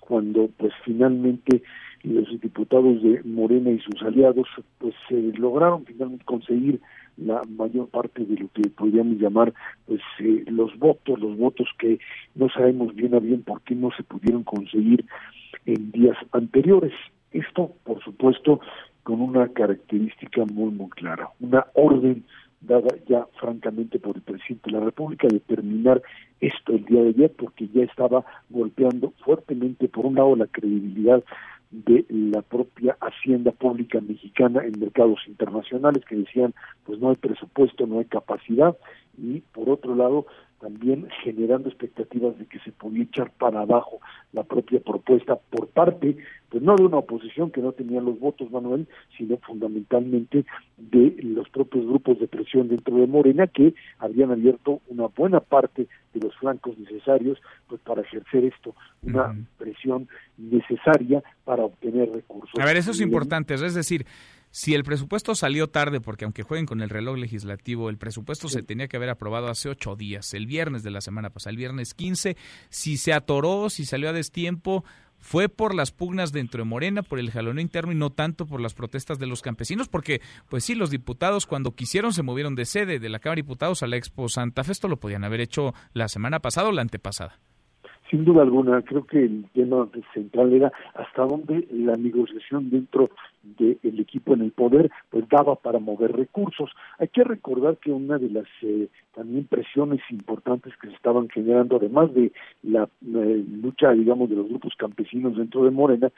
cuando 0.00 0.48
pues 0.56 0.72
finalmente 0.84 1.62
los 2.02 2.28
diputados 2.40 3.02
de 3.02 3.22
Morena 3.22 3.70
y 3.70 3.78
sus 3.78 4.02
aliados 4.02 4.48
pues 4.78 4.94
se 5.08 5.14
lograron 5.38 5.84
finalmente 5.84 6.24
conseguir 6.24 6.80
la 7.16 7.42
mayor 7.48 7.88
parte 7.88 8.24
de 8.24 8.36
lo 8.36 8.48
que 8.48 8.68
podríamos 8.70 9.18
llamar 9.18 9.52
pues 9.86 10.00
eh, 10.18 10.44
los 10.48 10.76
votos, 10.78 11.20
los 11.20 11.36
votos 11.36 11.68
que 11.78 11.98
no 12.34 12.48
sabemos 12.48 12.94
bien 12.94 13.14
a 13.14 13.20
bien 13.20 13.42
por 13.42 13.62
qué 13.62 13.74
no 13.74 13.90
se 13.96 14.02
pudieron 14.02 14.42
conseguir 14.42 15.04
en 15.66 15.92
días 15.92 16.16
anteriores. 16.32 16.92
Esto, 17.30 17.72
por 17.84 18.02
supuesto, 18.02 18.60
con 19.04 19.20
una 19.20 19.48
característica 19.48 20.44
muy, 20.44 20.70
muy 20.70 20.90
clara, 20.90 21.30
una 21.40 21.66
orden 21.74 22.24
dada 22.62 22.94
ya 23.08 23.26
francamente 23.40 23.98
por 23.98 24.16
el 24.16 24.22
presidente 24.22 24.70
de 24.70 24.78
la 24.78 24.84
República 24.84 25.28
de 25.28 25.40
terminar 25.40 26.02
esto 26.40 26.72
el 26.72 26.84
día 26.84 27.02
de 27.02 27.08
ayer 27.10 27.32
porque 27.36 27.68
ya 27.68 27.82
estaba 27.82 28.24
golpeando 28.50 29.12
fuertemente 29.24 29.88
por 29.88 30.06
un 30.06 30.14
lado 30.14 30.36
la 30.36 30.46
credibilidad 30.46 31.22
de 31.70 32.04
la 32.08 32.42
propia 32.42 32.96
hacienda 33.00 33.50
pública 33.50 34.00
mexicana 34.00 34.62
en 34.64 34.78
mercados 34.78 35.20
internacionales 35.26 36.04
que 36.04 36.16
decían 36.16 36.54
pues 36.84 36.98
no 37.00 37.10
hay 37.10 37.16
presupuesto, 37.16 37.86
no 37.86 37.98
hay 37.98 38.04
capacidad 38.04 38.76
y 39.16 39.40
por 39.52 39.68
otro 39.70 39.94
lado 39.94 40.26
también 40.62 41.08
generando 41.24 41.68
expectativas 41.68 42.38
de 42.38 42.46
que 42.46 42.60
se 42.60 42.70
podía 42.70 43.02
echar 43.02 43.32
para 43.32 43.62
abajo 43.62 43.98
la 44.32 44.44
propia 44.44 44.78
propuesta 44.78 45.34
por 45.34 45.66
parte, 45.66 46.16
pues 46.50 46.62
no 46.62 46.76
de 46.76 46.84
una 46.84 46.98
oposición 46.98 47.50
que 47.50 47.60
no 47.60 47.72
tenía 47.72 48.00
los 48.00 48.20
votos, 48.20 48.48
Manuel, 48.52 48.86
sino 49.18 49.38
fundamentalmente 49.38 50.44
de 50.78 51.16
los 51.24 51.48
propios 51.48 51.84
grupos 51.84 52.20
de 52.20 52.28
presión 52.28 52.68
dentro 52.68 52.96
de 52.96 53.08
Morena 53.08 53.48
que 53.48 53.74
habían 53.98 54.30
abierto 54.30 54.80
una 54.88 55.08
buena 55.08 55.40
parte 55.40 55.88
de 56.14 56.20
los 56.20 56.34
flancos 56.36 56.78
necesarios 56.78 57.38
pues 57.66 57.80
para 57.80 58.02
ejercer 58.02 58.44
esto, 58.44 58.76
una 59.02 59.34
presión 59.58 60.08
necesaria 60.38 61.24
para 61.44 61.64
obtener 61.64 62.08
recursos. 62.12 62.54
A 62.60 62.64
ver, 62.64 62.76
eso 62.76 62.92
es 62.92 63.00
importante, 63.00 63.54
es 63.54 63.74
decir, 63.74 64.06
si 64.52 64.74
el 64.74 64.84
presupuesto 64.84 65.34
salió 65.34 65.68
tarde, 65.68 66.00
porque 66.02 66.24
aunque 66.24 66.42
jueguen 66.42 66.66
con 66.66 66.82
el 66.82 66.90
reloj 66.90 67.16
legislativo, 67.16 67.88
el 67.88 67.96
presupuesto 67.96 68.48
se 68.48 68.62
tenía 68.62 68.86
que 68.86 68.98
haber 68.98 69.08
aprobado 69.08 69.48
hace 69.48 69.70
ocho 69.70 69.96
días, 69.96 70.34
el 70.34 70.46
viernes 70.46 70.82
de 70.82 70.90
la 70.90 71.00
semana 71.00 71.30
pasada, 71.30 71.52
el 71.52 71.56
viernes 71.56 71.94
15, 71.94 72.36
si 72.68 72.98
se 72.98 73.14
atoró, 73.14 73.70
si 73.70 73.86
salió 73.86 74.10
a 74.10 74.12
destiempo, 74.12 74.84
fue 75.18 75.48
por 75.48 75.74
las 75.74 75.90
pugnas 75.90 76.32
dentro 76.32 76.58
de 76.58 76.68
Morena, 76.68 77.02
por 77.02 77.18
el 77.18 77.30
jaloneo 77.30 77.62
interno 77.62 77.92
y 77.92 77.94
no 77.94 78.10
tanto 78.10 78.44
por 78.44 78.60
las 78.60 78.74
protestas 78.74 79.18
de 79.18 79.26
los 79.26 79.40
campesinos, 79.40 79.88
porque 79.88 80.20
pues 80.50 80.64
sí, 80.64 80.74
los 80.74 80.90
diputados 80.90 81.46
cuando 81.46 81.74
quisieron 81.74 82.12
se 82.12 82.22
movieron 82.22 82.54
de 82.54 82.66
sede 82.66 82.98
de 82.98 83.08
la 83.08 83.20
Cámara 83.20 83.36
de 83.36 83.42
Diputados 83.42 83.82
a 83.82 83.86
la 83.86 83.96
Expo 83.96 84.28
Santa 84.28 84.64
Fe, 84.64 84.72
esto 84.72 84.86
lo 84.88 85.00
podían 85.00 85.24
haber 85.24 85.40
hecho 85.40 85.72
la 85.94 86.08
semana 86.08 86.40
pasada 86.40 86.68
o 86.68 86.72
la 86.72 86.82
antepasada 86.82 87.40
sin 88.12 88.26
duda 88.26 88.42
alguna, 88.42 88.82
creo 88.82 89.06
que 89.06 89.24
el 89.24 89.46
tema 89.54 89.88
central 90.12 90.52
era 90.52 90.70
hasta 90.92 91.24
dónde 91.24 91.66
la 91.70 91.96
negociación 91.96 92.68
dentro 92.68 93.08
del 93.42 93.98
equipo 93.98 94.34
en 94.34 94.42
el 94.42 94.52
poder 94.52 94.90
pues 95.08 95.26
daba 95.30 95.56
para 95.56 95.78
mover 95.78 96.12
recursos. 96.12 96.70
Hay 96.98 97.08
que 97.08 97.24
recordar 97.24 97.78
que 97.78 97.90
una 97.90 98.18
de 98.18 98.28
las 98.28 98.44
eh, 98.60 98.88
también 99.14 99.46
presiones 99.46 100.02
importantes 100.10 100.74
que 100.76 100.88
se 100.88 100.94
estaban 100.94 101.30
generando, 101.30 101.76
además 101.76 102.12
de 102.12 102.32
la 102.62 102.84
eh, 102.84 103.44
lucha, 103.62 103.92
digamos, 103.92 104.28
de 104.28 104.36
los 104.36 104.48
grupos 104.48 104.74
campesinos 104.76 105.34
dentro 105.38 105.64
de 105.64 105.70
Morena, 105.70 106.12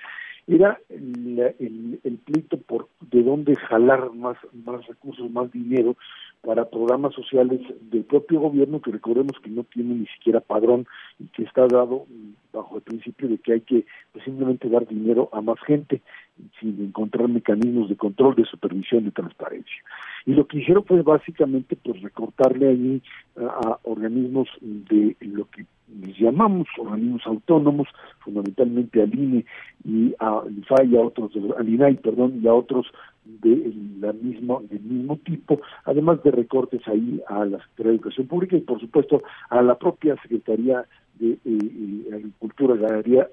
era 0.48 0.78
el, 0.88 1.38
el, 1.60 2.00
el, 2.02 2.18
pleito 2.18 2.58
por 2.58 2.88
de 3.00 3.22
dónde 3.22 3.54
jalar 3.54 4.12
más, 4.12 4.36
más 4.66 4.84
recursos, 4.88 5.30
más 5.30 5.50
dinero 5.52 5.96
para 6.44 6.68
programas 6.68 7.14
sociales 7.14 7.60
del 7.80 8.04
propio 8.04 8.40
gobierno, 8.40 8.80
que 8.80 8.92
recordemos 8.92 9.38
que 9.40 9.50
no 9.50 9.64
tiene 9.64 9.94
ni 9.94 10.06
siquiera 10.06 10.40
padrón 10.40 10.86
y 11.18 11.26
que 11.28 11.44
está 11.44 11.66
dado 11.66 12.06
bajo 12.52 12.76
el 12.76 12.82
principio 12.82 13.28
de 13.28 13.38
que 13.38 13.54
hay 13.54 13.60
que 13.62 13.84
pues, 14.12 14.24
simplemente 14.24 14.68
dar 14.68 14.86
dinero 14.86 15.28
a 15.32 15.40
más 15.40 15.58
gente 15.66 16.02
sin 16.60 16.80
encontrar 16.82 17.28
mecanismos 17.28 17.88
de 17.88 17.96
control, 17.96 18.34
de 18.34 18.44
supervisión, 18.44 19.04
de 19.04 19.10
transparencia. 19.10 19.82
Y 20.26 20.34
lo 20.34 20.46
que 20.46 20.58
hicieron 20.58 20.84
fue 20.84 21.02
básicamente 21.02 21.76
pues 21.76 22.00
recortarle 22.02 22.68
ahí 22.68 23.02
a, 23.36 23.78
organismos 23.82 24.48
de 24.60 25.16
lo 25.20 25.48
que 25.50 25.66
les 26.00 26.18
llamamos 26.18 26.66
organismos 26.78 27.22
autónomos, 27.26 27.88
fundamentalmente 28.20 29.02
al 29.02 29.14
INE 29.14 29.44
y 29.84 30.14
a 30.18 30.42
a 30.42 31.00
otros, 31.00 31.32
al 31.58 31.68
INAI, 31.68 31.96
perdón, 31.96 32.40
y 32.42 32.48
a 32.48 32.54
otros 32.54 32.86
de 33.24 33.72
la 34.00 34.12
misma, 34.12 34.58
del 34.68 34.80
mismo 34.80 35.16
tipo, 35.18 35.60
además 35.84 36.22
de 36.22 36.30
recortes 36.30 36.86
ahí 36.86 37.20
a 37.28 37.44
la 37.44 37.58
Secretaría 37.58 37.92
de 37.92 37.96
Educación 37.96 38.26
Pública 38.26 38.56
y 38.56 38.60
por 38.60 38.80
supuesto 38.80 39.22
a 39.50 39.62
la 39.62 39.78
propia 39.78 40.16
Secretaría 40.22 40.84
de 41.18 41.32
eh, 41.32 41.38
eh, 41.44 42.14
Agricultura, 42.14 42.76
Ganadería, 42.76 43.28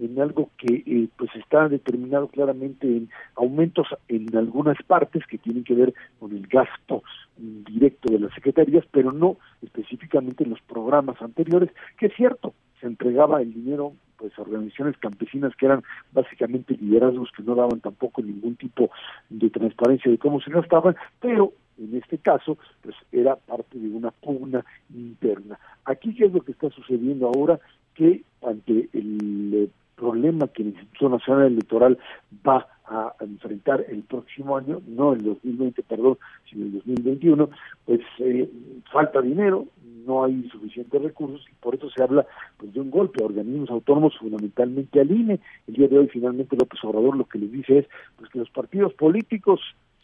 en 0.00 0.18
algo 0.20 0.50
que 0.56 0.82
eh, 0.86 1.08
pues 1.16 1.30
está 1.36 1.68
determinado 1.68 2.28
claramente 2.28 2.86
en 2.86 3.10
aumentos 3.36 3.86
en 4.08 4.34
algunas 4.36 4.78
partes 4.86 5.26
que 5.26 5.38
tienen 5.38 5.64
que 5.64 5.74
ver 5.74 5.94
con 6.18 6.32
el 6.32 6.46
gasto 6.46 7.02
directo 7.36 8.12
de 8.12 8.20
las 8.20 8.34
secretarías, 8.34 8.84
pero 8.90 9.12
no 9.12 9.36
específicamente 9.62 10.44
en 10.44 10.50
los 10.50 10.60
programas 10.62 11.20
anteriores, 11.22 11.70
que 11.98 12.06
es 12.06 12.14
cierto, 12.16 12.54
se 12.80 12.86
entregaba 12.86 13.42
el 13.42 13.52
dinero 13.52 13.92
pues 14.20 14.38
organizaciones 14.38 14.98
campesinas 14.98 15.56
que 15.56 15.64
eran 15.64 15.82
básicamente 16.12 16.76
liderazgos 16.78 17.30
que 17.34 17.42
no 17.42 17.54
daban 17.54 17.80
tampoco 17.80 18.20
ningún 18.20 18.54
tipo 18.56 18.90
de 19.30 19.48
transparencia 19.48 20.10
de 20.10 20.18
cómo 20.18 20.40
se 20.42 20.50
gastaban, 20.50 20.94
pero 21.20 21.54
en 21.78 21.96
este 21.96 22.18
caso 22.18 22.58
pues 22.82 22.94
era 23.10 23.34
parte 23.36 23.78
de 23.78 23.88
una 23.88 24.10
pugna 24.10 24.62
interna. 24.94 25.58
Aquí 25.86 26.14
qué 26.14 26.26
es 26.26 26.32
lo 26.32 26.42
que 26.42 26.52
está 26.52 26.68
sucediendo 26.68 27.28
ahora 27.28 27.58
que 27.94 28.22
ante 28.42 28.90
el 28.92 29.50
eh, 29.54 29.68
problema 29.96 30.48
que 30.48 30.62
el 30.62 30.68
Instituto 30.68 31.08
Nacional 31.08 31.46
Electoral 31.46 31.98
va 32.46 32.66
a 32.90 33.14
enfrentar 33.20 33.86
el 33.88 34.02
próximo 34.02 34.56
año, 34.56 34.82
no 34.86 35.12
el 35.12 35.22
2020, 35.22 35.82
perdón, 35.84 36.18
sino 36.50 36.66
el 36.66 36.72
2021, 36.72 37.48
pues 37.86 38.00
eh, 38.18 38.50
falta 38.92 39.22
dinero, 39.22 39.66
no 40.06 40.24
hay 40.24 40.48
suficientes 40.50 41.00
recursos 41.00 41.46
y 41.48 41.54
por 41.62 41.76
eso 41.76 41.88
se 41.90 42.02
habla 42.02 42.26
pues 42.58 42.74
de 42.74 42.80
un 42.80 42.90
golpe 42.90 43.22
a 43.22 43.26
organismos 43.26 43.70
autónomos, 43.70 44.18
fundamentalmente 44.18 45.00
al 45.00 45.10
INE. 45.10 45.38
El 45.68 45.74
día 45.74 45.86
de 45.86 45.98
hoy 45.98 46.08
finalmente 46.08 46.56
López 46.56 46.80
Obrador 46.82 47.16
lo 47.16 47.26
que 47.26 47.38
les 47.38 47.52
dice 47.52 47.78
es 47.78 47.86
pues 48.18 48.28
que 48.30 48.40
los 48.40 48.50
partidos 48.50 48.92
políticos 48.94 49.60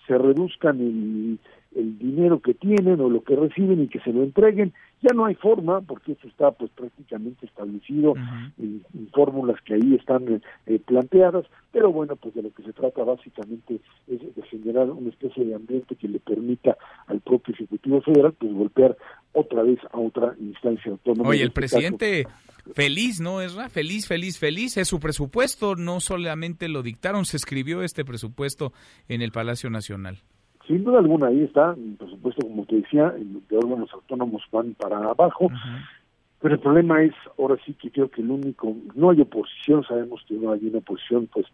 se 0.06 0.16
reduzcan 0.16 0.80
el, 0.80 1.38
el 1.76 1.98
dinero 1.98 2.40
que 2.40 2.54
tienen 2.54 3.00
o 3.00 3.10
lo 3.10 3.22
que 3.22 3.36
reciben 3.36 3.82
y 3.82 3.88
que 3.88 4.00
se 4.00 4.12
lo 4.12 4.22
entreguen. 4.22 4.72
Ya 5.02 5.14
no 5.14 5.26
hay 5.26 5.34
forma, 5.34 5.82
porque 5.82 6.12
eso 6.12 6.26
está 6.26 6.50
pues 6.50 6.70
prácticamente 6.70 7.44
establecido 7.44 8.14
en, 8.58 8.82
fórmulas 9.12 9.60
que 9.62 9.74
ahí 9.74 9.94
están 9.94 10.26
eh, 10.28 10.40
eh, 10.66 10.78
planteadas, 10.84 11.46
pero 11.72 11.92
bueno, 11.92 12.16
pues 12.16 12.34
de 12.34 12.42
lo 12.42 12.52
que 12.52 12.62
se 12.62 12.72
trata 12.72 13.04
básicamente 13.04 13.80
es 14.08 14.20
de 14.34 14.42
generar 14.42 14.90
una 14.90 15.10
especie 15.10 15.44
de 15.44 15.54
ambiente 15.54 15.96
que 15.96 16.08
le 16.08 16.18
permita 16.18 16.76
al 17.06 17.20
propio 17.20 17.54
Ejecutivo 17.54 18.00
Federal 18.02 18.32
pues 18.32 18.52
golpear 18.52 18.96
otra 19.32 19.62
vez 19.62 19.78
a 19.92 19.98
otra 19.98 20.34
instancia 20.40 20.92
autónoma. 20.92 21.28
Oye, 21.28 21.42
el 21.42 21.48
este 21.48 21.60
presidente 21.60 22.26
feliz, 22.72 23.20
¿no, 23.20 23.42
es 23.42 23.54
Feliz, 23.70 24.06
feliz, 24.06 24.38
feliz. 24.38 24.76
Es 24.76 24.88
su 24.88 24.98
presupuesto, 24.98 25.76
no 25.76 26.00
solamente 26.00 26.68
lo 26.68 26.82
dictaron, 26.82 27.24
se 27.24 27.36
escribió 27.36 27.82
este 27.82 28.04
presupuesto 28.04 28.72
en 29.08 29.22
el 29.22 29.30
Palacio 29.30 29.70
Nacional. 29.70 30.18
Sin 30.66 30.84
duda 30.84 30.98
alguna, 30.98 31.28
ahí 31.28 31.44
está, 31.44 31.76
por 31.98 32.10
supuesto, 32.10 32.46
como 32.46 32.64
te 32.64 32.76
decía, 32.76 33.14
de 33.48 33.56
órganos 33.56 33.92
autónomos 33.92 34.42
van 34.50 34.74
para 34.74 34.98
abajo, 34.98 35.48
pero 36.40 36.54
el 36.54 36.60
problema 36.60 37.02
es, 37.02 37.14
ahora 37.38 37.56
sí 37.64 37.74
que 37.74 37.90
creo 37.90 38.10
que 38.10 38.20
el 38.20 38.30
único, 38.30 38.74
no 38.94 39.10
hay 39.10 39.20
oposición, 39.20 39.84
sabemos 39.84 40.24
que 40.26 40.34
no 40.34 40.52
hay 40.52 40.66
una 40.66 40.78
oposición 40.78 41.28
pues 41.32 41.46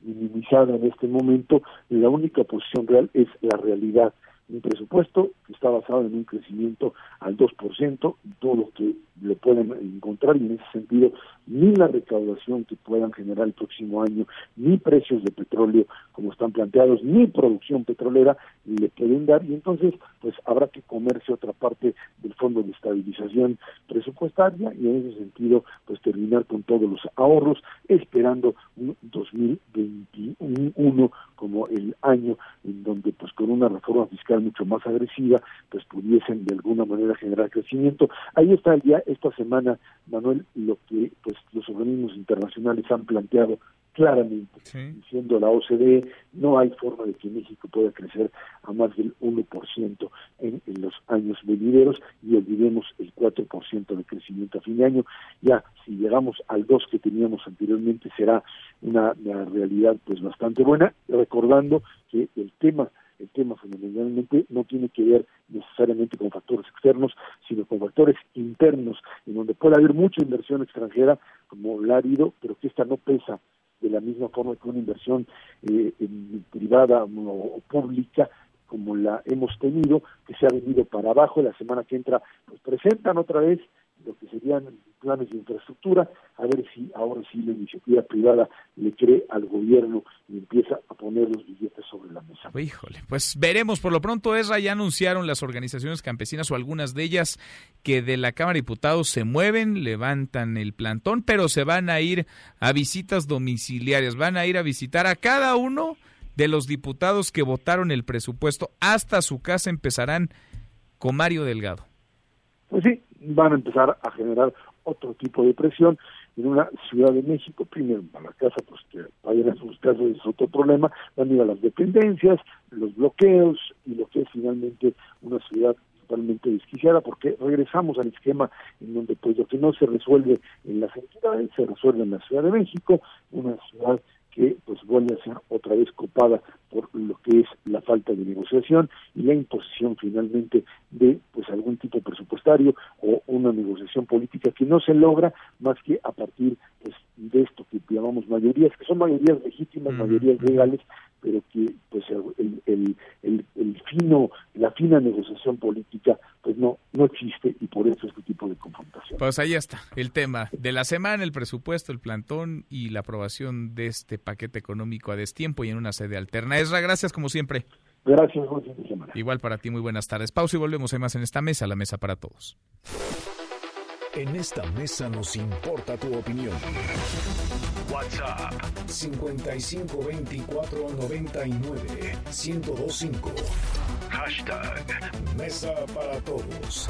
minimizada 0.00 0.76
en 0.76 0.86
este 0.86 1.08
momento, 1.08 1.62
la 1.88 2.08
única 2.08 2.42
oposición 2.42 2.86
real 2.86 3.10
es 3.12 3.28
la 3.40 3.58
realidad, 3.58 4.14
un 4.52 4.60
presupuesto 4.60 5.30
que 5.46 5.52
está 5.52 5.70
basado 5.70 6.02
en 6.02 6.14
un 6.14 6.24
crecimiento 6.24 6.94
al 7.20 7.36
2%, 7.36 8.14
todo 8.40 8.54
lo 8.54 8.70
que 8.70 8.94
le 9.22 9.36
pueden 9.36 9.72
encontrar 9.72 10.36
y 10.36 10.46
en 10.46 10.52
ese 10.52 10.64
sentido 10.72 11.12
ni 11.46 11.74
la 11.74 11.88
recaudación 11.88 12.64
que 12.64 12.76
puedan 12.76 13.12
generar 13.12 13.46
el 13.46 13.52
próximo 13.52 14.02
año, 14.02 14.26
ni 14.56 14.78
precios 14.78 15.22
de 15.24 15.32
petróleo 15.32 15.86
como 16.12 16.32
están 16.32 16.52
planteados, 16.52 17.02
ni 17.02 17.26
producción 17.26 17.84
petrolera 17.84 18.38
le 18.64 18.88
pueden 18.88 19.26
dar. 19.26 19.44
Y 19.44 19.52
entonces 19.54 19.94
pues 20.20 20.34
habrá 20.44 20.68
que 20.68 20.82
comerse 20.82 21.32
otra 21.32 21.52
parte 21.52 21.96
del 22.18 22.34
fondo 22.34 22.62
de 22.62 22.70
estabilización 22.72 23.58
presupuestaria 23.88 24.72
y 24.74 24.86
en 24.86 25.08
ese 25.08 25.18
sentido 25.18 25.64
pues 25.86 26.00
terminar 26.02 26.44
con 26.46 26.62
todos 26.62 26.88
los 26.88 27.00
ahorros 27.16 27.60
esperando 27.88 28.54
un 28.76 28.96
2021 29.02 31.10
como 31.34 31.66
el 31.68 31.96
año 32.02 32.36
en 32.64 32.84
donde 32.84 33.12
pues 33.12 33.32
con 33.32 33.50
una 33.50 33.68
reforma 33.68 34.06
fiscal 34.06 34.39
mucho 34.40 34.64
más 34.64 34.86
agresiva 34.86 35.40
pues 35.68 35.84
pudiesen 35.84 36.44
de 36.44 36.54
alguna 36.54 36.84
manera 36.84 37.14
generar 37.14 37.50
crecimiento. 37.50 38.08
Ahí 38.34 38.52
está 38.52 38.76
ya 38.76 39.02
esta 39.06 39.30
semana, 39.32 39.78
Manuel, 40.06 40.44
lo 40.54 40.78
que 40.88 41.12
pues 41.22 41.36
los 41.52 41.68
organismos 41.68 42.14
internacionales 42.16 42.84
han 42.90 43.04
planteado 43.04 43.58
claramente, 43.92 44.60
diciendo 44.94 45.40
la 45.40 45.48
OCDE, 45.48 46.10
no 46.32 46.58
hay 46.58 46.70
forma 46.80 47.04
de 47.04 47.14
que 47.14 47.28
México 47.28 47.68
pueda 47.68 47.90
crecer 47.90 48.30
a 48.62 48.72
más 48.72 48.96
del 48.96 49.14
1% 49.20 50.10
en, 50.38 50.62
en 50.66 50.82
los 50.82 50.94
años 51.08 51.38
venideros 51.42 52.00
y 52.22 52.36
olvidemos 52.36 52.86
el 52.98 53.12
4% 53.14 53.96
de 53.96 54.04
crecimiento 54.04 54.58
a 54.58 54.62
fin 54.62 54.76
de 54.78 54.84
año. 54.84 55.04
Ya, 55.42 55.64
si 55.84 55.96
llegamos 55.96 56.36
al 56.48 56.66
2 56.66 56.84
que 56.90 56.98
teníamos 56.98 57.42
anteriormente, 57.46 58.10
será 58.16 58.42
una, 58.80 59.12
una 59.24 59.44
realidad 59.44 59.96
pues 60.04 60.22
bastante 60.22 60.62
buena, 60.62 60.94
recordando 61.08 61.82
que 62.10 62.28
el 62.36 62.52
tema 62.58 62.90
el 63.20 63.28
tema 63.28 63.54
fundamentalmente 63.56 64.46
no 64.48 64.64
tiene 64.64 64.88
que 64.88 65.04
ver 65.04 65.26
necesariamente 65.48 66.16
con 66.16 66.30
factores 66.30 66.66
externos, 66.68 67.12
sino 67.46 67.64
con 67.66 67.80
factores 67.80 68.16
internos, 68.34 68.98
en 69.26 69.34
donde 69.34 69.54
puede 69.54 69.76
haber 69.76 69.94
mucha 69.94 70.22
inversión 70.22 70.62
extranjera, 70.62 71.18
como 71.48 71.80
la 71.82 71.94
ha 71.94 71.98
habido, 71.98 72.32
pero 72.40 72.56
que 72.58 72.68
esta 72.68 72.84
no 72.84 72.96
pesa 72.96 73.40
de 73.80 73.90
la 73.90 74.00
misma 74.00 74.28
forma 74.28 74.56
que 74.56 74.68
una 74.68 74.78
inversión 74.78 75.26
eh, 75.62 75.92
privada 76.50 77.04
o 77.04 77.60
pública 77.68 78.28
como 78.66 78.94
la 78.94 79.20
hemos 79.24 79.58
tenido, 79.58 80.00
que 80.26 80.34
se 80.34 80.46
ha 80.46 80.48
venido 80.48 80.84
para 80.84 81.10
abajo, 81.10 81.42
la 81.42 81.52
semana 81.54 81.82
que 81.82 81.96
entra 81.96 82.22
pues 82.46 82.60
presentan 82.60 83.18
otra 83.18 83.40
vez 83.40 83.58
lo 84.06 84.16
que 84.16 84.28
serían 84.28 84.64
planes 85.00 85.28
de 85.30 85.38
infraestructura, 85.38 86.08
a 86.40 86.46
ver 86.46 86.64
si 86.74 86.90
ahora 86.94 87.20
sí 87.30 87.42
la 87.42 87.52
iniciativa 87.52 88.02
privada 88.02 88.48
le 88.76 88.92
cree 88.92 89.24
al 89.28 89.44
gobierno 89.44 90.04
y 90.28 90.38
empieza 90.38 90.80
a 90.88 90.94
poner 90.94 91.28
los 91.28 91.44
billetes 91.46 91.84
sobre 91.90 92.12
la 92.12 92.22
mesa. 92.22 92.50
Híjole, 92.58 93.00
pues 93.08 93.36
veremos. 93.38 93.80
Por 93.80 93.92
lo 93.92 94.00
pronto, 94.00 94.34
Esra, 94.34 94.58
ya 94.58 94.72
anunciaron 94.72 95.26
las 95.26 95.42
organizaciones 95.42 96.00
campesinas 96.00 96.50
o 96.50 96.54
algunas 96.54 96.94
de 96.94 97.02
ellas 97.02 97.38
que 97.82 98.00
de 98.00 98.16
la 98.16 98.32
Cámara 98.32 98.54
de 98.54 98.60
Diputados 98.60 99.08
se 99.08 99.24
mueven, 99.24 99.84
levantan 99.84 100.56
el 100.56 100.72
plantón, 100.72 101.22
pero 101.22 101.48
se 101.48 101.64
van 101.64 101.90
a 101.90 102.00
ir 102.00 102.26
a 102.58 102.72
visitas 102.72 103.26
domiciliarias, 103.26 104.16
van 104.16 104.36
a 104.38 104.46
ir 104.46 104.56
a 104.56 104.62
visitar 104.62 105.06
a 105.06 105.16
cada 105.16 105.56
uno 105.56 105.96
de 106.36 106.48
los 106.48 106.66
diputados 106.66 107.32
que 107.32 107.42
votaron 107.42 107.90
el 107.90 108.04
presupuesto. 108.04 108.70
Hasta 108.80 109.20
su 109.20 109.42
casa 109.42 109.68
empezarán 109.68 110.30
con 110.98 111.16
Mario 111.16 111.44
Delgado. 111.44 111.84
Pues 112.70 112.84
sí, 112.84 113.02
van 113.20 113.52
a 113.52 113.56
empezar 113.56 113.98
a 114.02 114.10
generar 114.12 114.54
otro 114.84 115.14
tipo 115.14 115.42
de 115.44 115.54
presión 115.54 115.98
en 116.36 116.46
una 116.46 116.68
Ciudad 116.88 117.12
de 117.12 117.22
México, 117.22 117.64
primero 117.64 118.02
a 118.14 118.20
la 118.20 118.32
casa, 118.32 118.56
pues 118.66 118.80
que 118.90 119.04
vayan 119.22 119.50
a 119.50 119.54
sus 119.56 119.78
casas 119.80 120.02
es 120.02 120.26
otro 120.26 120.46
problema, 120.48 120.90
van 121.16 121.30
a 121.30 121.34
ir 121.34 121.40
a 121.40 121.44
las 121.44 121.60
dependencias, 121.60 122.40
los 122.70 122.94
bloqueos 122.94 123.58
y 123.86 123.94
lo 123.94 124.06
que 124.06 124.22
es 124.22 124.28
finalmente 124.30 124.94
una 125.22 125.38
ciudad 125.48 125.76
totalmente 126.06 126.50
desquiciada 126.50 127.00
porque 127.00 127.36
regresamos 127.40 127.98
al 127.98 128.08
esquema 128.08 128.50
en 128.80 128.94
donde 128.94 129.16
pues 129.16 129.38
lo 129.38 129.46
que 129.46 129.58
no 129.58 129.72
se 129.72 129.86
resuelve 129.86 130.40
en 130.64 130.80
las 130.80 130.96
entidades 130.96 131.50
se 131.54 131.66
resuelve 131.66 132.02
en 132.02 132.10
la 132.10 132.20
Ciudad 132.20 132.42
de 132.42 132.50
México, 132.50 133.00
una 133.30 133.56
ciudad 133.70 134.00
que 134.30 134.56
pues 134.64 134.82
vuelve 134.84 135.14
a 135.14 135.24
ser 135.24 135.34
otra 135.48 135.74
vez 135.74 135.90
copada 135.92 136.40
por 136.70 136.88
lo 136.94 137.14
que 137.16 137.40
es 137.40 137.46
la 137.64 137.80
falta 137.80 138.12
de 138.12 138.24
negociación 138.24 138.88
y 139.14 139.22
la 139.22 139.34
imposición 139.34 139.96
finalmente 139.96 140.64
de 140.90 141.18
pues 141.32 141.48
algún 141.48 141.76
tipo 141.76 142.00
presupuestario 142.00 142.74
o 143.02 143.22
una 143.26 143.52
negociación 143.52 144.06
política 144.06 144.50
que 144.52 144.64
no 144.64 144.80
se 144.80 144.94
logra 144.94 145.32
más 145.58 145.76
que 145.82 146.00
a 146.02 146.12
partir 146.12 146.56
pues 146.82 146.94
de 147.16 147.42
esto 147.42 147.66
que 147.70 147.80
llamamos 147.90 148.28
mayorías 148.28 148.76
que 148.76 148.84
son 148.84 148.98
mayorías 148.98 149.42
legítimas 149.42 149.94
mayorías 149.94 150.40
legales 150.42 150.80
pero 151.20 151.42
que 151.52 151.74
pues 151.88 152.04
el, 152.10 152.62
el, 152.66 152.96
el, 153.22 153.44
el, 153.54 153.82
fino 153.90 154.30
la 154.54 154.70
fina 154.72 155.00
negociación 155.00 155.56
política 155.56 156.18
pues 156.42 156.56
no 156.56 156.78
no 156.92 157.06
existe 157.06 157.56
y 157.60 157.66
por 157.66 157.88
eso 157.88 158.06
este 158.06 158.22
tipo 158.22 158.48
de 158.48 158.54
confrontación 158.56 159.18
pues 159.18 159.38
ahí 159.38 159.54
está 159.54 159.80
el 159.96 160.12
tema 160.12 160.48
de 160.52 160.72
la 160.72 160.84
semana 160.84 161.24
el 161.24 161.32
presupuesto 161.32 161.92
el 161.92 161.98
plantón 161.98 162.64
y 162.68 162.90
la 162.90 163.00
aprobación 163.00 163.74
de 163.74 163.86
este 163.86 164.18
paquete 164.18 164.58
económico 164.58 165.12
a 165.12 165.16
destiempo 165.16 165.64
y 165.64 165.70
en 165.70 165.76
una 165.76 165.92
sede 165.92 166.16
alterna. 166.16 166.58
Esra 166.58 166.80
gracias 166.80 167.12
como 167.12 167.28
siempre. 167.28 167.66
Gracias 168.04 168.48
buen 168.48 168.64
fin 168.64 168.74
de 168.82 168.88
semana. 168.88 169.12
igual 169.14 169.40
para 169.40 169.58
ti 169.58 169.70
muy 169.70 169.80
buenas 169.80 170.06
tardes. 170.08 170.32
Pausa 170.32 170.56
y 170.56 170.60
volvemos 170.60 170.92
hay 170.92 170.98
más 170.98 171.14
en 171.14 171.22
esta 171.22 171.42
mesa 171.42 171.66
la 171.66 171.76
mesa 171.76 171.98
para 171.98 172.16
todos. 172.16 172.56
En 174.14 174.34
esta 174.34 174.64
mesa 174.72 175.08
nos 175.08 175.36
importa 175.36 175.96
tu 175.96 176.12
opinión. 176.14 176.54
WhatsApp 177.90 178.54
5524 178.86 180.94
99 180.96 182.16
1025. 182.30 183.32
Hashtag 184.08 184.84
Mesa 185.36 185.74
para 185.94 186.20
Todos. 186.20 186.88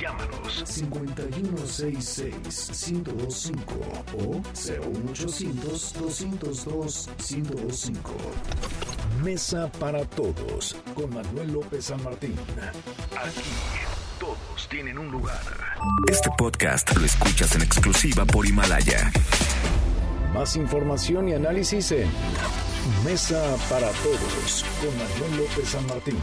Llámanos 0.00 0.62
5166 0.64 2.92
1025 2.92 3.74
o 4.18 4.40
01800 4.54 5.92
202 5.94 7.08
1025. 7.18 8.12
Mesa 9.22 9.70
para 9.80 10.04
Todos 10.04 10.76
con 10.94 11.12
Manuel 11.14 11.52
López 11.52 11.86
San 11.86 12.02
Martín. 12.04 12.36
Aquí 13.16 13.50
todos 14.20 14.68
tienen 14.68 14.98
un 14.98 15.10
lugar. 15.10 15.40
Este 16.08 16.30
podcast 16.38 16.94
lo 16.96 17.04
escuchas 17.04 17.54
en 17.56 17.62
exclusiva 17.62 18.24
por 18.24 18.46
Himalaya. 18.46 19.10
Más 20.36 20.54
información 20.56 21.28
y 21.30 21.32
análisis 21.32 21.92
en 21.92 22.10
Mesa 23.06 23.56
para 23.70 23.88
Todos 23.88 24.66
con 24.82 24.90
Manuel 24.98 25.44
López 25.48 25.66
San 25.66 25.86
Martín. 25.86 26.18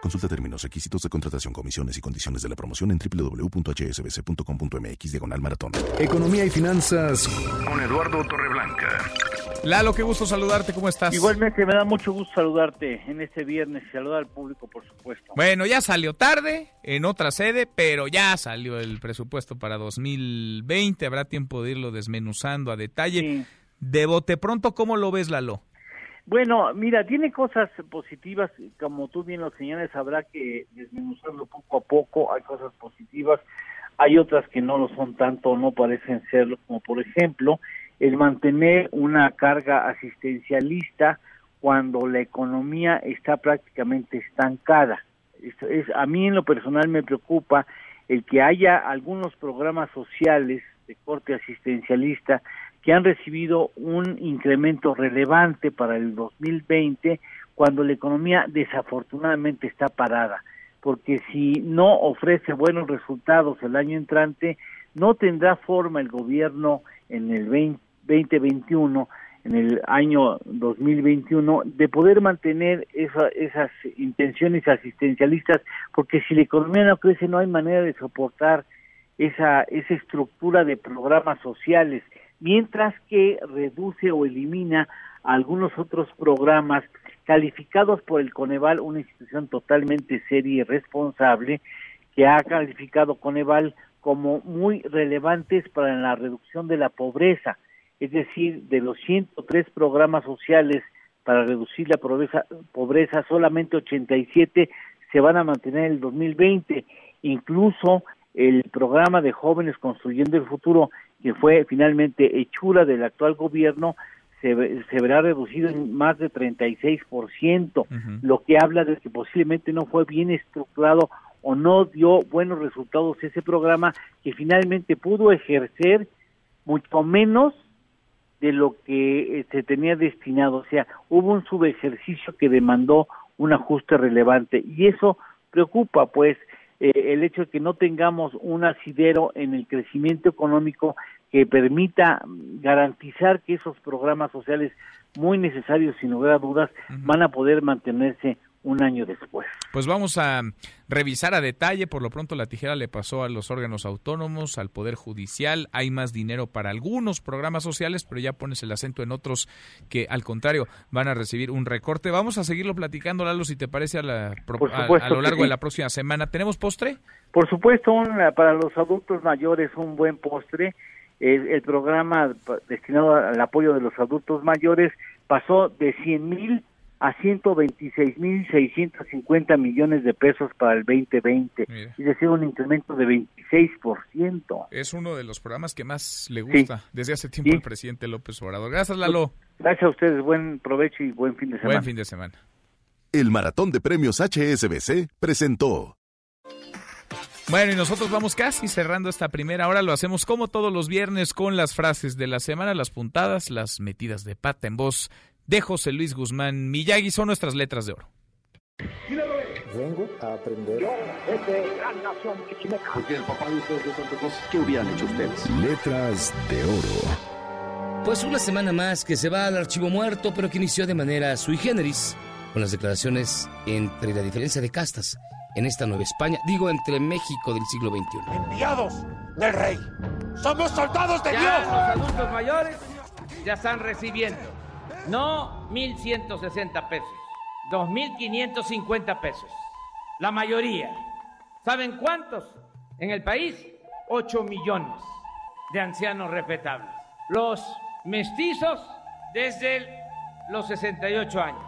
Consulta 0.00 0.28
términos, 0.28 0.62
requisitos 0.62 1.02
de 1.02 1.08
contratación, 1.08 1.52
comisiones 1.52 1.98
y 1.98 2.00
condiciones 2.00 2.42
de 2.42 2.48
la 2.48 2.54
promoción 2.54 2.90
en 2.90 2.98
www.hsbc.com.mx 2.98 5.10
diagonal 5.10 5.40
maratón. 5.40 5.72
Economía 5.98 6.44
y 6.44 6.50
finanzas 6.50 7.26
con 7.66 7.80
Eduardo 7.80 8.22
Torreblanca. 8.24 9.10
Lalo, 9.64 9.92
qué 9.94 10.04
gusto 10.04 10.26
saludarte, 10.26 10.72
¿cómo 10.72 10.88
estás? 10.88 11.12
Igualmente, 11.12 11.66
me 11.66 11.74
da 11.74 11.84
mucho 11.84 12.12
gusto 12.12 12.32
saludarte 12.34 13.02
en 13.10 13.20
este 13.20 13.44
viernes 13.44 13.82
y 13.88 13.90
saludar 13.90 14.18
al 14.18 14.28
público, 14.28 14.68
por 14.68 14.86
supuesto. 14.86 15.32
Bueno, 15.34 15.66
ya 15.66 15.80
salió 15.80 16.14
tarde, 16.14 16.70
en 16.84 17.04
otra 17.04 17.32
sede, 17.32 17.66
pero 17.66 18.06
ya 18.06 18.36
salió 18.36 18.78
el 18.78 19.00
presupuesto 19.00 19.58
para 19.58 19.76
2020. 19.76 21.04
Habrá 21.04 21.24
tiempo 21.24 21.64
de 21.64 21.72
irlo 21.72 21.90
desmenuzando 21.90 22.70
a 22.70 22.76
detalle. 22.76 23.44
De 23.80 24.06
bote 24.06 24.36
pronto, 24.36 24.72
¿cómo 24.74 24.96
lo 24.96 25.10
ves, 25.10 25.30
Lalo? 25.30 25.62
Bueno, 26.26 26.74
mira, 26.74 27.06
tiene 27.06 27.30
cosas 27.30 27.70
positivas, 27.88 28.50
como 28.80 29.06
tú 29.06 29.22
bien 29.22 29.40
lo 29.42 29.50
señalas, 29.52 29.94
habrá 29.94 30.24
que 30.24 30.66
desmenuzarlo 30.72 31.46
poco 31.46 31.76
a 31.76 31.80
poco, 31.80 32.34
hay 32.34 32.42
cosas 32.42 32.72
positivas, 32.80 33.38
hay 33.96 34.18
otras 34.18 34.46
que 34.48 34.60
no 34.60 34.76
lo 34.76 34.88
son 34.88 35.14
tanto, 35.14 35.56
no 35.56 35.70
parecen 35.70 36.22
serlo, 36.28 36.58
como 36.66 36.80
por 36.80 37.00
ejemplo, 37.00 37.60
el 38.00 38.16
mantener 38.16 38.88
una 38.90 39.30
carga 39.30 39.88
asistencialista 39.88 41.20
cuando 41.60 42.08
la 42.08 42.20
economía 42.20 42.96
está 42.96 43.36
prácticamente 43.36 44.18
estancada. 44.18 45.04
Es, 45.40 45.86
a 45.94 46.06
mí 46.06 46.26
en 46.26 46.34
lo 46.34 46.42
personal 46.42 46.88
me 46.88 47.04
preocupa 47.04 47.66
el 48.08 48.24
que 48.24 48.42
haya 48.42 48.78
algunos 48.78 49.36
programas 49.36 49.90
sociales 49.92 50.62
de 50.88 50.96
corte 51.04 51.34
asistencialista 51.34 52.42
que 52.86 52.92
han 52.92 53.02
recibido 53.02 53.72
un 53.74 54.16
incremento 54.20 54.94
relevante 54.94 55.72
para 55.72 55.96
el 55.96 56.14
2020 56.14 57.18
cuando 57.56 57.82
la 57.82 57.92
economía 57.92 58.44
desafortunadamente 58.46 59.66
está 59.66 59.88
parada, 59.88 60.44
porque 60.80 61.20
si 61.32 61.54
no 61.54 61.98
ofrece 61.98 62.52
buenos 62.52 62.86
resultados 62.86 63.60
el 63.64 63.74
año 63.74 63.98
entrante, 63.98 64.56
no 64.94 65.14
tendrá 65.14 65.56
forma 65.56 66.00
el 66.00 66.06
gobierno 66.06 66.82
en 67.08 67.32
el 67.32 67.46
2021, 67.46 69.08
en 69.46 69.54
el 69.56 69.80
año 69.88 70.38
2021, 70.44 71.62
de 71.64 71.88
poder 71.88 72.20
mantener 72.20 72.86
esas 72.94 73.72
intenciones 73.96 74.68
asistencialistas, 74.68 75.60
porque 75.92 76.22
si 76.28 76.36
la 76.36 76.42
economía 76.42 76.84
no 76.84 76.98
crece 76.98 77.26
no 77.26 77.38
hay 77.38 77.48
manera 77.48 77.82
de 77.82 77.94
soportar 77.94 78.64
esa, 79.18 79.62
esa 79.62 79.94
estructura 79.94 80.64
de 80.64 80.76
programas 80.76 81.40
sociales 81.40 82.04
mientras 82.40 82.94
que 83.08 83.38
reduce 83.48 84.10
o 84.10 84.24
elimina 84.24 84.88
algunos 85.22 85.76
otros 85.78 86.08
programas 86.18 86.84
calificados 87.24 88.00
por 88.02 88.20
el 88.20 88.32
Coneval, 88.32 88.80
una 88.80 89.00
institución 89.00 89.48
totalmente 89.48 90.22
seria 90.28 90.60
y 90.60 90.62
responsable, 90.62 91.60
que 92.14 92.26
ha 92.26 92.38
calificado 92.38 93.16
Coneval 93.16 93.74
como 94.00 94.40
muy 94.44 94.82
relevantes 94.82 95.68
para 95.70 95.96
la 95.96 96.14
reducción 96.14 96.68
de 96.68 96.76
la 96.76 96.90
pobreza, 96.90 97.58
es 97.98 98.12
decir, 98.12 98.62
de 98.68 98.80
los 98.80 98.96
103 99.00 99.68
programas 99.70 100.24
sociales 100.24 100.82
para 101.24 101.44
reducir 101.44 101.88
la 101.88 101.96
pobreza, 101.96 102.46
pobreza 102.70 103.24
solamente 103.28 103.76
87 103.78 104.70
se 105.10 105.20
van 105.20 105.36
a 105.36 105.44
mantener 105.44 105.86
en 105.86 105.92
el 105.92 106.00
2020, 106.00 106.84
incluso 107.22 108.04
el 108.34 108.62
programa 108.70 109.20
de 109.22 109.32
jóvenes 109.32 109.76
construyendo 109.78 110.36
el 110.36 110.44
futuro 110.44 110.90
que 111.26 111.34
fue 111.34 111.64
finalmente 111.64 112.38
hechura 112.38 112.84
del 112.84 113.02
actual 113.02 113.34
gobierno, 113.34 113.96
se, 114.40 114.54
se 114.84 115.02
verá 115.02 115.22
reducido 115.22 115.68
en 115.68 115.92
más 115.92 116.16
de 116.18 116.30
36%, 116.30 117.84
lo 118.22 118.44
que 118.44 118.56
habla 118.56 118.84
de 118.84 118.98
que 118.98 119.10
posiblemente 119.10 119.72
no 119.72 119.86
fue 119.86 120.04
bien 120.04 120.30
estructurado 120.30 121.10
o 121.42 121.56
no 121.56 121.84
dio 121.84 122.20
buenos 122.22 122.60
resultados 122.60 123.20
ese 123.24 123.42
programa 123.42 123.92
que 124.22 124.34
finalmente 124.34 124.94
pudo 124.94 125.32
ejercer 125.32 126.06
mucho 126.64 127.02
menos 127.02 127.54
de 128.40 128.52
lo 128.52 128.76
que 128.84 129.40
eh, 129.40 129.46
se 129.50 129.64
tenía 129.64 129.96
destinado, 129.96 130.58
o 130.58 130.64
sea, 130.66 130.86
hubo 131.08 131.32
un 131.32 131.42
subejercicio 131.46 132.36
que 132.36 132.48
demandó 132.48 133.08
un 133.36 133.52
ajuste 133.52 133.96
relevante 133.96 134.62
y 134.64 134.86
eso 134.86 135.18
preocupa, 135.50 136.06
pues 136.06 136.38
eh, 136.78 136.92
el 137.12 137.24
hecho 137.24 137.42
de 137.42 137.50
que 137.50 137.60
no 137.60 137.74
tengamos 137.74 138.32
un 138.40 138.64
asidero 138.64 139.32
en 139.34 139.54
el 139.54 139.66
crecimiento 139.66 140.28
económico 140.28 140.94
que 141.30 141.46
permita 141.46 142.22
garantizar 142.60 143.40
que 143.42 143.54
esos 143.54 143.78
programas 143.80 144.30
sociales 144.32 144.72
muy 145.16 145.38
necesarios, 145.38 145.96
sin 146.00 146.10
lugar 146.10 146.32
a 146.32 146.38
dudas, 146.38 146.70
van 146.88 147.22
a 147.22 147.28
poder 147.28 147.62
mantenerse 147.62 148.36
un 148.66 148.82
año 148.82 149.06
después. 149.06 149.46
Pues 149.72 149.86
vamos 149.86 150.18
a 150.18 150.42
revisar 150.88 151.34
a 151.34 151.40
detalle. 151.40 151.86
Por 151.86 152.02
lo 152.02 152.10
pronto 152.10 152.34
la 152.34 152.46
tijera 152.46 152.74
le 152.74 152.88
pasó 152.88 153.22
a 153.22 153.28
los 153.28 153.52
órganos 153.52 153.86
autónomos, 153.86 154.58
al 154.58 154.70
Poder 154.70 154.96
Judicial. 154.96 155.68
Hay 155.72 155.92
más 155.92 156.12
dinero 156.12 156.48
para 156.48 156.70
algunos 156.70 157.20
programas 157.20 157.62
sociales, 157.62 158.04
pero 158.04 158.20
ya 158.20 158.32
pones 158.32 158.64
el 158.64 158.72
acento 158.72 159.04
en 159.04 159.12
otros 159.12 159.48
que 159.88 160.08
al 160.10 160.24
contrario 160.24 160.66
van 160.90 161.06
a 161.06 161.14
recibir 161.14 161.52
un 161.52 161.64
recorte. 161.64 162.10
Vamos 162.10 162.38
a 162.38 162.44
seguirlo 162.44 162.74
platicando, 162.74 163.24
Lalo, 163.24 163.44
si 163.44 163.54
te 163.54 163.68
parece, 163.68 164.00
a, 164.00 164.02
la, 164.02 164.32
a, 164.32 165.08
lo 165.10 165.22
largo 165.22 165.42
de 165.42 165.48
la 165.48 165.58
próxima 165.58 165.88
semana. 165.88 166.26
¿Tenemos 166.26 166.58
postre? 166.58 166.96
Por 167.30 167.48
supuesto, 167.48 167.92
para 168.34 168.52
los 168.52 168.76
adultos 168.76 169.22
mayores 169.22 169.70
un 169.76 169.94
buen 169.94 170.18
postre. 170.18 170.74
El, 171.20 171.48
el 171.48 171.62
programa 171.62 172.34
destinado 172.68 173.14
al 173.14 173.40
apoyo 173.40 173.74
de 173.74 173.80
los 173.80 173.98
adultos 173.98 174.44
mayores 174.44 174.92
pasó 175.26 175.68
de 175.68 175.94
100 176.04 176.28
mil 176.28 176.64
a 176.98 177.14
126.650 177.18 179.58
millones 179.58 180.02
de 180.04 180.14
pesos 180.14 180.50
para 180.56 180.78
el 180.78 180.84
2020, 180.84 181.66
es 181.68 181.94
decir, 181.96 182.28
un 182.28 182.42
incremento 182.44 182.96
de 182.96 183.04
26%. 183.04 184.68
Es 184.70 184.94
uno 184.94 185.14
de 185.14 185.24
los 185.24 185.40
programas 185.40 185.74
que 185.74 185.84
más 185.84 186.28
le 186.30 186.40
gusta 186.42 186.84
desde 186.92 187.12
hace 187.12 187.28
tiempo 187.28 187.54
al 187.54 187.60
presidente 187.60 188.08
López 188.08 188.40
Obrador. 188.42 188.70
Gracias, 188.70 188.96
Lalo. 188.96 189.34
Gracias 189.58 189.82
a 189.84 189.90
ustedes, 189.90 190.22
buen 190.22 190.58
provecho 190.58 191.02
y 191.02 191.12
buen 191.12 191.36
fin 191.36 191.50
de 191.50 191.58
semana. 191.58 191.74
Buen 191.74 191.84
fin 191.84 191.96
de 191.96 192.06
semana. 192.06 192.32
El 193.12 193.30
Maratón 193.30 193.70
de 193.72 193.80
Premios 193.80 194.20
HSBC 194.20 195.08
presentó. 195.20 195.95
Bueno, 197.48 197.72
y 197.72 197.76
nosotros 197.76 198.10
vamos 198.10 198.34
casi 198.34 198.66
cerrando 198.66 199.08
esta 199.08 199.28
primera 199.28 199.68
hora. 199.68 199.80
Lo 199.80 199.92
hacemos 199.92 200.26
como 200.26 200.48
todos 200.48 200.72
los 200.72 200.88
viernes 200.88 201.32
con 201.32 201.56
las 201.56 201.74
frases 201.76 202.16
de 202.16 202.26
la 202.26 202.40
semana, 202.40 202.74
las 202.74 202.90
puntadas, 202.90 203.50
las 203.50 203.78
metidas 203.78 204.24
de 204.24 204.34
pata 204.34 204.66
en 204.66 204.76
voz 204.76 205.10
de 205.46 205.60
José 205.60 205.92
Luis 205.92 206.14
Guzmán 206.14 206.72
Miyagi 206.72 207.12
son 207.12 207.28
nuestras 207.28 207.54
letras 207.54 207.86
de 207.86 207.92
oro. 207.92 208.08
Vengo 209.76 210.08
a 210.22 210.34
aprender. 210.34 210.88
Porque 212.94 213.14
el 213.14 213.22
papá 213.22 213.48
de 213.48 213.56
ustedes 213.56 213.82
¿qué 214.50 214.58
hubieran 214.58 214.88
hecho 214.92 215.04
ustedes? 215.04 215.50
Letras 215.50 216.34
de 216.50 216.64
oro. 216.64 218.04
Pues 218.04 218.24
una 218.24 218.40
semana 218.40 218.72
más 218.72 219.04
que 219.04 219.16
se 219.16 219.28
va 219.28 219.46
al 219.46 219.56
archivo 219.56 219.88
muerto, 219.88 220.34
pero 220.34 220.50
que 220.50 220.58
inició 220.58 220.84
de 220.84 220.94
manera 220.94 221.36
sui 221.36 221.56
generis, 221.56 222.16
con 222.52 222.62
las 222.62 222.72
declaraciones 222.72 223.48
entre 223.66 224.14
la 224.14 224.22
diferencia 224.22 224.60
de 224.60 224.70
castas 224.70 225.16
en 225.56 225.66
esta 225.66 225.86
Nueva 225.86 226.04
España, 226.04 226.38
digo 226.46 226.70
entre 226.70 227.00
México 227.00 227.52
del 227.52 227.64
siglo 227.66 227.90
XXI. 227.90 228.36
Enviados 228.36 228.94
del 229.36 229.52
rey. 229.52 229.78
Somos 230.36 230.70
soldados 230.70 231.22
de 231.24 231.32
ya 231.32 231.40
Dios. 231.40 231.60
Los 231.66 232.06
adultos 232.06 232.32
mayores 232.32 232.76
ya 233.44 233.54
están 233.54 233.80
recibiendo 233.80 234.38
no 235.08 235.68
1.160 235.70 236.88
pesos, 236.88 237.08
2.550 237.70 239.20
pesos. 239.20 239.50
La 240.18 240.30
mayoría. 240.30 240.94
¿Saben 241.64 241.96
cuántos? 241.98 242.54
En 242.98 243.10
el 243.10 243.22
país, 243.22 243.66
8 244.08 244.42
millones 244.44 245.00
de 245.72 245.80
ancianos 245.80 246.30
respetables. 246.30 246.88
Los 247.28 247.64
mestizos 248.04 248.80
desde 249.34 250.00
los 250.50 250.66
68 250.68 251.40
años. 251.40 251.64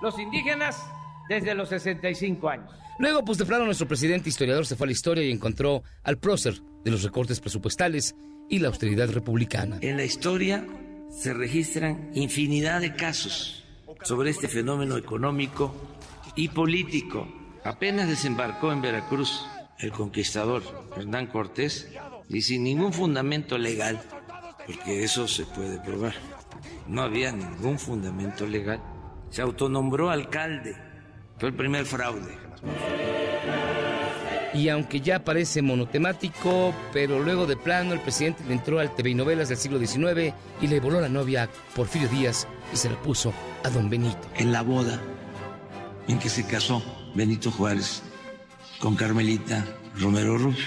Los 0.00 0.18
indígenas 0.18 0.90
desde 1.28 1.54
los 1.54 1.68
65 1.68 2.48
años. 2.48 2.72
Luego, 3.00 3.24
pues 3.24 3.38
de 3.38 3.46
plano, 3.46 3.64
nuestro 3.64 3.88
presidente 3.88 4.28
historiador 4.28 4.66
se 4.66 4.76
fue 4.76 4.84
a 4.84 4.88
la 4.88 4.92
historia 4.92 5.24
y 5.24 5.30
encontró 5.30 5.82
al 6.02 6.18
prócer 6.18 6.60
de 6.84 6.90
los 6.90 7.02
recortes 7.02 7.40
presupuestales 7.40 8.14
y 8.50 8.58
la 8.58 8.68
austeridad 8.68 9.08
republicana. 9.08 9.78
En 9.80 9.96
la 9.96 10.04
historia 10.04 10.66
se 11.08 11.32
registran 11.32 12.10
infinidad 12.12 12.82
de 12.82 12.94
casos 12.94 13.64
sobre 14.02 14.28
este 14.28 14.48
fenómeno 14.48 14.98
económico 14.98 15.74
y 16.36 16.48
político. 16.48 17.26
Apenas 17.64 18.06
desembarcó 18.06 18.70
en 18.70 18.82
Veracruz 18.82 19.46
el 19.78 19.92
conquistador 19.92 20.62
Hernán 20.94 21.28
Cortés 21.28 21.88
y 22.28 22.42
sin 22.42 22.64
ningún 22.64 22.92
fundamento 22.92 23.56
legal, 23.56 23.98
porque 24.66 25.04
eso 25.04 25.26
se 25.26 25.46
puede 25.46 25.80
probar, 25.80 26.12
no 26.86 27.00
había 27.00 27.32
ningún 27.32 27.78
fundamento 27.78 28.46
legal, 28.46 28.82
se 29.30 29.40
autonombró 29.40 30.10
alcalde. 30.10 30.76
Fue 31.38 31.48
el 31.48 31.56
primer 31.56 31.86
fraude. 31.86 32.49
Y 34.52 34.68
aunque 34.68 35.00
ya 35.00 35.24
parece 35.24 35.62
monotemático, 35.62 36.74
pero 36.92 37.20
luego 37.20 37.46
de 37.46 37.56
plano 37.56 37.92
el 37.92 38.00
presidente 38.00 38.42
le 38.46 38.54
entró 38.54 38.80
al 38.80 38.94
TV 38.94 39.10
y 39.10 39.14
novelas 39.14 39.48
del 39.48 39.58
siglo 39.58 39.78
XIX 39.78 40.34
y 40.60 40.66
le 40.66 40.80
voló 40.80 41.00
la 41.00 41.08
novia 41.08 41.44
a 41.44 41.48
Porfirio 41.74 42.08
Díaz 42.08 42.48
y 42.72 42.76
se 42.76 42.90
la 42.90 43.00
puso 43.00 43.32
a 43.62 43.70
don 43.70 43.88
Benito. 43.88 44.28
En 44.36 44.52
la 44.52 44.62
boda 44.62 45.00
en 46.08 46.18
que 46.18 46.28
se 46.28 46.44
casó 46.44 46.82
Benito 47.14 47.50
Juárez 47.50 48.02
con 48.80 48.96
Carmelita 48.96 49.64
Romero 49.98 50.36
Rubio. 50.36 50.64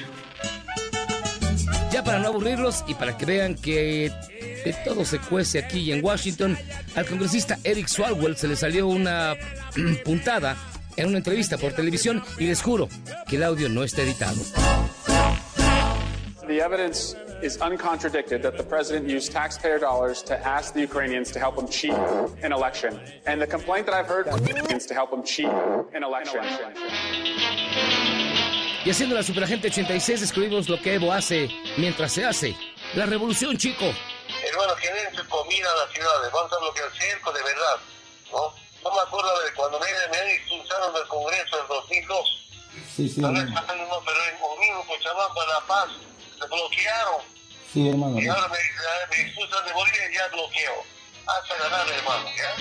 Ya 1.91 2.03
para 2.03 2.19
no 2.19 2.29
aburrirlos 2.29 2.83
y 2.87 2.93
para 2.93 3.17
que 3.17 3.25
vean 3.25 3.55
que 3.55 4.11
de 4.63 4.75
todo 4.85 5.03
se 5.03 5.19
cuece 5.19 5.59
aquí 5.59 5.91
en 5.91 6.03
Washington, 6.03 6.57
al 6.95 7.05
congresista 7.05 7.59
Eric 7.63 7.87
Swalwell 7.87 8.37
se 8.37 8.47
le 8.47 8.55
salió 8.55 8.87
una 8.87 9.35
puntada 10.05 10.55
en 10.97 11.07
una 11.07 11.17
entrevista 11.17 11.57
por 11.57 11.73
televisión 11.73 12.23
y 12.37 12.45
les 12.47 12.61
juro 12.61 12.89
que 13.27 13.37
el 13.37 13.43
audio 13.43 13.69
no 13.69 13.83
está 13.83 14.01
editado. 14.01 14.41
The 16.47 16.61
evidence 16.61 17.15
is 17.41 17.57
uncontradicted 17.61 18.41
that 18.43 18.57
the 18.57 18.63
president 18.63 19.09
used 19.09 19.31
taxpayer 19.31 19.79
dollars 19.79 20.21
to 20.23 20.35
ask 20.45 20.73
the 20.73 20.81
Ukrainians 20.81 21.31
to 21.31 21.39
help 21.39 21.57
him 21.57 21.67
cheat 21.67 21.95
an 22.43 22.51
election. 22.51 22.99
And 23.25 23.41
the 23.41 23.47
complaint 23.47 23.85
that 23.87 23.95
I've 23.95 24.07
heard 24.07 24.27
is 24.69 24.85
to 24.87 24.93
help 24.93 25.11
him 25.11 25.23
cheat 25.23 25.47
an 25.93 26.03
election. 26.03 26.43
Y 28.85 28.89
haciendo 28.89 29.15
la 29.15 29.23
Superagente 29.23 29.69
86 29.69 30.19
descubrimos 30.19 30.67
lo 30.67 30.77
que 30.77 30.95
Evo 30.95 31.13
hace 31.13 31.49
mientras 31.77 32.11
se 32.11 32.25
hace. 32.25 32.55
La 32.95 33.05
revolución, 33.05 33.57
chico. 33.57 33.85
Hermano, 34.45 34.73
su 35.15 35.27
comida 35.29 35.67
a 35.71 35.85
las 35.85 35.93
ciudades. 35.93 36.31
Vamos 36.33 36.51
a 36.51 36.59
bloquear 36.59 36.87
el 36.87 37.01
circo 37.01 37.31
de 37.31 37.43
verdad. 37.43 37.79
¿no? 38.33 38.62
No 38.83 38.91
me 38.91 38.99
acuerdo 38.99 39.29
de 39.41 39.53
cuando 39.53 39.79
me, 39.79 39.87
me 40.11 40.33
expulsaron 40.33 40.93
del 40.93 41.07
Congreso 41.07 41.61
en 41.61 41.67
2002. 41.67 42.39
Sí, 42.95 43.09
sí, 43.09 43.21
Tal 43.21 43.33
vez 43.33 43.43
pero 43.45 43.55
en 43.55 44.35
Omino, 44.41 44.83
Cochabamba, 44.87 45.45
La 45.47 45.61
Paz, 45.67 45.89
se 46.37 46.45
bloquearon. 46.47 47.21
Sí, 47.71 47.89
hermano. 47.89 48.19
Y 48.19 48.27
ahora 48.27 48.47
me, 48.49 48.57
me 49.15 49.23
expulsan 49.23 49.65
de 49.65 49.73
Bolivia 49.73 50.11
y 50.11 50.15
ya 50.15 50.27
bloqueo. 50.27 50.83
Hasta 51.25 51.57
ganar, 51.57 51.87
hermano, 51.89 52.29
¿ya? 52.35 52.53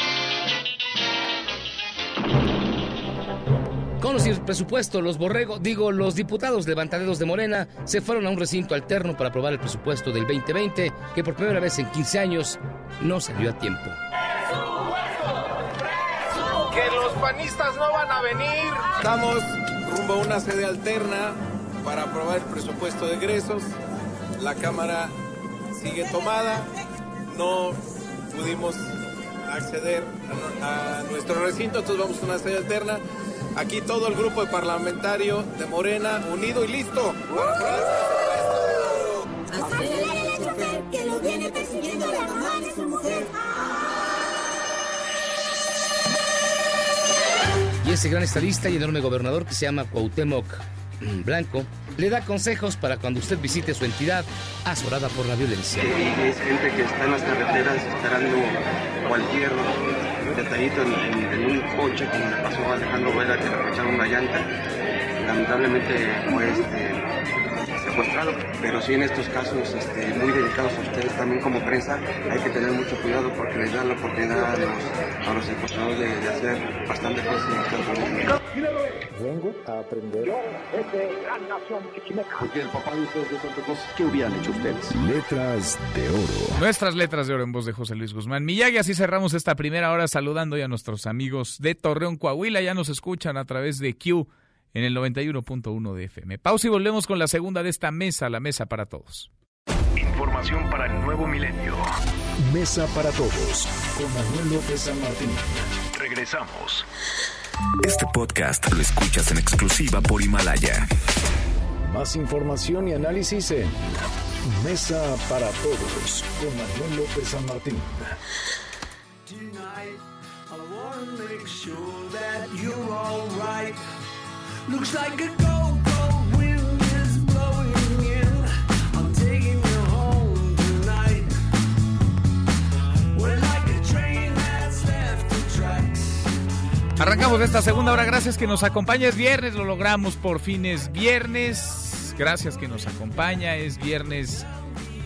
Con 4.00 4.14
los 4.14 4.40
presupuestos, 4.40 5.02
los 5.02 5.16
borregos, 5.16 5.62
digo, 5.62 5.92
los 5.92 6.14
diputados 6.14 6.66
levantaderos 6.66 7.18
de 7.20 7.24
Morena 7.24 7.68
se 7.84 8.00
fueron 8.00 8.26
a 8.26 8.30
un 8.30 8.36
recinto 8.36 8.74
alterno 8.74 9.16
para 9.16 9.30
aprobar 9.30 9.52
el 9.52 9.60
presupuesto 9.60 10.10
del 10.10 10.26
2020, 10.26 10.92
que 11.14 11.24
por 11.24 11.36
primera 11.36 11.60
vez 11.60 11.78
en 11.78 11.90
15 11.90 12.18
años 12.18 12.58
no 13.00 13.20
salió 13.20 13.50
a 13.50 13.58
tiempo. 13.58 13.88
Panistas 17.32 17.76
no 17.76 17.92
van 17.92 18.10
a 18.10 18.22
venir. 18.22 18.72
Estamos 18.98 19.42
rumbo 19.90 20.14
a 20.14 20.16
una 20.18 20.40
sede 20.40 20.64
alterna 20.66 21.32
para 21.84 22.04
aprobar 22.04 22.38
el 22.38 22.44
presupuesto 22.44 23.06
de 23.06 23.14
egresos. 23.14 23.62
La 24.40 24.54
Cámara 24.54 25.08
sigue 25.80 26.04
tomada. 26.10 26.60
No 27.36 27.70
pudimos 28.36 28.76
acceder 29.50 30.04
a, 30.60 30.98
a 30.98 31.02
nuestro 31.04 31.44
recinto, 31.44 31.78
entonces 31.78 32.04
vamos 32.04 32.22
a 32.22 32.26
una 32.26 32.38
sede 32.38 32.58
alterna. 32.58 32.98
Aquí 33.56 33.80
todo 33.80 34.08
el 34.08 34.14
grupo 34.14 34.44
de 34.44 34.50
parlamentario 34.50 35.42
de 35.58 35.66
Morena 35.66 36.22
unido 36.32 36.64
y 36.64 36.68
listo. 36.68 37.14
para 37.34 38.11
Ese 47.92 48.08
gran 48.08 48.22
estadista 48.22 48.70
y 48.70 48.76
enorme 48.76 49.00
gobernador 49.00 49.44
que 49.44 49.52
se 49.52 49.66
llama 49.66 49.84
Cuauhtémoc 49.84 50.46
Blanco 51.26 51.62
le 51.98 52.08
da 52.08 52.22
consejos 52.22 52.74
para 52.74 52.96
cuando 52.96 53.20
usted 53.20 53.38
visite 53.38 53.74
su 53.74 53.84
entidad 53.84 54.24
azorada 54.64 55.10
por 55.10 55.26
la 55.26 55.34
violencia. 55.34 55.82
Es 55.82 56.38
gente 56.38 56.70
que 56.74 56.84
está 56.84 57.04
en 57.04 57.10
las 57.10 57.20
carreteras 57.20 57.76
esperando 57.76 58.38
cualquier 59.06 59.50
detallito 60.34 60.80
en, 60.80 61.44
un 61.44 61.60
coche, 61.76 62.08
como 62.10 62.30
le 62.30 62.36
pasó 62.36 62.62
a 62.62 62.74
Alejandro 62.76 63.14
Vela, 63.14 63.38
que 63.38 63.44
le 63.44 63.54
aprovecharon 63.54 63.94
una 63.94 64.06
llanta. 64.06 64.40
Lamentablemente 65.26 66.22
fue 66.30 66.50
este, 66.50 67.11
secuestrado. 67.92 68.32
Pero 68.60 68.80
sí 68.80 68.94
en 68.94 69.02
estos 69.02 69.28
casos 69.28 69.74
este, 69.74 70.14
muy 70.14 70.32
delicados 70.32 70.72
a 70.72 70.80
ustedes 70.80 71.16
también 71.16 71.40
como 71.40 71.60
prensa, 71.64 71.98
hay 72.30 72.38
que 72.40 72.50
tener 72.50 72.72
mucho 72.72 72.96
cuidado 73.02 73.32
porque 73.34 73.58
les 73.58 73.72
dan 73.72 73.88
la 73.88 73.94
oportunidad 73.94 74.44
a 74.44 74.56
los, 74.56 75.28
a 75.28 75.34
los 75.34 75.44
secuestradores 75.44 75.98
de, 75.98 76.06
de 76.06 76.28
hacer 76.28 76.88
bastante 76.88 77.22
cosas 77.22 77.42
sin 77.42 78.62
Vengo 79.22 79.54
a 79.66 79.78
aprender. 79.78 80.34
Porque 82.40 82.60
el 82.60 82.68
papá 82.68 82.94
de 82.94 83.02
ustedes 83.02 83.30
de 83.30 83.38
Santa 83.38 83.62
Cruz, 83.62 83.78
¿qué 83.96 84.04
hubieran 84.04 84.34
hecho 84.34 84.50
ustedes? 84.50 84.94
Letras 84.96 85.78
de 85.94 86.08
oro. 86.08 86.58
Nuestras 86.60 86.94
letras 86.94 87.26
de 87.26 87.34
oro 87.34 87.44
en 87.44 87.52
voz 87.52 87.66
de 87.66 87.72
José 87.72 87.94
Luis 87.94 88.12
Guzmán. 88.14 88.44
Miyagi, 88.44 88.78
así 88.78 88.94
cerramos 88.94 89.34
esta 89.34 89.54
primera 89.54 89.92
hora 89.92 90.08
saludando 90.08 90.56
ya 90.56 90.64
a 90.64 90.68
nuestros 90.68 91.06
amigos 91.06 91.58
de 91.60 91.74
Torreón, 91.74 92.16
Coahuila. 92.16 92.60
Ya 92.62 92.74
nos 92.74 92.88
escuchan 92.88 93.36
a 93.36 93.44
través 93.44 93.78
de 93.78 93.94
Q 93.94 94.28
en 94.74 94.84
el 94.84 94.96
91.1 94.96 95.94
de 95.94 96.04
FM. 96.04 96.38
Pausa 96.38 96.66
y 96.66 96.70
volvemos 96.70 97.06
con 97.06 97.18
la 97.18 97.28
segunda 97.28 97.62
de 97.62 97.70
esta 97.70 97.90
mesa, 97.90 98.28
la 98.30 98.40
mesa 98.40 98.66
para 98.66 98.86
todos. 98.86 99.30
Información 99.96 100.68
para 100.70 100.86
el 100.86 101.00
nuevo 101.02 101.26
milenio. 101.26 101.76
Mesa 102.52 102.86
para 102.94 103.10
todos 103.10 103.68
con 103.96 104.12
Manuel 104.14 104.54
López 104.54 104.80
San 104.80 105.00
Martín. 105.00 105.30
Regresamos. 105.98 106.84
Este 107.84 108.06
podcast 108.12 108.72
lo 108.72 108.80
escuchas 108.80 109.30
en 109.30 109.38
exclusiva 109.38 110.00
por 110.00 110.22
Himalaya. 110.22 110.86
Más 111.92 112.16
información 112.16 112.88
y 112.88 112.94
análisis 112.94 113.50
en 113.50 113.68
Mesa 114.64 115.14
para 115.28 115.48
todos 115.50 116.24
con 116.40 116.48
Manuel 116.56 116.96
López 117.06 117.28
San 117.28 117.44
Martín. 117.46 117.76
Tonight, 119.28 119.98
I 120.50 120.56
wanna 120.74 121.12
make 121.28 121.46
sure 121.46 121.76
that 122.12 122.48
you're 122.60 122.92
alright. 122.92 123.74
Looks 124.68 124.94
like 124.94 125.20
a 125.20 125.28
cold, 125.42 125.78
cold 125.84 126.36
wind 126.36 126.82
is 126.82 127.18
blowing 127.26 128.06
in. 128.06 128.44
I'm 128.94 129.12
taking 129.14 129.58
you 129.58 129.80
home 129.90 130.56
tonight. 130.56 131.24
We're 133.18 133.36
like 133.36 133.66
a 133.68 133.84
train 133.84 134.34
that's 134.34 134.84
left 134.86 135.28
the 135.30 135.58
tracks. 135.58 137.00
Arrancamos 137.00 137.40
esta 137.40 137.60
segunda 137.60 137.92
hora. 137.92 138.04
Gracias 138.04 138.38
que 138.38 138.46
nos 138.46 138.62
acompaña. 138.62 139.08
Es 139.08 139.16
viernes, 139.16 139.54
lo 139.54 139.64
logramos 139.64 140.14
por 140.14 140.38
fin. 140.38 140.64
Es 140.64 140.92
viernes. 140.92 142.14
Gracias 142.16 142.56
que 142.56 142.68
nos 142.68 142.86
acompaña. 142.86 143.56
Es 143.56 143.78
viernes 143.78 144.46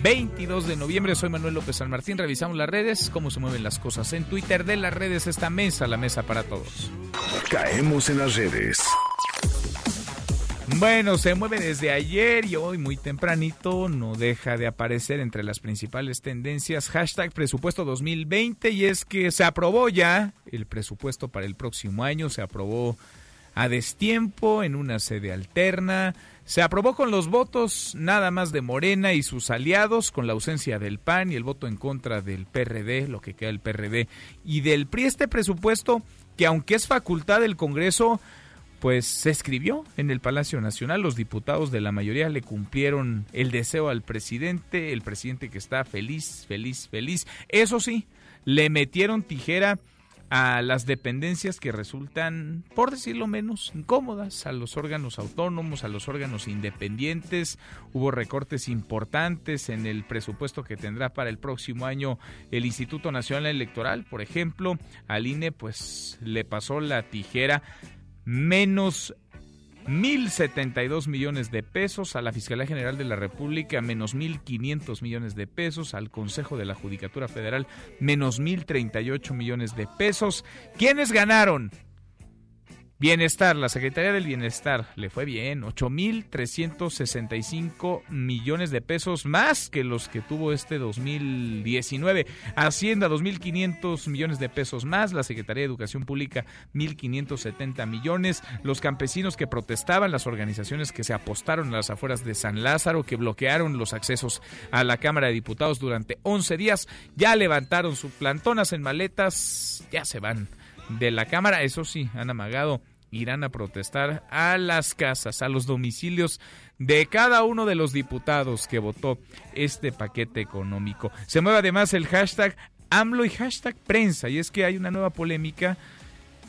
22 0.02 0.66
de 0.68 0.76
noviembre. 0.76 1.14
Soy 1.14 1.30
Manuel 1.30 1.54
López 1.54 1.76
San 1.76 1.88
Martín. 1.88 2.18
Revisamos 2.18 2.58
las 2.58 2.68
redes, 2.68 3.08
cómo 3.10 3.30
se 3.30 3.40
mueven 3.40 3.62
las 3.62 3.78
cosas 3.78 4.12
en 4.12 4.24
Twitter 4.24 4.64
de 4.64 4.76
las 4.76 4.92
redes. 4.92 5.26
Esta 5.26 5.48
mesa, 5.48 5.86
la 5.86 5.96
mesa 5.96 6.24
para 6.24 6.42
todos. 6.42 6.90
Caemos 7.50 8.10
en 8.10 8.18
las 8.18 8.36
redes. 8.36 8.84
Bueno, 10.74 11.16
se 11.16 11.34
mueve 11.34 11.60
desde 11.60 11.92
ayer 11.92 12.44
y 12.44 12.56
hoy 12.56 12.76
muy 12.76 12.96
tempranito 12.96 13.88
no 13.88 14.14
deja 14.16 14.56
de 14.56 14.66
aparecer 14.66 15.20
entre 15.20 15.44
las 15.44 15.60
principales 15.60 16.22
tendencias. 16.22 16.88
Hashtag 16.88 17.32
presupuesto 17.32 17.84
2020 17.84 18.70
y 18.70 18.84
es 18.84 19.04
que 19.04 19.30
se 19.30 19.44
aprobó 19.44 19.88
ya 19.88 20.34
el 20.44 20.66
presupuesto 20.66 21.28
para 21.28 21.46
el 21.46 21.54
próximo 21.54 22.02
año, 22.02 22.28
se 22.30 22.42
aprobó 22.42 22.98
a 23.54 23.68
destiempo 23.68 24.64
en 24.64 24.74
una 24.74 24.98
sede 24.98 25.32
alterna, 25.32 26.14
se 26.44 26.62
aprobó 26.62 26.94
con 26.94 27.10
los 27.10 27.28
votos 27.28 27.94
nada 27.96 28.30
más 28.30 28.52
de 28.52 28.60
Morena 28.60 29.14
y 29.14 29.22
sus 29.22 29.50
aliados, 29.50 30.10
con 30.10 30.26
la 30.26 30.34
ausencia 30.34 30.78
del 30.78 30.98
PAN 30.98 31.32
y 31.32 31.36
el 31.36 31.44
voto 31.44 31.68
en 31.68 31.76
contra 31.76 32.20
del 32.20 32.44
PRD, 32.44 33.08
lo 33.08 33.20
que 33.20 33.34
queda 33.34 33.48
del 33.48 33.60
PRD 33.60 34.08
y 34.44 34.60
del 34.60 34.88
PRI 34.88 35.04
este 35.04 35.28
presupuesto 35.28 36.02
que 36.36 36.44
aunque 36.44 36.74
es 36.74 36.86
facultad 36.86 37.40
del 37.40 37.56
Congreso, 37.56 38.20
pues 38.80 39.06
se 39.06 39.30
escribió 39.30 39.84
en 39.96 40.10
el 40.10 40.20
Palacio 40.20 40.60
Nacional. 40.60 41.00
Los 41.00 41.16
diputados 41.16 41.70
de 41.70 41.80
la 41.80 41.92
mayoría 41.92 42.28
le 42.28 42.42
cumplieron 42.42 43.26
el 43.32 43.50
deseo 43.50 43.88
al 43.88 44.02
presidente, 44.02 44.92
el 44.92 45.02
presidente 45.02 45.48
que 45.48 45.58
está 45.58 45.84
feliz, 45.84 46.44
feliz, 46.46 46.88
feliz. 46.88 47.26
Eso 47.48 47.80
sí, 47.80 48.06
le 48.44 48.70
metieron 48.70 49.22
tijera 49.22 49.78
a 50.28 50.60
las 50.60 50.86
dependencias 50.86 51.60
que 51.60 51.70
resultan, 51.70 52.64
por 52.74 52.90
decirlo 52.90 53.26
menos, 53.26 53.70
incómodas, 53.74 54.46
a 54.46 54.52
los 54.52 54.76
órganos 54.76 55.18
autónomos, 55.18 55.84
a 55.84 55.88
los 55.88 56.08
órganos 56.08 56.48
independientes. 56.48 57.58
Hubo 57.92 58.10
recortes 58.10 58.68
importantes 58.68 59.68
en 59.68 59.86
el 59.86 60.04
presupuesto 60.04 60.64
que 60.64 60.76
tendrá 60.76 61.10
para 61.10 61.30
el 61.30 61.38
próximo 61.38 61.86
año 61.86 62.18
el 62.50 62.66
Instituto 62.66 63.12
Nacional 63.12 63.46
Electoral, 63.46 64.04
por 64.04 64.20
ejemplo, 64.20 64.78
al 65.06 65.26
INE 65.26 65.52
pues 65.52 66.18
le 66.20 66.44
pasó 66.44 66.80
la 66.80 67.04
tijera 67.04 67.62
menos 68.26 69.14
1.072 69.86 71.06
millones 71.06 71.52
de 71.52 71.62
pesos, 71.62 72.16
a 72.16 72.22
la 72.22 72.32
Fiscalía 72.32 72.66
General 72.66 72.98
de 72.98 73.04
la 73.04 73.14
República 73.14 73.80
menos 73.80 74.16
1.500 74.16 75.00
millones 75.00 75.36
de 75.36 75.46
pesos, 75.46 75.94
al 75.94 76.10
Consejo 76.10 76.56
de 76.56 76.64
la 76.64 76.74
Judicatura 76.74 77.28
Federal 77.28 77.68
menos 78.00 78.40
1.038 78.40 79.32
millones 79.32 79.76
de 79.76 79.86
pesos. 79.86 80.44
¿Quiénes 80.76 81.12
ganaron? 81.12 81.70
Bienestar, 82.98 83.56
la 83.56 83.68
Secretaría 83.68 84.10
del 84.10 84.24
Bienestar 84.24 84.86
le 84.96 85.10
fue 85.10 85.26
bien, 85.26 85.64
8.365 85.64 88.08
millones 88.08 88.70
de 88.70 88.80
pesos 88.80 89.26
más 89.26 89.68
que 89.68 89.84
los 89.84 90.08
que 90.08 90.22
tuvo 90.22 90.50
este 90.50 90.78
2019. 90.78 92.26
Hacienda, 92.56 93.10
2.500 93.10 94.08
millones 94.08 94.38
de 94.38 94.48
pesos 94.48 94.86
más. 94.86 95.12
La 95.12 95.24
Secretaría 95.24 95.60
de 95.60 95.66
Educación 95.66 96.06
Pública, 96.06 96.46
1.570 96.72 97.86
millones. 97.86 98.42
Los 98.62 98.80
campesinos 98.80 99.36
que 99.36 99.46
protestaban, 99.46 100.10
las 100.10 100.26
organizaciones 100.26 100.90
que 100.90 101.04
se 101.04 101.12
apostaron 101.12 101.68
a 101.68 101.76
las 101.76 101.90
afueras 101.90 102.24
de 102.24 102.34
San 102.34 102.62
Lázaro, 102.62 103.02
que 103.02 103.16
bloquearon 103.16 103.76
los 103.76 103.92
accesos 103.92 104.40
a 104.70 104.84
la 104.84 104.96
Cámara 104.96 105.26
de 105.26 105.34
Diputados 105.34 105.80
durante 105.80 106.18
11 106.22 106.56
días, 106.56 106.88
ya 107.14 107.36
levantaron 107.36 107.94
sus 107.94 108.12
plantonas 108.12 108.72
en 108.72 108.80
maletas, 108.80 109.86
ya 109.92 110.06
se 110.06 110.18
van 110.18 110.48
de 110.88 111.10
la 111.10 111.26
Cámara. 111.26 111.62
Eso 111.62 111.84
sí, 111.84 112.08
han 112.14 112.30
amagado, 112.30 112.80
irán 113.10 113.44
a 113.44 113.48
protestar 113.48 114.24
a 114.30 114.58
las 114.58 114.94
casas, 114.94 115.42
a 115.42 115.48
los 115.48 115.66
domicilios 115.66 116.40
de 116.78 117.06
cada 117.06 117.42
uno 117.44 117.66
de 117.66 117.74
los 117.74 117.92
diputados 117.92 118.66
que 118.66 118.78
votó 118.78 119.18
este 119.54 119.92
paquete 119.92 120.40
económico. 120.40 121.10
Se 121.26 121.40
mueve 121.40 121.58
además 121.58 121.94
el 121.94 122.06
hashtag 122.06 122.56
AMLO 122.90 123.24
y 123.24 123.30
hashtag 123.30 123.76
prensa. 123.76 124.28
Y 124.28 124.38
es 124.38 124.50
que 124.50 124.64
hay 124.64 124.76
una 124.76 124.90
nueva 124.90 125.10
polémica. 125.10 125.76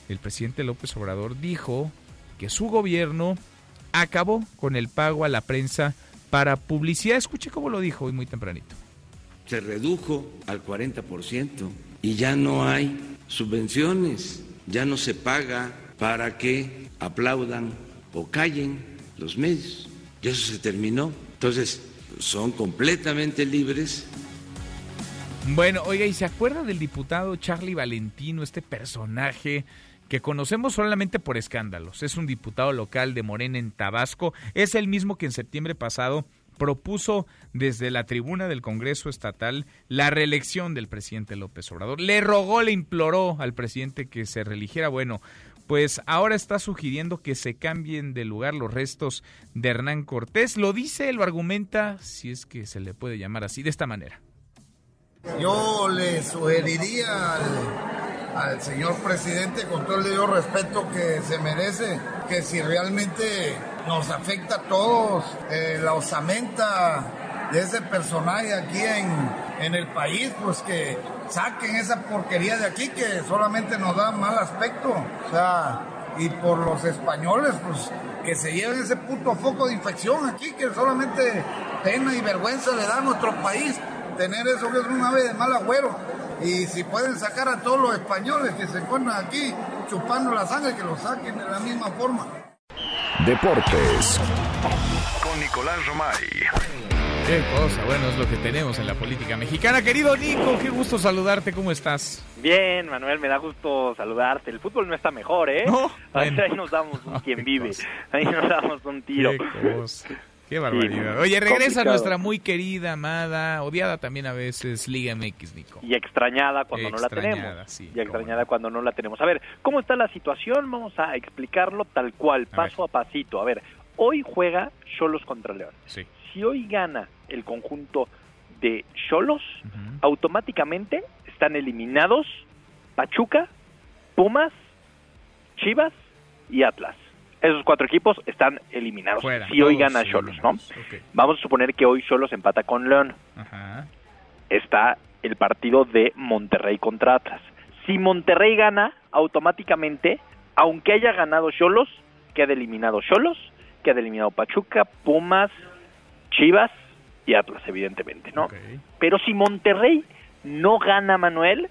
El 0.10 0.20
presidente 0.20 0.64
López 0.64 0.96
Obrador 0.98 1.40
dijo 1.40 1.92
que 2.38 2.50
su 2.50 2.68
gobierno 2.68 3.38
acabó 3.92 4.44
con 4.58 4.76
el 4.76 4.90
pago 4.90 5.26
a 5.26 5.30
la 5.30 5.42
prensa 5.42 5.94
para 6.30 6.56
publicidad. 6.56 7.18
Escuche 7.18 7.50
cómo 7.50 7.70
lo 7.70 7.80
dijo 7.80 8.06
hoy 8.06 8.12
muy 8.12 8.26
tempranito. 8.26 8.76
Se 9.46 9.60
redujo 9.62 10.30
al 10.46 10.64
40% 10.64 11.70
y 12.08 12.16
ya 12.16 12.38
no 12.38 12.66
hay 12.66 12.98
subvenciones, 13.28 14.42
ya 14.66 14.86
no 14.86 14.96
se 14.96 15.14
paga 15.14 15.74
para 16.00 16.38
que 16.38 16.88
aplaudan 17.02 17.74
o 18.14 18.32
callen 18.32 18.80
los 19.18 19.38
medios. 19.38 19.90
Y 20.22 20.30
eso 20.30 20.54
se 20.54 20.58
terminó. 20.58 21.12
Entonces, 21.34 21.82
son 22.18 22.54
completamente 22.54 23.46
libres. 23.46 24.08
Bueno, 25.48 25.82
oiga, 25.86 26.06
¿y 26.06 26.14
se 26.14 26.24
acuerda 26.24 26.64
del 26.64 26.80
diputado 26.80 27.36
Charlie 27.36 27.74
Valentino, 27.74 28.42
este 28.42 28.62
personaje 28.62 29.66
que 30.08 30.22
conocemos 30.22 30.76
solamente 30.76 31.20
por 31.20 31.36
escándalos? 31.36 32.04
Es 32.04 32.16
un 32.16 32.26
diputado 32.26 32.72
local 32.72 33.16
de 33.16 33.24
Morena 33.24 33.60
en 33.60 33.72
Tabasco. 33.72 34.34
Es 34.54 34.76
el 34.76 34.88
mismo 34.88 35.18
que 35.18 35.26
en 35.26 35.34
septiembre 35.34 35.76
pasado 35.76 36.26
propuso 36.58 37.26
desde 37.54 37.92
la 37.92 38.06
tribuna 38.06 38.48
del 38.48 38.62
Congreso 38.62 39.10
Estatal 39.10 39.66
la 39.88 40.10
reelección 40.10 40.74
del 40.74 40.88
presidente 40.88 41.36
López 41.36 41.72
Obrador. 41.72 42.02
Le 42.02 42.22
rogó, 42.22 42.62
le 42.62 42.72
imploró 42.72 43.38
al 43.40 43.54
presidente 43.54 44.08
que 44.08 44.26
se 44.26 44.44
reeligiera. 44.44 44.90
Bueno, 44.90 45.22
pues 45.68 46.02
ahora 46.06 46.36
está 46.36 46.60
sugiriendo 46.60 47.22
que 47.22 47.36
se 47.36 47.56
cambien 47.56 48.14
de 48.14 48.26
lugar 48.26 48.54
los 48.54 48.74
restos 48.74 49.24
de 49.54 49.70
Hernán 49.70 50.04
Cortés. 50.04 50.58
Lo 50.58 50.74
dice, 50.74 51.12
lo 51.14 51.24
argumenta, 51.24 51.98
si 52.00 52.32
es 52.32 52.46
que 52.46 52.66
se 52.66 52.80
le 52.80 52.94
puede 52.94 53.18
llamar 53.18 53.44
así, 53.44 53.64
de 53.64 53.70
esta 53.70 53.86
manera. 53.86 54.22
Yo 55.40 55.90
le 55.90 56.24
sugeriría 56.24 57.36
al, 58.34 58.62
señor 58.62 58.96
presidente, 59.04 59.66
con 59.66 59.86
todo 59.86 59.98
el 59.98 60.32
respeto 60.32 60.90
que 60.90 61.22
se 61.22 61.38
merece, 61.40 62.00
que 62.30 62.42
si 62.42 62.62
realmente 62.62 63.56
nos 63.88 64.10
afecta 64.10 64.56
a 64.56 64.62
todos 64.64 65.24
eh, 65.50 65.80
la 65.82 65.94
osamenta 65.94 67.04
de 67.52 67.62
ese 67.62 67.82
personaje 67.82 68.54
aquí 68.54 68.80
en, 68.80 69.10
en 69.60 69.76
el 69.76 69.88
país, 69.88 70.34
pues 70.44 70.62
que 70.62 70.98
saquen 71.30 71.78
esa 71.78 72.02
porquería 72.02 72.58
de 72.58 72.66
aquí 72.66 72.90
que 72.90 73.24
solamente 73.28 73.78
nos 73.78 73.96
da 73.96 74.12
mal 74.12 74.38
aspecto. 74.38 74.90
O 74.90 75.32
sea, 75.32 75.82
y 76.18 76.30
por 76.30 76.58
los 76.58 76.84
españoles, 76.84 77.54
pues 77.66 77.90
que 78.26 78.36
se 78.36 78.52
lleven 78.52 78.80
ese 78.80 78.98
puto 78.98 79.36
foco 79.36 79.68
de 79.68 79.74
infección 79.74 80.28
aquí 80.28 80.52
que 80.52 80.74
solamente 80.74 81.44
pena 81.84 82.14
y 82.14 82.22
vergüenza 82.22 82.72
le 82.76 82.84
da 82.84 82.98
a 82.98 83.02
nuestro 83.02 83.34
país 83.42 83.80
tener 84.18 84.46
eso 84.48 84.70
que 84.70 84.80
es 84.80 84.86
un 84.86 85.02
ave 85.02 85.24
de 85.24 85.34
mal 85.34 85.54
agüero. 85.54 85.96
Y 86.42 86.66
si 86.68 86.84
pueden 86.84 87.18
sacar 87.18 87.48
a 87.48 87.62
todos 87.62 87.80
los 87.80 87.94
españoles 87.94 88.54
que 88.56 88.68
se 88.68 88.80
encuentran 88.80 89.26
aquí 89.26 89.54
chupando 89.90 90.32
la 90.32 90.46
sangre, 90.46 90.76
que 90.76 90.84
lo 90.84 90.98
saquen 90.98 91.38
de 91.38 91.50
la 91.50 91.60
misma 91.60 91.88
forma. 91.92 92.28
Deportes. 93.26 94.22
Con 95.24 95.40
Nicolás 95.40 95.86
Romay. 95.88 96.14
Qué 97.26 97.42
cosa, 97.52 97.84
bueno, 97.86 98.08
es 98.10 98.18
lo 98.18 98.30
que 98.30 98.38
tenemos 98.38 98.78
en 98.80 98.88
la 98.88 98.94
política 98.94 99.36
mexicana. 99.36 99.82
Querido 99.82 100.16
Nico, 100.16 100.58
qué 100.62 100.70
gusto 100.70 100.98
saludarte, 100.98 101.52
¿cómo 101.52 101.72
estás? 101.72 102.24
Bien, 102.38 102.88
Manuel, 102.88 103.20
me 103.20 103.28
da 103.28 103.38
gusto 103.38 103.96
saludarte. 103.98 104.52
El 104.52 104.60
fútbol 104.60 104.88
no 104.88 104.96
está 104.96 105.12
mejor, 105.12 105.50
¿eh? 105.50 105.66
No, 105.66 105.92
ahí, 106.14 106.32
nos 106.56 106.72
damos 106.72 107.04
un 107.06 107.20
quien 107.20 107.44
vive. 107.44 107.72
Ahí 108.12 108.24
nos 108.24 108.48
damos 108.48 108.86
un 108.86 109.02
tiro. 109.02 109.32
Qué 109.32 109.74
cosa. 109.74 110.08
Qué 110.50 110.60
barbaridad. 110.60 111.20
Oye, 111.20 111.40
regresa 111.40 111.58
complicado. 111.60 111.90
nuestra 111.90 112.18
muy 112.18 112.40
querida, 112.40 112.94
amada, 112.94 113.64
odiada 113.64 113.98
también 113.98 114.28
a 114.28 114.34
veces, 114.34 114.88
Liga 114.88 115.14
MX, 115.16 115.56
Nico. 115.56 115.80
Y 115.84 115.94
extrañada 115.94 116.66
cuando 116.66 116.90
no 116.90 116.98
la 116.98 117.10
tenemos. 117.10 117.70
sí, 117.70 117.92
y 117.94 118.00
extrañada 118.00 118.46
cuando 118.46 118.70
no 118.70 118.82
la 118.82 118.94
tenemos. 118.94 119.20
A 119.20 119.26
ver, 119.26 119.42
¿cómo 119.62 119.80
está 119.80 119.96
la 119.96 120.08
situación? 120.10 120.70
Vamos 120.72 120.98
a 120.98 121.16
explicarlo 121.16 121.86
tal 121.86 122.14
cual, 122.14 122.48
paso 122.48 122.84
a 122.84 122.88
pasito. 122.88 123.42
A 123.42 123.46
ver, 123.46 123.62
hoy 123.98 124.24
juega 124.26 124.72
Cholos 124.98 125.24
contra 125.26 125.54
León. 125.54 125.74
Sí. 125.86 126.06
Si 126.32 126.44
hoy 126.44 126.68
gana 126.68 127.10
el 127.28 127.44
conjunto 127.44 128.08
de 128.62 128.86
Cholos, 129.10 129.42
automáticamente 130.02 131.04
están 131.28 131.56
eliminados 131.56 132.26
Pachuca, 132.96 133.48
Pumas, 134.16 134.52
Chivas 135.58 135.94
y 136.50 136.64
Atlas. 136.64 136.96
Esos 137.42 137.64
cuatro 137.64 137.86
equipos 137.86 138.20
están 138.26 138.60
eliminados. 138.72 139.22
Fuera, 139.22 139.48
si 139.48 139.62
hoy 139.62 139.78
gana 139.78 140.04
Cholos, 140.04 140.38
¿no? 140.42 140.58
Vamos 141.14 141.38
a 141.38 141.42
suponer 141.42 141.74
que 141.76 141.86
hoy 141.86 142.04
Cholos 142.04 142.34
empata 142.34 142.64
con 142.64 142.90
León. 142.90 143.14
Ajá. 143.36 143.86
Está 144.50 144.98
el 145.22 145.36
partido 145.36 145.86
de 145.86 146.14
Monterrey 146.16 146.78
contra 146.78 147.16
Atlas. 147.16 147.42
Si 147.86 147.98
Monterrey 147.98 148.56
gana, 148.56 148.94
automáticamente, 149.12 150.20
aunque 150.56 150.94
haya 150.94 151.12
ganado 151.14 151.52
Cholos, 151.52 151.90
queda 152.34 152.54
eliminado 152.54 153.02
Cholos, 153.02 153.38
queda 153.84 154.00
eliminado 154.00 154.32
Pachuca, 154.32 154.86
Pumas, 154.86 155.52
Chivas 156.32 156.72
y 157.26 157.36
Atlas, 157.36 157.62
evidentemente, 157.68 158.32
¿no? 158.34 158.48
Pero 159.00 159.20
si 159.20 159.34
Monterrey 159.34 160.04
no 160.44 160.80
gana, 160.80 161.18
Manuel, 161.18 161.70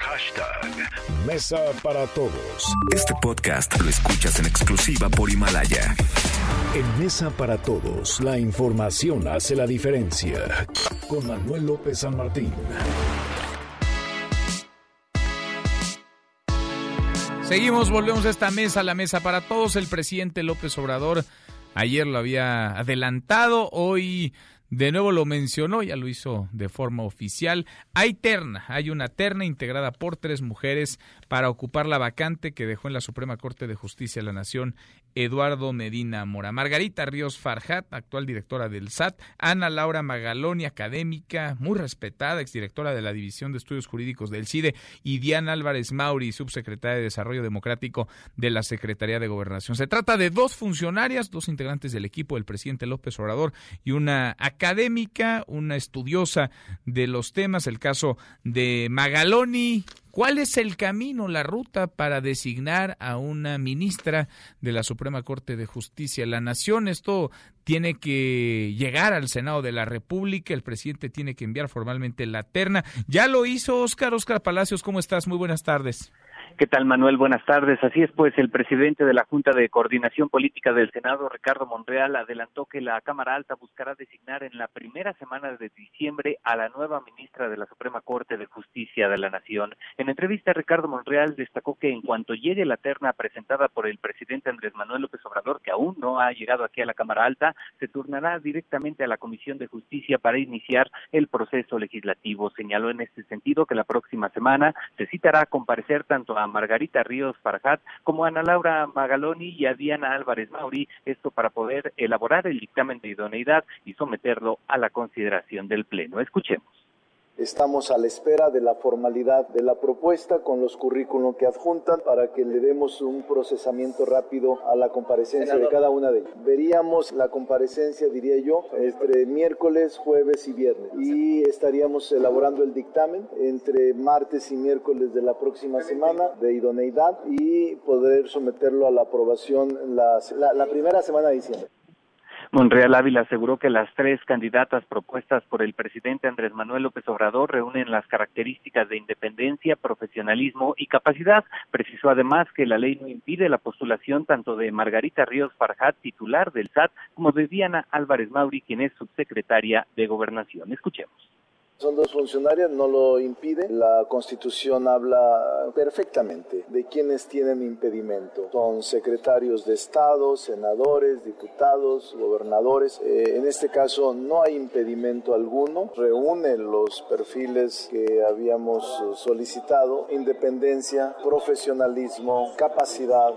Hashtag 0.04 0.90
Mesa 1.26 1.58
para 1.82 2.06
Todos. 2.08 2.74
Este 2.94 3.14
podcast 3.22 3.80
lo 3.80 3.88
escuchas 3.88 4.38
en 4.38 4.44
exclusiva 4.44 5.08
por 5.08 5.30
Himalaya. 5.30 5.96
En 6.74 6.98
Mesa 7.02 7.30
para 7.30 7.56
Todos, 7.56 8.20
la 8.20 8.38
información 8.38 9.26
hace 9.26 9.56
la 9.56 9.66
diferencia. 9.66 10.66
Con 11.08 11.26
Manuel 11.26 11.64
López 11.64 12.00
San 12.00 12.18
Martín. 12.18 12.52
Seguimos, 17.42 17.90
volvemos 17.90 18.26
a 18.26 18.30
esta 18.30 18.50
mesa, 18.50 18.82
la 18.82 18.94
mesa 18.94 19.20
para 19.20 19.40
todos. 19.40 19.76
El 19.76 19.86
presidente 19.86 20.42
López 20.42 20.76
Obrador 20.76 21.24
Ayer 21.74 22.06
lo 22.06 22.18
había 22.18 22.78
adelantado, 22.78 23.68
hoy 23.72 24.32
de 24.76 24.90
nuevo 24.90 25.12
lo 25.12 25.24
mencionó, 25.24 25.82
ya 25.82 25.94
lo 25.94 26.08
hizo 26.08 26.48
de 26.52 26.68
forma 26.68 27.04
oficial. 27.04 27.66
Hay 27.94 28.14
terna, 28.14 28.64
hay 28.68 28.90
una 28.90 29.08
terna 29.08 29.44
integrada 29.44 29.92
por 29.92 30.16
tres 30.16 30.42
mujeres 30.42 30.98
para 31.28 31.48
ocupar 31.48 31.86
la 31.86 31.98
vacante 31.98 32.52
que 32.52 32.66
dejó 32.66 32.88
en 32.88 32.94
la 32.94 33.00
Suprema 33.00 33.36
Corte 33.36 33.66
de 33.66 33.74
Justicia 33.76 34.20
de 34.20 34.26
la 34.26 34.32
Nación 34.32 34.74
Eduardo 35.14 35.72
Medina 35.72 36.24
Mora. 36.24 36.52
Margarita 36.52 37.06
Ríos 37.06 37.38
Farjat, 37.38 37.86
actual 37.92 38.26
directora 38.26 38.68
del 38.68 38.90
SAT. 38.90 39.20
Ana 39.38 39.70
Laura 39.70 40.02
Magaloni, 40.02 40.64
académica, 40.64 41.56
muy 41.58 41.78
respetada, 41.78 42.40
exdirectora 42.40 42.94
de 42.94 43.02
la 43.02 43.12
División 43.12 43.52
de 43.52 43.58
Estudios 43.58 43.86
Jurídicos 43.86 44.30
del 44.30 44.46
CIDE. 44.46 44.74
Y 45.02 45.18
Diana 45.18 45.52
Álvarez 45.52 45.92
Mauri, 45.92 46.32
subsecretaria 46.32 46.96
de 46.96 47.02
Desarrollo 47.02 47.42
Democrático 47.42 48.08
de 48.36 48.50
la 48.50 48.62
Secretaría 48.62 49.18
de 49.18 49.28
Gobernación. 49.28 49.76
Se 49.76 49.86
trata 49.86 50.16
de 50.16 50.30
dos 50.30 50.56
funcionarias, 50.56 51.30
dos 51.30 51.48
integrantes 51.48 51.92
del 51.92 52.04
equipo 52.04 52.36
del 52.36 52.44
presidente 52.44 52.86
López 52.86 53.18
Obrador 53.18 53.52
y 53.84 53.92
una 53.92 54.36
académica, 54.38 55.44
una 55.46 55.76
estudiosa 55.76 56.50
de 56.84 57.06
los 57.06 57.32
temas, 57.32 57.66
el 57.66 57.78
caso 57.78 58.16
de 58.42 58.88
Magaloni, 58.90 59.84
¿Cuál 60.14 60.38
es 60.38 60.58
el 60.58 60.76
camino, 60.76 61.26
la 61.26 61.42
ruta 61.42 61.88
para 61.88 62.20
designar 62.20 62.96
a 63.00 63.16
una 63.16 63.58
ministra 63.58 64.28
de 64.60 64.70
la 64.70 64.84
Suprema 64.84 65.24
Corte 65.24 65.56
de 65.56 65.66
Justicia 65.66 66.22
de 66.22 66.30
la 66.30 66.40
Nación? 66.40 66.86
Esto 66.86 67.32
tiene 67.64 67.94
que 67.94 68.76
llegar 68.78 69.12
al 69.12 69.28
Senado 69.28 69.60
de 69.60 69.72
la 69.72 69.86
República, 69.86 70.54
el 70.54 70.62
presidente 70.62 71.10
tiene 71.10 71.34
que 71.34 71.42
enviar 71.42 71.68
formalmente 71.68 72.26
la 72.26 72.44
terna. 72.44 72.84
Ya 73.08 73.26
lo 73.26 73.44
hizo 73.44 73.80
Oscar, 73.82 74.14
Oscar 74.14 74.40
Palacios, 74.40 74.84
¿cómo 74.84 75.00
estás? 75.00 75.26
Muy 75.26 75.36
buenas 75.36 75.64
tardes. 75.64 76.12
¿Qué 76.56 76.68
tal, 76.68 76.84
Manuel? 76.84 77.16
Buenas 77.16 77.44
tardes. 77.44 77.82
Así 77.82 78.00
es, 78.00 78.12
pues 78.12 78.32
el 78.38 78.48
presidente 78.48 79.04
de 79.04 79.12
la 79.12 79.24
Junta 79.24 79.50
de 79.50 79.68
Coordinación 79.68 80.28
Política 80.28 80.72
del 80.72 80.88
Senado, 80.92 81.28
Ricardo 81.28 81.66
Monreal, 81.66 82.14
adelantó 82.14 82.66
que 82.66 82.80
la 82.80 83.00
Cámara 83.00 83.34
Alta 83.34 83.56
buscará 83.56 83.96
designar 83.96 84.44
en 84.44 84.56
la 84.56 84.68
primera 84.68 85.14
semana 85.14 85.56
de 85.56 85.68
diciembre 85.70 86.38
a 86.44 86.54
la 86.54 86.68
nueva 86.68 87.00
ministra 87.00 87.48
de 87.48 87.56
la 87.56 87.66
Suprema 87.66 88.02
Corte 88.02 88.36
de 88.36 88.46
Justicia 88.46 89.08
de 89.08 89.18
la 89.18 89.30
Nación. 89.30 89.74
En 89.98 90.08
entrevista, 90.08 90.52
Ricardo 90.52 90.86
Monreal 90.86 91.34
destacó 91.34 91.76
que 91.76 91.90
en 91.90 92.02
cuanto 92.02 92.34
llegue 92.34 92.64
la 92.64 92.76
terna 92.76 93.12
presentada 93.14 93.66
por 93.66 93.88
el 93.88 93.98
presidente 93.98 94.48
Andrés 94.48 94.76
Manuel 94.76 95.02
López 95.02 95.26
Obrador, 95.26 95.60
que 95.60 95.72
aún 95.72 95.96
no 95.98 96.20
ha 96.20 96.30
llegado 96.30 96.62
aquí 96.62 96.82
a 96.82 96.86
la 96.86 96.94
Cámara 96.94 97.24
Alta, 97.24 97.56
se 97.80 97.88
turnará 97.88 98.38
directamente 98.38 99.02
a 99.02 99.08
la 99.08 99.18
Comisión 99.18 99.58
de 99.58 99.66
Justicia 99.66 100.18
para 100.18 100.38
iniciar 100.38 100.88
el 101.10 101.26
proceso 101.26 101.80
legislativo. 101.80 102.50
Señaló 102.50 102.90
en 102.90 103.00
este 103.00 103.24
sentido 103.24 103.66
que 103.66 103.74
la 103.74 103.82
próxima 103.82 104.28
semana 104.28 104.72
se 104.96 105.06
citará 105.06 105.40
a 105.40 105.46
comparecer 105.46 106.04
tanto 106.04 106.38
a 106.38 106.43
Margarita 106.46 107.02
Ríos 107.02 107.36
Farjat 107.38 107.80
como 108.02 108.24
a 108.24 108.28
Ana 108.28 108.42
Laura 108.42 108.86
Magaloni 108.86 109.50
y 109.50 109.66
a 109.66 109.74
Diana 109.74 110.14
Álvarez 110.14 110.50
Mauri, 110.50 110.88
esto 111.04 111.30
para 111.30 111.50
poder 111.50 111.92
elaborar 111.96 112.46
el 112.46 112.58
dictamen 112.58 113.00
de 113.00 113.08
idoneidad 113.08 113.64
y 113.84 113.94
someterlo 113.94 114.58
a 114.68 114.78
la 114.78 114.90
consideración 114.90 115.68
del 115.68 115.84
Pleno. 115.84 116.20
Escuchemos. 116.20 116.84
Estamos 117.36 117.90
a 117.90 117.98
la 117.98 118.06
espera 118.06 118.50
de 118.50 118.60
la 118.60 118.76
formalidad 118.76 119.48
de 119.48 119.60
la 119.64 119.74
propuesta 119.74 120.38
con 120.44 120.60
los 120.60 120.76
currículos 120.76 121.34
que 121.34 121.46
adjuntan 121.46 122.00
para 122.04 122.32
que 122.32 122.44
le 122.44 122.60
demos 122.60 123.02
un 123.02 123.22
procesamiento 123.22 124.04
rápido 124.04 124.60
a 124.70 124.76
la 124.76 124.90
comparecencia 124.90 125.56
de 125.56 125.68
cada 125.68 125.90
una 125.90 126.12
de 126.12 126.20
ellas. 126.20 126.32
Veríamos 126.44 127.10
la 127.10 127.30
comparecencia, 127.30 128.08
diría 128.08 128.38
yo, 128.38 128.62
entre 128.74 129.26
miércoles, 129.26 129.98
jueves 129.98 130.46
y 130.46 130.52
viernes. 130.52 130.92
Y 130.96 131.42
estaríamos 131.42 132.12
elaborando 132.12 132.62
el 132.62 132.72
dictamen 132.72 133.28
entre 133.36 133.94
martes 133.94 134.52
y 134.52 134.56
miércoles 134.56 135.12
de 135.12 135.22
la 135.22 135.36
próxima 135.36 135.82
semana 135.82 136.30
de 136.40 136.54
idoneidad 136.54 137.18
y 137.26 137.74
poder 137.76 138.28
someterlo 138.28 138.86
a 138.86 138.92
la 138.92 139.02
aprobación 139.02 139.96
la, 139.96 140.20
la, 140.36 140.52
la 140.52 140.66
primera 140.66 141.02
semana 141.02 141.30
de 141.30 141.34
diciembre. 141.34 141.68
Monreal 142.54 142.94
Ávila 142.94 143.22
aseguró 143.22 143.56
que 143.56 143.68
las 143.68 143.92
tres 143.96 144.20
candidatas 144.26 144.84
propuestas 144.84 145.42
por 145.48 145.60
el 145.60 145.72
presidente 145.72 146.28
Andrés 146.28 146.54
Manuel 146.54 146.84
López 146.84 147.02
Obrador 147.08 147.50
reúnen 147.50 147.90
las 147.90 148.06
características 148.06 148.88
de 148.88 148.96
independencia, 148.96 149.74
profesionalismo 149.74 150.74
y 150.76 150.86
capacidad. 150.86 151.44
Precisó 151.72 152.10
además 152.10 152.46
que 152.54 152.64
la 152.64 152.78
ley 152.78 152.96
no 153.00 153.08
impide 153.08 153.48
la 153.48 153.58
postulación 153.58 154.24
tanto 154.24 154.54
de 154.54 154.70
Margarita 154.70 155.24
Ríos 155.24 155.52
Farjat, 155.54 155.96
titular 156.00 156.52
del 156.52 156.68
SAT, 156.68 156.92
como 157.14 157.32
de 157.32 157.48
Diana 157.48 157.88
Álvarez 157.90 158.30
Mauri, 158.30 158.60
quien 158.60 158.82
es 158.82 158.92
subsecretaria 158.92 159.88
de 159.96 160.06
Gobernación. 160.06 160.72
Escuchemos. 160.72 161.33
Son 161.84 161.96
dos 161.96 162.12
funcionarias, 162.12 162.70
no 162.70 162.88
lo 162.88 163.20
impide. 163.20 163.68
La 163.68 164.06
Constitución 164.08 164.88
habla 164.88 165.70
perfectamente 165.74 166.64
de 166.68 166.86
quienes 166.86 167.26
tienen 167.26 167.60
impedimento. 167.60 168.48
Son 168.52 168.82
secretarios 168.82 169.66
de 169.66 169.74
Estado, 169.74 170.34
senadores, 170.38 171.22
diputados, 171.26 172.16
gobernadores. 172.18 173.02
Eh, 173.04 173.36
en 173.36 173.46
este 173.46 173.68
caso 173.68 174.14
no 174.14 174.42
hay 174.42 174.56
impedimento 174.56 175.34
alguno. 175.34 175.90
Reúne 175.94 176.56
los 176.56 177.02
perfiles 177.02 177.86
que 177.90 178.24
habíamos 178.24 178.86
solicitado. 179.16 180.06
Independencia, 180.08 181.14
profesionalismo, 181.22 182.54
capacidad, 182.56 183.34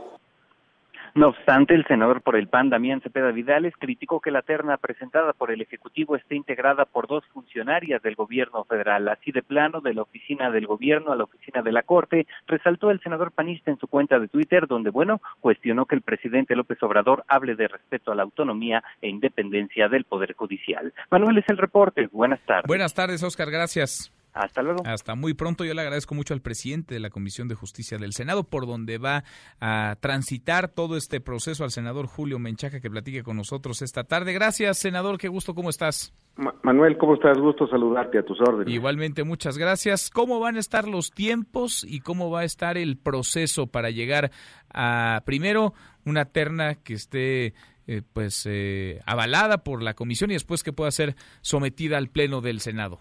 no 1.18 1.30
obstante, 1.30 1.74
el 1.74 1.86
senador 1.86 2.22
por 2.22 2.36
el 2.36 2.48
PAN, 2.48 2.70
Damián 2.70 3.02
Cepeda 3.02 3.32
Vidales, 3.32 3.74
criticó 3.78 4.20
que 4.20 4.32
la 4.32 4.44
terna 4.44 4.78
presentada 4.78 5.34
por 5.34 5.52
el 5.52 5.62
Ejecutivo 5.62 6.16
esté 6.16 6.36
integrada 6.36 6.86
por 6.86 7.08
dos 7.08 7.26
funcionarias 7.34 8.02
del 8.02 8.16
gobierno 8.16 8.64
federal. 8.66 9.08
Así 9.08 9.32
de 9.32 9.42
plano, 9.42 9.82
de 9.82 9.94
la 9.94 10.04
oficina 10.04 10.52
del 10.52 10.68
gobierno 10.68 11.12
a 11.12 11.16
la 11.16 11.24
oficina 11.24 11.62
de 11.62 11.72
la 11.72 11.84
Corte, 11.84 12.28
resaltó 12.48 12.92
el 12.92 13.02
senador 13.02 13.32
panista 13.32 13.72
en 13.72 13.80
su 13.80 13.88
cuenta 13.88 14.20
de 14.20 14.28
Twitter, 14.28 14.68
donde, 14.68 14.92
bueno, 14.92 15.22
cuestionó 15.40 15.86
que 15.86 15.96
el 15.96 16.02
presidente 16.02 16.56
López 16.56 16.82
Obrador 16.84 17.24
hable 17.28 17.56
de 17.56 17.68
respeto 17.68 18.12
a 18.12 18.16
la 18.16 18.24
autonomía 18.24 18.84
e 19.02 19.10
independencia 19.10 19.90
del 19.90 20.04
Poder 20.04 20.34
Judicial. 20.34 20.94
Manuel 21.10 21.40
es 21.40 21.46
el 21.50 21.58
reporte. 21.58 22.08
Buenas 22.12 22.40
tardes. 22.46 22.68
Buenas 22.68 22.94
tardes, 22.94 23.24
Oscar. 23.24 23.50
Gracias. 23.50 24.12
Hasta 24.38 24.62
luego. 24.62 24.84
Hasta 24.86 25.16
muy 25.16 25.34
pronto. 25.34 25.66
Yo 25.66 25.74
le 25.74 25.82
agradezco 25.82 26.16
mucho 26.16 26.34
al 26.34 26.42
presidente 26.42 26.94
de 26.94 27.00
la 27.00 27.10
Comisión 27.10 27.48
de 27.48 27.56
Justicia 27.56 27.98
del 27.98 28.14
Senado, 28.14 28.44
por 28.44 28.68
donde 28.68 28.98
va 28.98 29.24
a 29.60 29.96
transitar 30.00 30.68
todo 30.68 30.98
este 30.98 31.20
proceso, 31.20 31.64
al 31.64 31.72
senador 31.72 32.08
Julio 32.08 32.40
Menchaca, 32.40 32.80
que 32.80 32.90
platique 32.90 33.24
con 33.24 33.38
nosotros 33.38 33.82
esta 33.82 34.04
tarde. 34.04 34.34
Gracias, 34.34 34.78
senador. 34.78 35.18
Qué 35.18 35.28
gusto. 35.28 35.56
¿Cómo 35.56 35.70
estás? 35.70 36.14
Manuel, 36.62 36.98
¿cómo 36.98 37.16
estás? 37.16 37.38
Gusto 37.40 37.68
saludarte 37.68 38.20
a 38.20 38.24
tus 38.24 38.40
órdenes. 38.42 38.74
Igualmente, 38.74 39.24
muchas 39.24 39.58
gracias. 39.58 40.12
¿Cómo 40.12 40.40
van 40.40 40.56
a 40.56 40.60
estar 40.60 40.88
los 40.88 41.10
tiempos 41.10 41.84
y 41.84 42.00
cómo 42.00 42.30
va 42.30 42.42
a 42.42 42.44
estar 42.44 42.78
el 42.78 42.98
proceso 42.98 43.68
para 43.68 43.90
llegar 43.90 44.32
a, 44.72 45.24
primero, 45.26 45.74
una 46.06 46.26
terna 46.26 46.76
que 46.76 46.94
esté 46.94 47.54
eh, 47.88 48.02
pues 48.14 48.46
eh, 48.46 49.02
avalada 49.08 49.64
por 49.64 49.82
la 49.82 49.96
comisión 49.96 50.30
y 50.30 50.36
después 50.36 50.62
que 50.62 50.74
pueda 50.74 50.92
ser 50.92 51.16
sometida 51.42 51.98
al 51.98 52.10
pleno 52.10 52.42
del 52.42 52.60
Senado? 52.60 53.00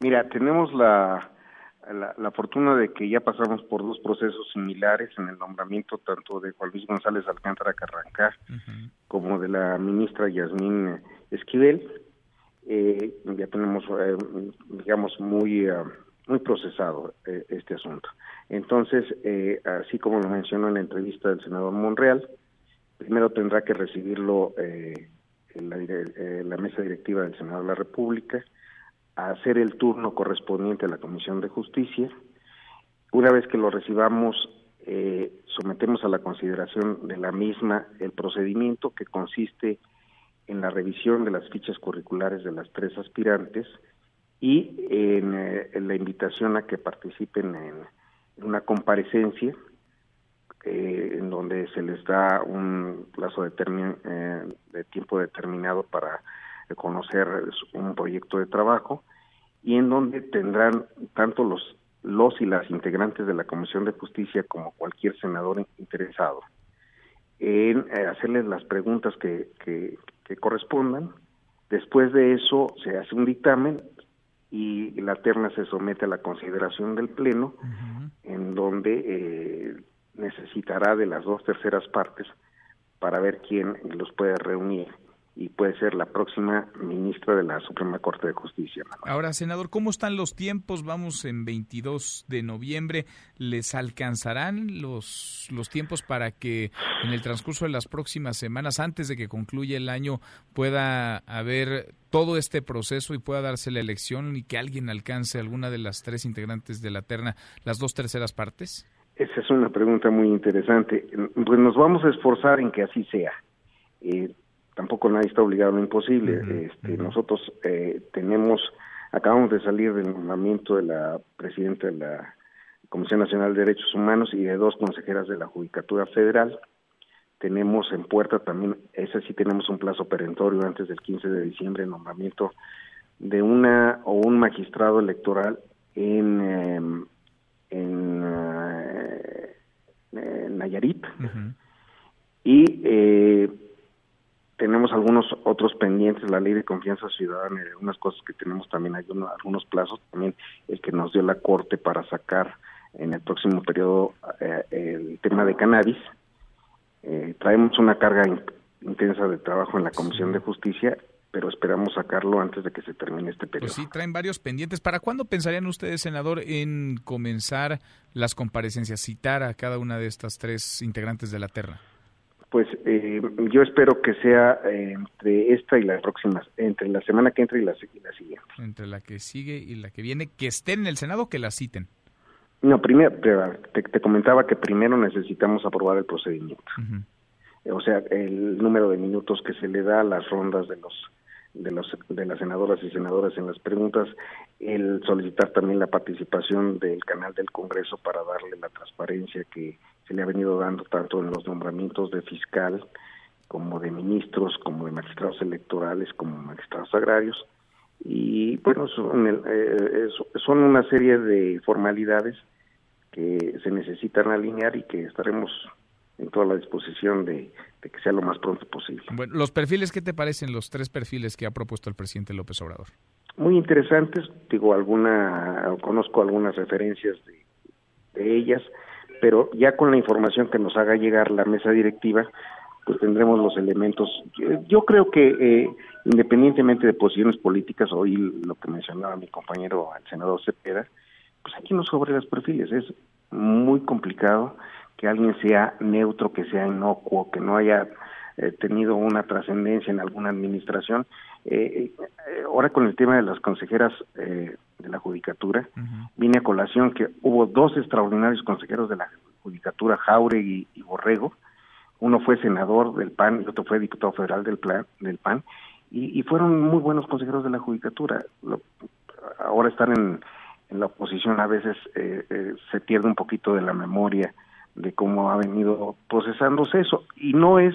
Mira, 0.00 0.28
tenemos 0.28 0.72
la, 0.74 1.30
la, 2.18 2.30
fortuna 2.32 2.76
de 2.76 2.92
que 2.92 3.08
ya 3.08 3.20
pasamos 3.20 3.62
por 3.64 3.82
dos 3.82 3.98
procesos 4.00 4.50
similares 4.52 5.10
en 5.18 5.28
el 5.28 5.38
nombramiento 5.38 5.98
tanto 5.98 6.40
de 6.40 6.52
Juan 6.52 6.70
Luis 6.72 6.86
González 6.86 7.26
Alcántara 7.26 7.72
Carrancar 7.74 8.34
como 9.08 9.38
de 9.38 9.48
la 9.48 9.78
ministra 9.78 10.28
Yasmín 10.28 11.00
Esquivel. 11.30 12.02
Eh, 12.66 13.14
ya 13.36 13.46
tenemos, 13.46 13.84
eh, 14.00 14.16
digamos, 14.70 15.20
muy, 15.20 15.70
uh, 15.70 15.84
muy 16.26 16.38
procesado 16.38 17.14
eh, 17.26 17.44
este 17.48 17.74
asunto. 17.74 18.08
Entonces, 18.48 19.04
eh, 19.24 19.60
así 19.64 19.98
como 19.98 20.20
lo 20.20 20.28
mencionó 20.28 20.68
en 20.68 20.74
la 20.74 20.80
entrevista 20.80 21.28
del 21.28 21.42
senador 21.42 21.72
Monreal, 21.72 22.28
primero 22.98 23.30
tendrá 23.30 23.62
que 23.62 23.74
recibirlo 23.74 24.54
eh, 24.58 25.08
la, 25.54 25.76
la 25.76 26.56
mesa 26.56 26.82
directiva 26.82 27.22
del 27.22 27.36
Senado 27.36 27.62
de 27.62 27.68
la 27.68 27.74
República, 27.74 28.44
a 29.16 29.30
hacer 29.30 29.58
el 29.58 29.76
turno 29.76 30.14
correspondiente 30.14 30.86
a 30.86 30.88
la 30.88 30.98
Comisión 30.98 31.40
de 31.40 31.48
Justicia. 31.48 32.10
Una 33.12 33.30
vez 33.30 33.46
que 33.46 33.58
lo 33.58 33.70
recibamos, 33.70 34.36
eh, 34.86 35.32
sometemos 35.46 36.02
a 36.04 36.08
la 36.08 36.18
consideración 36.18 37.06
de 37.06 37.16
la 37.16 37.32
misma 37.32 37.86
el 38.00 38.12
procedimiento 38.12 38.90
que 38.90 39.04
consiste 39.04 39.78
en 40.46 40.60
la 40.60 40.70
revisión 40.70 41.24
de 41.24 41.30
las 41.30 41.48
fichas 41.48 41.78
curriculares 41.78 42.44
de 42.44 42.52
las 42.52 42.70
tres 42.72 42.96
aspirantes 42.98 43.66
y 44.40 44.86
en, 44.90 45.34
eh, 45.34 45.70
la 45.80 45.94
invitación 45.94 46.56
a 46.56 46.66
que 46.66 46.76
participen 46.76 47.54
en, 47.54 47.74
una 48.36 48.62
comparecencia 48.62 49.54
eh, 50.64 51.16
en 51.18 51.30
donde 51.30 51.68
se 51.68 51.82
les 51.82 52.02
da 52.04 52.42
un 52.42 53.06
plazo 53.14 53.42
de, 53.42 53.50
de 54.72 54.84
tiempo 54.84 55.20
determinado 55.20 55.84
para 55.84 56.20
conocer 56.74 57.26
un 57.72 57.94
proyecto 57.94 58.38
de 58.38 58.46
trabajo 58.46 59.04
y 59.62 59.76
en 59.76 59.88
donde 59.88 60.20
tendrán 60.20 60.86
tanto 61.14 61.44
los 61.44 61.76
los 62.02 62.38
y 62.38 62.44
las 62.44 62.70
integrantes 62.70 63.26
de 63.26 63.32
la 63.32 63.44
Comisión 63.44 63.86
de 63.86 63.92
Justicia 63.92 64.42
como 64.42 64.72
cualquier 64.72 65.18
senador 65.18 65.66
interesado 65.78 66.42
en 67.38 67.86
eh, 67.90 68.06
hacerles 68.06 68.44
las 68.44 68.62
preguntas 68.64 69.14
que, 69.20 69.48
que, 69.64 69.96
correspondan. 70.36 71.10
Después 71.70 72.12
de 72.12 72.34
eso 72.34 72.74
se 72.82 72.96
hace 72.98 73.14
un 73.14 73.24
dictamen 73.24 73.82
y 74.50 75.00
la 75.00 75.16
terna 75.16 75.50
se 75.50 75.64
somete 75.66 76.04
a 76.04 76.08
la 76.08 76.18
consideración 76.18 76.94
del 76.94 77.08
Pleno, 77.08 77.54
en 78.22 78.54
donde 78.54 79.02
eh, 79.06 79.76
necesitará 80.14 80.96
de 80.96 81.06
las 81.06 81.24
dos 81.24 81.42
terceras 81.44 81.86
partes 81.88 82.26
para 82.98 83.20
ver 83.20 83.40
quién 83.46 83.76
los 83.96 84.12
puede 84.12 84.36
reunir 84.36 84.88
y 85.36 85.48
puede 85.48 85.76
ser 85.78 85.94
la 85.94 86.06
próxima 86.06 86.68
ministra 86.80 87.34
de 87.34 87.42
la 87.42 87.58
Suprema 87.60 87.98
Corte 87.98 88.28
de 88.28 88.32
Justicia. 88.32 88.84
Ahora, 89.04 89.32
senador, 89.32 89.68
¿cómo 89.68 89.90
están 89.90 90.16
los 90.16 90.36
tiempos? 90.36 90.84
Vamos 90.84 91.24
en 91.24 91.44
22 91.44 92.26
de 92.28 92.42
noviembre. 92.42 93.06
¿Les 93.36 93.74
alcanzarán 93.74 94.80
los, 94.80 95.48
los 95.50 95.68
tiempos 95.70 96.02
para 96.02 96.30
que 96.30 96.70
en 97.02 97.12
el 97.12 97.22
transcurso 97.22 97.64
de 97.64 97.72
las 97.72 97.88
próximas 97.88 98.36
semanas, 98.36 98.78
antes 98.78 99.08
de 99.08 99.16
que 99.16 99.28
concluya 99.28 99.76
el 99.76 99.88
año, 99.88 100.20
pueda 100.52 101.18
haber 101.26 101.94
todo 102.10 102.36
este 102.36 102.62
proceso 102.62 103.12
y 103.12 103.18
pueda 103.18 103.42
darse 103.42 103.72
la 103.72 103.80
elección 103.80 104.36
y 104.36 104.44
que 104.44 104.56
alguien 104.56 104.88
alcance 104.88 105.40
alguna 105.40 105.68
de 105.68 105.78
las 105.78 106.04
tres 106.04 106.24
integrantes 106.24 106.80
de 106.80 106.92
la 106.92 107.02
terna, 107.02 107.34
las 107.64 107.80
dos 107.80 107.92
terceras 107.92 108.32
partes? 108.32 108.88
Esa 109.16 109.40
es 109.40 109.50
una 109.50 109.68
pregunta 109.68 110.10
muy 110.10 110.28
interesante. 110.28 111.06
Pues 111.34 111.58
nos 111.58 111.74
vamos 111.74 112.04
a 112.04 112.10
esforzar 112.10 112.60
en 112.60 112.70
que 112.70 112.82
así 112.82 113.04
sea. 113.04 113.32
Eh, 114.00 114.34
tampoco 114.74 115.08
nadie 115.08 115.28
está 115.28 115.42
obligado 115.42 115.72
a 115.72 115.74
lo 115.76 115.80
imposible. 115.80 116.66
este, 116.66 116.96
Nosotros 116.96 117.52
eh, 117.62 118.02
tenemos, 118.12 118.60
acabamos 119.12 119.50
de 119.50 119.60
salir 119.60 119.94
del 119.94 120.12
nombramiento 120.12 120.76
de 120.76 120.82
la 120.82 121.20
presidenta 121.36 121.86
de 121.86 121.92
la 121.94 122.34
Comisión 122.88 123.20
Nacional 123.20 123.54
de 123.54 123.60
Derechos 123.60 123.94
Humanos 123.94 124.30
y 124.32 124.44
de 124.44 124.56
dos 124.56 124.76
consejeras 124.76 125.26
de 125.26 125.36
la 125.36 125.46
Judicatura 125.46 126.06
Federal. 126.06 126.58
Tenemos 127.38 127.90
en 127.92 128.04
puerta 128.04 128.38
también, 128.38 128.76
ese 128.92 129.20
sí 129.22 129.34
tenemos 129.34 129.68
un 129.68 129.78
plazo 129.78 130.06
perentorio 130.06 130.62
antes 130.64 130.88
del 130.88 131.00
15 131.00 131.28
de 131.28 131.42
diciembre, 131.42 131.84
el 131.84 131.90
nombramiento 131.90 132.52
de 133.18 133.42
una 133.42 134.00
o 134.04 134.14
un 134.14 134.38
magistrado 134.38 135.00
electoral 135.00 135.58
en, 135.94 136.40
em, 136.40 137.06
en, 137.70 138.22
eh, 140.12 140.48
Nayarit. 140.50 141.04
Y 142.44 142.80
eh, 142.84 143.50
tenemos 144.64 144.92
algunos 144.92 145.26
otros 145.44 145.74
pendientes, 145.74 146.30
la 146.30 146.40
ley 146.40 146.54
de 146.54 146.64
confianza 146.64 147.06
ciudadana 147.10 147.60
y 147.62 147.68
algunas 147.68 147.98
cosas 147.98 148.22
que 148.26 148.32
tenemos 148.32 148.66
también, 148.70 148.94
hay 148.94 149.04
algunos 149.04 149.66
plazos, 149.66 150.00
también 150.10 150.34
el 150.68 150.80
que 150.80 150.90
nos 150.90 151.12
dio 151.12 151.20
la 151.20 151.34
Corte 151.34 151.76
para 151.76 152.02
sacar 152.08 152.56
en 152.94 153.12
el 153.12 153.20
próximo 153.20 153.62
periodo 153.62 154.14
eh, 154.40 154.64
el 154.70 155.18
tema 155.18 155.44
de 155.44 155.54
cannabis. 155.54 155.98
Eh, 157.02 157.34
traemos 157.38 157.78
una 157.78 157.98
carga 157.98 158.22
intensa 158.80 159.28
de 159.28 159.36
trabajo 159.36 159.76
en 159.76 159.84
la 159.84 159.90
Comisión 159.90 160.32
de 160.32 160.38
Justicia, 160.38 160.96
pero 161.30 161.50
esperamos 161.50 161.92
sacarlo 161.92 162.40
antes 162.40 162.64
de 162.64 162.70
que 162.70 162.80
se 162.80 162.94
termine 162.94 163.32
este 163.32 163.46
periodo. 163.46 163.66
Pues 163.66 163.74
sí, 163.74 163.86
traen 163.92 164.14
varios 164.14 164.38
pendientes. 164.38 164.80
¿Para 164.80 164.98
cuándo 164.98 165.26
pensarían 165.26 165.66
ustedes, 165.66 166.00
senador, 166.00 166.40
en 166.40 166.96
comenzar 167.04 167.80
las 168.14 168.34
comparecencias, 168.34 169.02
citar 169.02 169.42
a 169.42 169.52
cada 169.52 169.76
una 169.76 169.98
de 169.98 170.06
estas 170.06 170.38
tres 170.38 170.80
integrantes 170.80 171.30
de 171.30 171.38
la 171.38 171.48
terna? 171.48 171.82
Pues 172.54 172.68
eh, 172.84 173.20
yo 173.50 173.62
espero 173.62 174.00
que 174.00 174.14
sea 174.22 174.60
eh, 174.64 174.92
entre 174.92 175.54
esta 175.54 175.76
y 175.76 175.82
la 175.82 176.00
próxima, 176.00 176.40
entre 176.56 176.88
la 176.88 177.00
semana 177.00 177.32
que 177.32 177.42
entra 177.42 177.58
y 177.58 177.64
la, 177.64 177.74
y 177.92 177.98
la, 177.98 178.12
siguiente. 178.12 178.44
Entre 178.58 178.86
la 178.86 179.00
que 179.00 179.18
sigue 179.18 179.56
y 179.56 179.74
la 179.74 179.90
que 179.90 180.02
viene, 180.02 180.28
que 180.28 180.46
estén 180.46 180.82
en 180.82 180.86
el 180.86 180.96
Senado, 180.96 181.28
que 181.28 181.40
la 181.40 181.50
citen. 181.50 181.88
No, 182.62 182.80
primero, 182.80 183.10
te, 183.10 183.82
te 183.82 184.00
comentaba 184.00 184.46
que 184.46 184.54
primero 184.54 184.96
necesitamos 184.96 185.66
aprobar 185.66 185.98
el 185.98 186.04
procedimiento. 186.04 186.62
O 187.72 187.80
sea, 187.80 188.04
el 188.12 188.56
número 188.58 188.88
de 188.88 188.98
minutos 188.98 189.42
que 189.44 189.54
se 189.54 189.66
le 189.66 189.82
da 189.82 190.02
a 190.02 190.04
las 190.04 190.30
rondas 190.30 190.68
de 190.68 190.76
los 190.76 190.94
de 191.54 191.72
los 191.72 191.90
de 192.08 192.24
las 192.24 192.38
senadoras 192.38 192.80
y 192.84 192.90
senadores 192.90 193.36
en 193.36 193.48
las 193.48 193.58
preguntas, 193.58 194.08
el 194.60 195.02
solicitar 195.04 195.50
también 195.50 195.80
la 195.80 195.88
participación 195.88 196.78
del 196.78 197.04
canal 197.04 197.34
del 197.34 197.50
Congreso 197.50 197.96
para 197.98 198.22
darle 198.22 198.56
la 198.60 198.68
transparencia 198.68 199.42
que 199.52 199.76
se 200.06 200.14
le 200.14 200.22
ha 200.22 200.26
venido 200.26 200.58
dando 200.58 200.84
tanto 200.84 201.20
en 201.20 201.26
los 201.26 201.46
nombramientos 201.46 202.10
de 202.10 202.22
fiscal 202.22 202.84
como 203.48 203.78
de 203.78 203.90
ministros, 203.90 204.58
como 204.64 204.86
de 204.86 204.92
magistrados 204.92 205.40
electorales, 205.40 206.12
como 206.14 206.36
magistrados 206.36 206.94
agrarios. 206.94 207.36
Y 208.00 208.56
bueno, 208.58 208.88
son, 208.88 209.42
eh, 209.46 210.08
son 210.44 210.58
una 210.58 210.82
serie 210.88 211.18
de 211.18 211.60
formalidades 211.64 212.36
que 213.12 213.58
se 213.62 213.70
necesitan 213.70 214.30
alinear 214.30 214.76
y 214.76 214.82
que 214.82 215.04
estaremos 215.04 215.50
en 216.18 216.30
toda 216.30 216.46
la 216.46 216.56
disposición 216.56 217.24
de, 217.24 217.50
que 217.80 218.00
sea 218.02 218.12
lo 218.12 218.22
más 218.22 218.38
pronto 218.38 218.66
posible. 218.66 219.04
Bueno, 219.12 219.34
los 219.34 219.50
perfiles, 219.50 219.92
¿qué 219.92 220.02
te 220.02 220.14
parecen 220.14 220.52
los 220.52 220.70
tres 220.70 220.88
perfiles 220.88 221.36
que 221.36 221.46
ha 221.46 221.50
propuesto 221.50 221.88
el 221.88 221.96
presidente 221.96 222.34
López 222.34 222.60
Obrador? 222.62 222.88
Muy 223.36 223.56
interesantes, 223.56 224.24
digo, 224.48 224.74
alguna, 224.74 225.76
conozco 225.80 226.22
algunas 226.22 226.54
referencias 226.54 227.16
de, 227.24 227.44
de 228.14 228.36
ellas, 228.36 228.62
pero 229.24 229.48
ya 229.54 229.74
con 229.74 229.90
la 229.90 229.96
información 229.96 230.50
que 230.50 230.58
nos 230.58 230.76
haga 230.76 230.96
llegar 230.96 231.30
la 231.30 231.46
mesa 231.46 231.70
directiva, 231.70 232.28
pues 232.84 233.00
tendremos 233.00 233.38
los 233.38 233.56
elementos. 233.56 234.22
Yo, 234.68 234.84
creo 234.84 235.10
que 235.10 235.28
eh, 235.40 235.70
independientemente 236.04 236.86
de 236.86 236.92
posiciones 236.92 237.38
políticas, 237.38 237.90
hoy 237.90 238.16
lo 238.44 238.54
que 238.56 238.70
mencionaba 238.70 239.16
mi 239.16 239.28
compañero 239.28 239.88
el 239.98 240.06
senador 240.10 240.44
Cepeda, 240.44 240.86
pues 241.42 241.54
aquí 241.56 241.72
no 241.72 241.84
sobre 241.84 242.12
los 242.12 242.26
perfiles, 242.26 242.70
es 242.70 242.84
muy 243.30 243.80
complicado 243.80 244.58
que 244.98 245.08
alguien 245.08 245.34
sea 245.40 245.72
neutro, 245.80 246.30
que 246.30 246.44
sea 246.50 246.66
inocuo, 246.66 247.30
que 247.30 247.40
no 247.40 247.56
haya 247.56 247.88
eh, 248.36 248.52
tenido 248.52 248.94
una 248.94 249.22
trascendencia 249.22 249.90
en 249.90 250.00
alguna 250.00 250.28
administración. 250.28 251.06
Eh, 251.44 251.92
eh, 251.98 252.42
ahora 252.46 252.70
con 252.70 252.86
el 252.86 252.96
tema 252.96 253.16
de 253.16 253.22
las 253.22 253.38
consejeras 253.40 253.92
de 254.14 254.88
la 254.88 254.98
judicatura, 254.98 255.68
vine 256.16 256.38
a 256.38 256.42
colación 256.42 256.92
que 256.92 257.08
hubo 257.22 257.46
dos 257.46 257.76
extraordinarios 257.76 258.42
consejeros 258.42 258.88
de 258.88 258.96
la 258.96 259.08
judicatura, 259.42 259.96
Jauregui 259.96 260.66
y, 260.74 260.82
Borrego. 260.82 261.32
Uno 262.00 262.20
fue 262.20 262.40
senador 262.40 262.94
del 262.94 263.10
PAN 263.10 263.42
y 263.42 263.48
otro 263.48 263.64
fue 263.64 263.78
diputado 263.78 264.12
federal 264.12 264.44
del, 264.44 264.58
plan, 264.58 264.86
del 265.00 265.18
PAN. 265.18 265.42
Y, 265.90 266.22
fueron 266.24 266.60
muy 266.60 266.80
buenos 266.80 267.06
consejeros 267.06 267.44
de 267.44 267.50
la 267.50 267.58
judicatura. 267.58 268.24
ahora 269.38 269.68
están 269.68 269.92
en, 269.92 270.20
en 270.70 270.80
la 270.80 270.86
oposición, 270.86 271.38
a 271.40 271.46
veces 271.46 271.76
se 271.94 272.80
pierde 272.80 273.06
un 273.08 273.14
poquito 273.14 273.54
de 273.54 273.62
la 273.62 273.72
memoria 273.72 274.34
de 274.74 274.92
cómo 274.92 275.30
ha 275.30 275.36
venido 275.36 275.94
procesándose 276.08 276.80
eso. 276.80 277.04
Y 277.16 277.32
no 277.32 277.58
es 277.58 277.74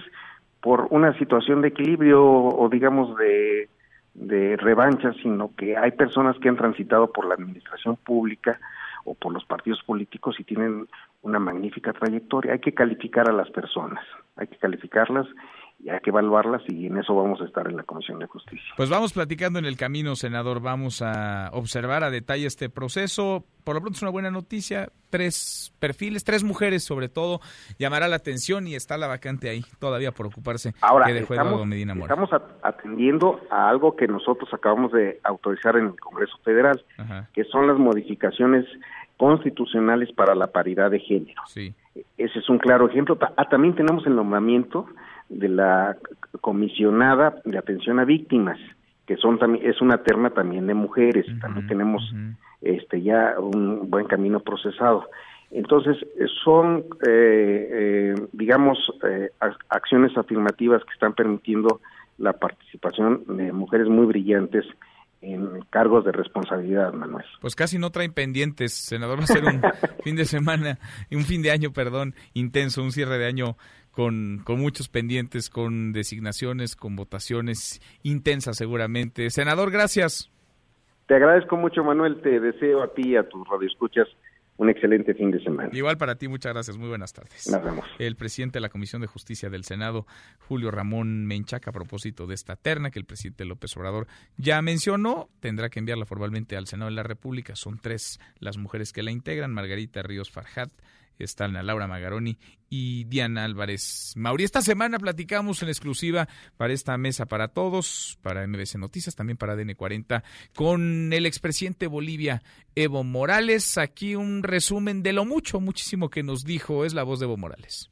por 0.62 0.88
una 0.90 1.18
situación 1.18 1.62
de 1.62 1.70
equilibrio 1.70 2.24
o 2.24 2.70
digamos 2.70 3.16
de, 3.18 3.70
de 4.14 4.58
revancha, 4.58 5.14
sino 5.22 5.56
que 5.56 5.78
hay 5.78 5.92
personas 5.92 6.38
que 6.40 6.50
han 6.50 6.58
transitado 6.58 7.12
por 7.12 7.28
la 7.28 7.36
administración 7.36 7.96
pública 7.96 8.60
o 9.06 9.16
por 9.16 9.34
los 9.34 9.46
partidos 9.46 9.82
políticos 9.84 10.36
y 10.40 10.44
tienen 10.44 10.88
una 11.22 11.40
magnífica 11.40 11.94
trayectoria. 11.94 12.54
Hay 12.54 12.60
que 12.60 12.74
calificar 12.74 13.30
a 13.30 13.34
las 13.34 13.50
personas, 13.50 14.04
hay 14.36 14.48
que 14.48 14.58
calificarlas 14.58 15.28
y 15.82 15.90
hay 15.90 16.00
que 16.02 16.10
evaluarlas 16.10 16.62
y 16.68 16.88
en 16.88 16.98
eso 16.98 17.16
vamos 17.16 17.40
a 17.42 17.46
estar 17.46 17.68
en 17.68 17.78
la 17.78 17.84
Comisión 17.84 18.20
de 18.20 18.28
Justicia. 18.28 18.74
Pues 18.76 18.90
vamos 18.90 19.14
platicando 19.14 19.60
en 19.60 19.66
el 19.66 19.78
camino, 19.78 20.16
senador. 20.16 20.62
Vamos 20.62 21.02
a 21.02 21.50
observar 21.54 22.04
a 22.04 22.10
detalle 22.10 22.46
este 22.46 22.70
proceso. 22.70 23.46
Por 23.64 23.76
lo 23.76 23.82
pronto 23.82 23.96
es 23.96 24.02
una 24.02 24.12
buena 24.12 24.30
noticia. 24.30 24.90
Tres 25.10 25.74
perfiles, 25.80 26.24
tres 26.26 26.44
mujeres 26.44 26.84
sobre 26.84 27.08
todo. 27.08 27.40
Llamará 27.78 28.08
la 28.10 28.18
atención 28.18 28.68
y 28.68 28.76
está 28.76 28.98
la 28.98 29.08
vacante 29.08 29.50
ahí 29.50 29.64
todavía 29.80 30.12
por 30.12 30.26
ocuparse. 30.26 30.74
Ahora, 30.82 31.06
que 31.08 31.20
estamos, 31.20 31.66
Medina 31.66 31.96
Mora. 31.96 32.14
estamos 32.14 32.42
atendiendo 32.62 33.40
a 33.50 33.70
algo 33.70 33.96
que 33.96 34.08
nosotros 34.08 34.54
acabamos 34.54 34.92
de 34.92 35.20
autorizar 35.24 35.78
en 35.78 35.88
el 35.88 36.00
Congreso 36.00 36.38
Federal, 36.44 36.84
que 37.34 37.46
son 37.46 37.68
las 37.68 37.78
modificaciones 37.78 38.66
constitucionales 39.16 40.12
para 40.14 40.36
la 40.36 40.48
paridad 40.48 40.92
de 40.92 41.00
género. 41.00 41.42
Sí. 41.48 41.74
Ese 42.18 42.40
es 42.40 42.50
un 42.50 42.58
claro 42.58 42.90
ejemplo. 42.90 43.18
Ah, 43.38 43.50
también 43.50 43.76
tenemos 43.76 44.06
el 44.08 44.16
nombramiento 44.16 44.88
de 45.30 45.50
la 45.50 45.98
comisionada 46.42 47.42
de 47.46 47.58
atención 47.58 48.00
a 48.00 48.06
víctimas, 48.06 48.60
que 49.06 49.18
son 49.18 49.40
también 49.40 49.70
es 49.70 49.82
una 49.82 50.00
terna 50.04 50.32
también 50.32 50.68
de 50.68 50.74
mujeres, 50.74 51.26
también 51.40 51.68
tenemos 51.68 52.04
este 52.62 53.02
ya 53.02 53.36
un 53.40 53.90
buen 53.90 54.06
camino 54.06 54.40
procesado. 54.40 55.06
Entonces, 55.52 55.98
son, 56.44 56.86
eh, 57.08 57.70
eh, 57.72 58.16
digamos, 58.34 58.78
eh, 59.04 59.32
acciones 59.70 60.16
afirmativas 60.16 60.84
que 60.84 60.94
están 60.94 61.14
permitiendo 61.14 61.82
la 62.20 62.34
participación 62.34 63.24
de 63.28 63.52
mujeres 63.52 63.88
muy 63.88 64.06
brillantes 64.06 64.66
en 65.22 65.62
cargos 65.70 66.06
de 66.06 66.12
responsabilidad, 66.12 66.94
Manuel. 66.94 67.26
Pues 67.42 67.56
casi 67.56 67.78
no 67.78 67.90
traen 67.90 68.14
pendientes, 68.14 68.74
senador. 68.74 69.20
Va 69.20 69.24
a 69.24 69.28
ser 69.28 69.44
un 69.44 69.62
fin 70.04 70.16
de 70.16 70.26
semana, 70.26 70.78
un 71.12 71.24
fin 71.24 71.42
de 71.42 71.52
año, 71.52 71.72
perdón, 71.72 72.14
intenso, 72.34 72.84
un 72.84 72.92
cierre 72.92 73.18
de 73.18 73.26
año 73.26 73.58
con, 74.00 74.40
con 74.46 74.62
muchos 74.62 74.88
pendientes, 74.88 75.50
con 75.50 75.92
designaciones, 75.92 76.78
con 76.78 76.96
votaciones 76.96 77.82
intensas 78.02 78.56
seguramente. 78.56 79.30
Senador, 79.30 79.72
gracias. 79.72 80.32
Te 81.08 81.16
agradezco 81.16 81.58
mucho, 81.58 81.84
Manuel. 81.84 82.22
Te 82.22 82.40
deseo 82.40 82.82
a 82.82 82.94
ti 82.94 83.10
y 83.10 83.18
a 83.18 83.28
tus 83.28 83.46
radioescuchas 83.46 84.08
un 84.56 84.70
excelente 84.70 85.14
fin 85.16 85.32
de 85.32 85.44
semana. 85.44 85.70
Igual 85.74 85.98
para 85.98 86.16
ti, 86.16 86.30
muchas 86.30 86.54
gracias. 86.54 86.78
Muy 86.78 86.88
buenas 86.88 87.12
tardes. 87.12 87.50
Nos 87.52 87.62
vemos. 87.62 87.86
El 88.00 88.16
presidente 88.16 88.60
de 88.60 88.62
la 88.62 88.70
Comisión 88.70 89.02
de 89.02 89.08
Justicia 89.08 89.50
del 89.50 89.66
Senado, 89.66 90.06
Julio 90.48 90.72
Ramón 90.72 91.26
Menchaca, 91.26 91.72
a 91.72 91.74
propósito 91.74 92.26
de 92.26 92.36
esta 92.36 92.56
terna 92.56 92.92
que 92.92 93.00
el 93.00 93.06
presidente 93.06 93.44
López 93.44 93.76
Obrador 93.76 94.08
ya 94.38 94.62
mencionó, 94.62 95.28
tendrá 95.42 95.68
que 95.68 95.80
enviarla 95.80 96.06
formalmente 96.06 96.56
al 96.56 96.68
Senado 96.68 96.90
de 96.90 96.96
la 96.96 97.04
República. 97.04 97.58
Son 97.58 97.80
tres 97.80 98.18
las 98.40 98.58
mujeres 98.58 98.94
que 98.94 99.04
la 99.04 99.12
integran, 99.12 99.54
Margarita 99.54 100.02
Ríos 100.04 100.32
Farjat, 100.32 100.72
están 101.20 101.56
a 101.56 101.64
Laura 101.64 101.88
Magaroni 101.88 102.38
y 102.70 103.06
Diana 103.06 103.46
Álvarez 103.46 104.14
Mauri. 104.16 104.44
Esta 104.44 104.62
semana 104.62 105.00
platicamos 105.00 105.62
en 105.64 105.70
exclusiva 105.70 106.28
para 106.58 106.74
esta 106.74 106.98
mesa 106.98 107.26
para 107.26 107.50
todos, 107.50 108.18
para 108.22 108.46
MBC 108.48 108.76
Noticias, 108.76 109.16
también 109.16 109.38
para 109.38 109.56
DN40, 109.56 110.24
con 110.56 111.12
el 111.12 111.26
expresidente 111.26 111.86
de 111.86 111.88
Bolivia, 111.88 112.42
Evo 112.76 113.04
Morales. 113.04 113.78
Aquí 113.78 114.16
un 114.16 114.44
resumen 114.44 115.04
de 115.04 115.14
lo 115.14 115.26
mucho, 115.26 115.60
muchísimo 115.60 116.10
que 116.10 116.24
nos 116.24 116.44
dijo. 116.44 116.86
Es 116.86 116.94
la 116.94 117.04
voz 117.04 117.20
de 117.20 117.26
Evo 117.26 117.38
Morales. 117.38 117.90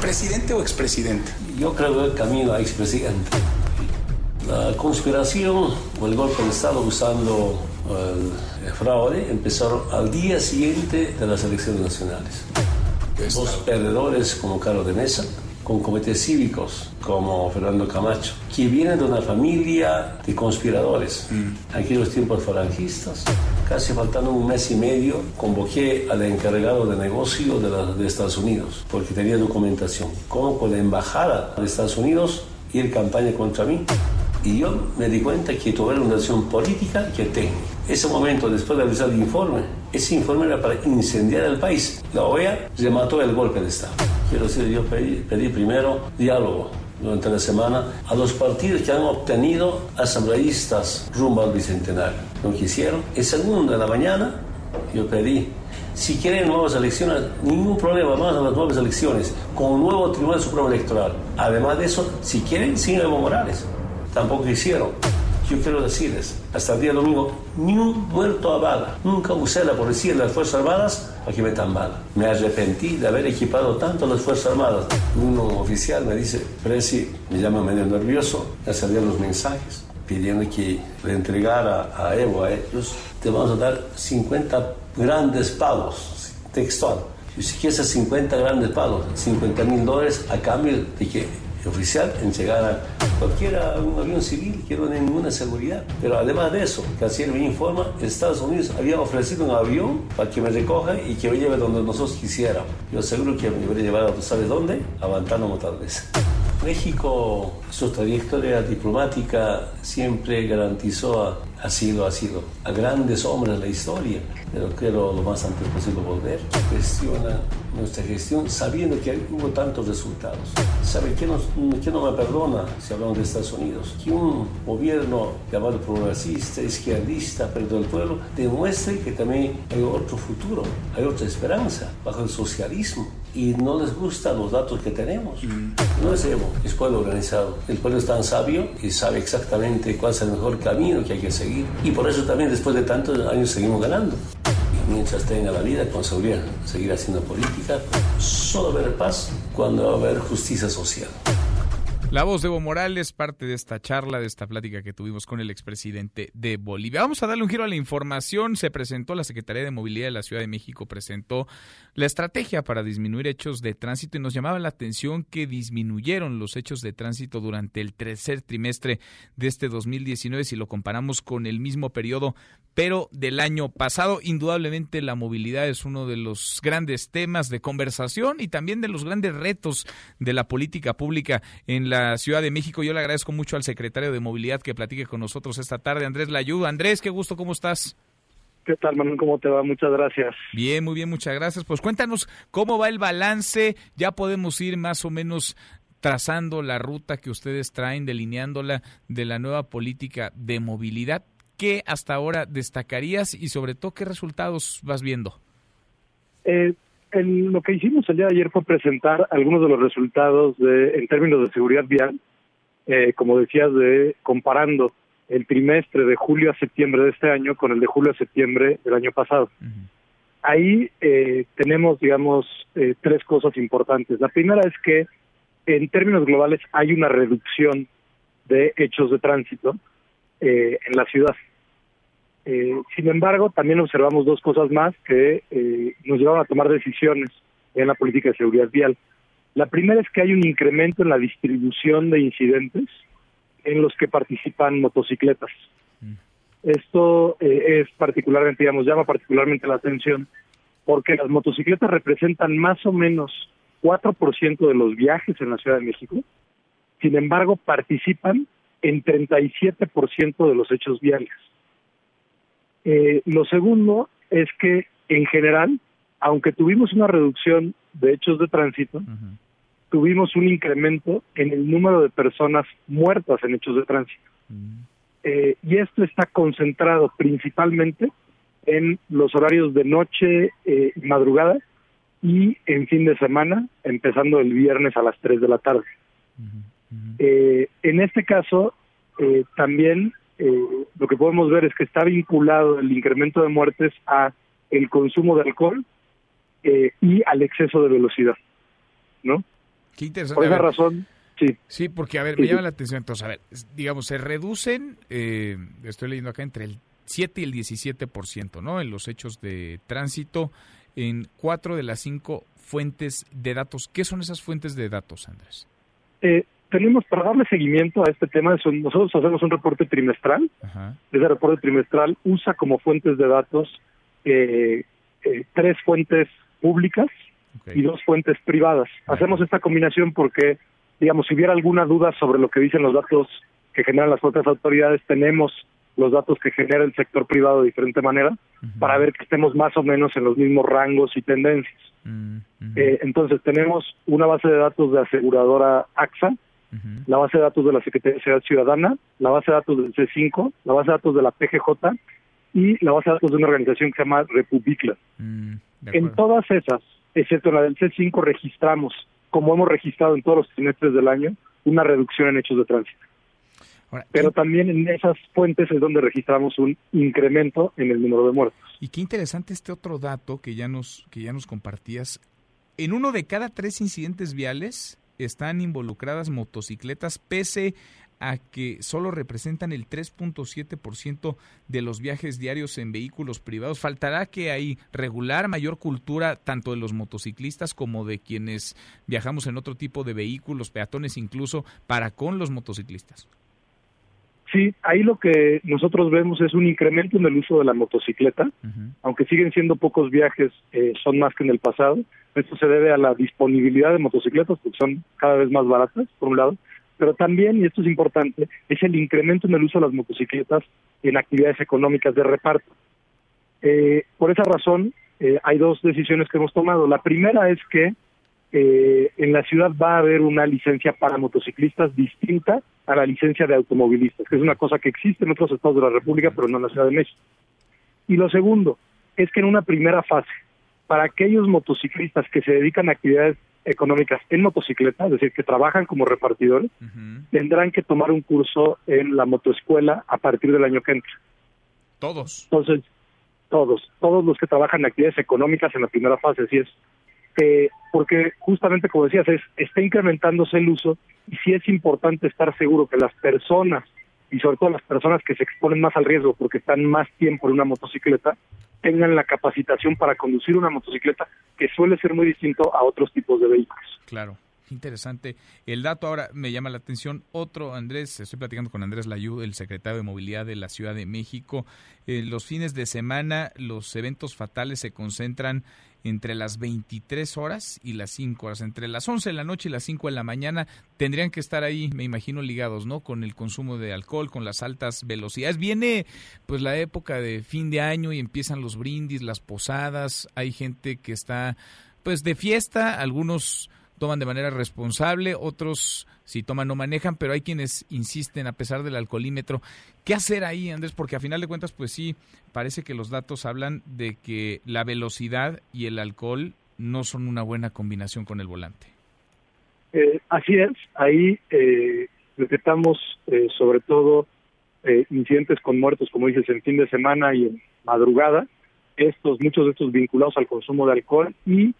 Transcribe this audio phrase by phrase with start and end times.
[0.00, 1.30] ¿Presidente o expresidente?
[1.58, 3.30] Yo creo que el camino a expresidente.
[4.48, 7.64] La conspiración o el golpe de Estado usando
[7.98, 12.42] el fraude empezaron al día siguiente de las elecciones nacionales.
[13.34, 15.24] Dos perdedores como Carlos de Mesa,
[15.62, 21.28] con comités cívicos como Fernando Camacho, que vienen de una familia de conspiradores.
[21.30, 21.76] Mm.
[21.76, 23.22] Aquellos tiempos falangistas,
[23.68, 28.36] casi faltando un mes y medio, convoqué al encargado de negocio de, la- de Estados
[28.38, 30.08] Unidos, porque tenía documentación.
[30.28, 32.42] ¿Cómo con la embajada de Estados Unidos
[32.72, 33.84] ir campaña contra mí?
[34.44, 37.56] Y yo me di cuenta que tuve una acción política que técnica.
[37.88, 39.60] Ese momento, después de realizar el informe,
[39.92, 42.02] ese informe era para incendiar el país.
[42.12, 43.92] La OEA remató el golpe de Estado.
[44.30, 46.70] Quiero decir, yo pedí, pedí primero diálogo
[47.00, 52.18] durante la semana a los partidos que han obtenido asambleístas rumbo al bicentenario.
[52.42, 53.02] No quisieron.
[53.14, 54.40] El segundo de la mañana,
[54.94, 55.48] yo pedí
[55.94, 60.40] si quieren nuevas elecciones, ningún problema más a las nuevas elecciones, con un nuevo Tribunal
[60.40, 61.12] Supremo Electoral.
[61.36, 63.64] Además de eso, si quieren, sin Evo Morales.
[64.12, 64.90] Tampoco hicieron.
[65.50, 68.98] Yo quiero decirles, hasta el día domingo, ni un muerto a bala.
[69.04, 71.98] Nunca usé la policía y las Fuerzas Armadas para que metan bala.
[72.14, 74.86] Me arrepentí de haber equipado tanto las Fuerzas Armadas.
[75.16, 80.78] Un oficial me dice, Presi, me llama medio nervioso, me salían los mensajes pidiendo que
[81.04, 86.98] le entregara a Evo, a ellos, te vamos a dar 50 grandes pagos, textual.
[87.38, 91.26] Si quieres 50 grandes pagos, 50 mil dólares a cambio de que
[91.68, 92.82] oficial entregara
[93.18, 95.84] cualquiera un avión civil que no tiene ninguna seguridad.
[96.00, 100.40] Pero además de eso, Canciller me informa, Estados Unidos había ofrecido un avión para que
[100.40, 102.70] me recoja y que me lleve donde nosotros quisiéramos.
[102.92, 104.80] Yo seguro que me hubiera llevado, ¿sabes dónde?
[105.00, 106.04] A Guantánamo tal vez.
[106.64, 114.20] México, su trayectoria diplomática siempre garantizó a, asilo, asilo, a grandes hombres la historia,
[114.52, 116.40] pero quiero lo más antes posible volver.
[116.70, 117.40] Cuestiona
[117.74, 120.38] nuestra gestión sabiendo que hubo tantos resultados.
[120.82, 121.42] ¿Sabe qué, nos,
[121.82, 123.94] qué no me perdona si hablamos de Estados Unidos?
[124.02, 130.62] Que un gobierno llamado progresista, izquierdista, pero del pueblo, demuestre que también hay otro futuro,
[130.96, 135.42] hay otra esperanza bajo el socialismo y no les gustan los datos que tenemos.
[136.02, 137.58] No es Evo, es pueblo organizado.
[137.68, 141.20] El pueblo es tan sabio y sabe exactamente cuál es el mejor camino que hay
[141.20, 141.64] que seguir.
[141.82, 144.16] Y por eso también después de tantos años seguimos ganando.
[144.88, 147.78] Mientras tenga la vida, con seguridad, seguir haciendo política,
[148.18, 151.08] solo va a haber paz cuando va a haber justicia social.
[152.12, 155.40] La voz de Evo Morales, parte de esta charla, de esta plática que tuvimos con
[155.40, 157.00] el expresidente de Bolivia.
[157.00, 158.54] Vamos a darle un giro a la información.
[158.56, 161.46] Se presentó la Secretaría de Movilidad de la Ciudad de México, presentó
[161.94, 166.54] la estrategia para disminuir hechos de tránsito y nos llamaba la atención que disminuyeron los
[166.56, 169.00] hechos de tránsito durante el tercer trimestre
[169.36, 172.34] de este 2019 si lo comparamos con el mismo periodo,
[172.74, 174.20] pero del año pasado.
[174.22, 179.02] Indudablemente la movilidad es uno de los grandes temas de conversación y también de los
[179.02, 179.86] grandes retos
[180.18, 182.82] de la política pública en la Ciudad de México.
[182.82, 186.28] Yo le agradezco mucho al secretario de Movilidad que platique con nosotros esta tarde, Andrés
[186.28, 186.64] Layud.
[186.64, 187.96] Andrés, qué gusto, ¿cómo estás?
[188.64, 189.16] ¿Qué tal, Manuel?
[189.16, 189.62] ¿Cómo te va?
[189.62, 190.34] Muchas gracias.
[190.52, 191.64] Bien, muy bien, muchas gracias.
[191.64, 193.76] Pues cuéntanos cómo va el balance.
[193.96, 195.56] Ya podemos ir más o menos
[196.00, 201.24] trazando la ruta que ustedes traen, delineándola de la nueva política de movilidad.
[201.56, 205.40] ¿Qué hasta ahora destacarías y sobre todo qué resultados vas viendo?
[206.44, 206.74] Eh,
[207.12, 210.94] el- lo que hicimos el día de ayer fue presentar algunos de los resultados de,
[210.98, 212.18] en términos de seguridad vial,
[212.86, 214.92] eh, como decías, de comparando
[215.28, 218.78] el trimestre de julio a septiembre de este año con el de julio a septiembre
[218.84, 219.48] del año pasado.
[220.42, 224.20] Ahí eh, tenemos, digamos, eh, tres cosas importantes.
[224.20, 225.06] La primera es que
[225.66, 227.86] en términos globales hay una reducción
[228.46, 229.76] de hechos de tránsito
[230.40, 231.34] eh, en la ciudad.
[232.44, 237.30] Eh, sin embargo, también observamos dos cosas más que eh, nos llevaron a tomar decisiones
[237.74, 238.96] en la política de seguridad vial.
[239.54, 242.84] La primera es que hay un incremento en la distribución de incidentes
[243.64, 245.50] en los que participan motocicletas.
[246.62, 250.28] Esto eh, es particularmente, digamos, llama particularmente la atención
[250.84, 253.32] porque las motocicletas representan más o menos
[253.82, 256.16] 4% de los viajes en la Ciudad de México.
[257.00, 258.46] Sin embargo, participan
[258.80, 261.30] en 37% de los hechos viales.
[262.84, 265.78] Eh, lo segundo es que, en general,
[266.20, 269.02] aunque tuvimos una reducción de hechos de tránsito,
[269.90, 274.30] tuvimos un incremento en el número de personas muertas en hechos de tránsito.
[275.24, 278.10] Eh, y esto está concentrado principalmente
[278.66, 281.58] en los horarios de noche eh, madrugada,
[282.22, 285.84] y en fin de semana, empezando el viernes a las 3 de la tarde.
[287.18, 288.74] Eh, en este caso,
[289.18, 293.92] eh, también eh, lo que podemos ver es que está vinculado el incremento de muertes
[294.06, 294.32] a
[294.70, 295.84] el consumo de alcohol
[296.62, 298.34] eh, y al exceso de velocidad,
[299.22, 299.44] ¿no?
[299.96, 300.36] Qué interesante.
[300.36, 301.06] Por esa ver, razón,
[301.38, 301.56] sí.
[301.66, 302.50] Sí, porque, a ver, me sí.
[302.50, 302.98] llama la atención.
[302.98, 303.40] Entonces, a ver,
[303.76, 308.80] digamos, se reducen, eh, estoy leyendo acá, entre el 7 y el 17%, ¿no?
[308.80, 310.50] En los hechos de tránsito,
[310.96, 313.88] en cuatro de las cinco fuentes de datos.
[313.92, 315.66] ¿Qué son esas fuentes de datos, Andrés?
[316.22, 320.50] Eh, tenemos, para darle seguimiento a este tema, nosotros hacemos un reporte trimestral.
[320.62, 320.94] Ajá.
[321.12, 323.80] Ese reporte trimestral usa como fuentes de datos
[324.24, 324.84] eh,
[325.24, 326.28] eh, tres fuentes
[326.60, 327.06] públicas
[327.74, 328.88] y dos fuentes privadas.
[329.06, 330.58] Hacemos esta combinación porque,
[330.98, 333.28] digamos, si hubiera alguna duda sobre lo que dicen los datos
[333.74, 335.52] que generan las propias autoridades, tenemos
[335.96, 338.34] los datos que genera el sector privado de diferente manera
[338.78, 341.80] para ver que estemos más o menos en los mismos rangos y tendencias.
[342.76, 346.34] Eh, entonces tenemos una base de datos de aseguradora AXA,
[347.06, 349.94] la base de datos de la Secretaría de Seguridad Ciudadana, la base de datos del
[349.94, 351.70] C5, la base de datos de la PGJ
[352.54, 354.96] y la base de datos de una organización que se llama Republicla.
[355.18, 356.80] En todas esas,
[357.14, 358.94] excepto en la del C5, registramos,
[359.30, 361.34] como hemos registrado en todos los trimestres del año,
[361.64, 362.98] una reducción en hechos de tránsito.
[364.10, 368.60] Pero también en esas fuentes es donde registramos un incremento en el número de muertos.
[368.80, 372.18] Y qué interesante este otro dato que ya nos, que ya nos compartías.
[372.78, 377.74] En uno de cada tres incidentes viales están involucradas motocicletas, pese
[378.22, 381.36] a que solo representan el 3.7%
[381.66, 383.80] de los viajes diarios en vehículos privados.
[383.80, 388.76] Faltará que hay regular mayor cultura tanto de los motociclistas como de quienes
[389.08, 393.26] viajamos en otro tipo de vehículos, peatones incluso, para con los motociclistas.
[394.52, 398.50] Sí, ahí lo que nosotros vemos es un incremento en el uso de la motocicleta,
[399.02, 401.98] aunque siguen siendo pocos viajes, eh, son más que en el pasado.
[402.34, 406.28] Esto se debe a la disponibilidad de motocicletas, porque son cada vez más baratas, por
[406.28, 406.56] un lado,
[406.98, 410.62] pero también, y esto es importante, es el incremento en el uso de las motocicletas
[411.02, 412.70] en actividades económicas de reparto.
[413.62, 416.86] Eh, por esa razón, eh, hay dos decisiones que hemos tomado.
[416.86, 417.94] La primera es que
[418.52, 423.46] eh, en la ciudad va a haber una licencia para motociclistas distinta a la licencia
[423.46, 426.48] de automovilistas, que es una cosa que existe en otros estados de la República, pero
[426.48, 427.18] no en la Ciudad de México.
[428.08, 428.78] Y lo segundo
[429.16, 430.30] es que en una primera fase,
[430.86, 435.86] para aquellos motociclistas que se dedican a actividades económicas en motocicleta, es decir, que trabajan
[435.86, 436.70] como repartidores,
[437.30, 441.12] tendrán que tomar un curso en la motoescuela a partir del año que entra.
[441.98, 442.48] Todos.
[442.50, 442.82] Entonces,
[443.48, 446.68] todos, todos los que trabajan en actividades económicas en la primera fase, así es.
[447.36, 450.98] Eh, porque justamente, como decías, es, está incrementándose el uso
[451.28, 453.84] y sí es importante estar seguro que las personas,
[454.30, 457.48] y sobre todo las personas que se exponen más al riesgo porque están más tiempo
[457.48, 458.36] en una motocicleta,
[458.80, 463.40] tengan la capacitación para conducir una motocicleta que suele ser muy distinto a otros tipos
[463.40, 464.00] de vehículos.
[464.06, 464.36] Claro.
[464.70, 465.36] Interesante.
[465.66, 467.24] El dato ahora me llama la atención.
[467.30, 471.04] Otro, Andrés, estoy platicando con Andrés Layú, el secretario de Movilidad de la Ciudad de
[471.04, 471.66] México.
[472.06, 475.64] Eh, los fines de semana, los eventos fatales se concentran
[476.04, 478.60] entre las 23 horas y las 5 horas.
[478.60, 480.66] Entre las 11 de la noche y las 5 de la mañana
[480.96, 483.00] tendrían que estar ahí, me imagino, ligados, ¿no?
[483.00, 485.58] Con el consumo de alcohol, con las altas velocidades.
[485.58, 486.06] Viene
[486.46, 490.28] pues la época de fin de año y empiezan los brindis, las posadas.
[490.34, 491.56] Hay gente que está
[492.02, 493.70] pues de fiesta, algunos
[494.02, 498.82] toman de manera responsable, otros si toman no manejan, pero hay quienes insisten a pesar
[498.82, 499.62] del alcoholímetro.
[500.04, 500.90] ¿Qué hacer ahí, Andrés?
[500.90, 502.16] Porque a final de cuentas, pues sí,
[502.50, 507.42] parece que los datos hablan de que la velocidad y el alcohol no son una
[507.42, 508.88] buena combinación con el volante.
[509.92, 512.98] Eh, así es, ahí eh, detectamos
[513.28, 514.26] eh, sobre todo
[514.82, 518.48] eh, incidentes con muertos, como dices, en fin de semana y en madrugada,
[518.96, 521.72] estos, muchos de estos vinculados al consumo de alcohol y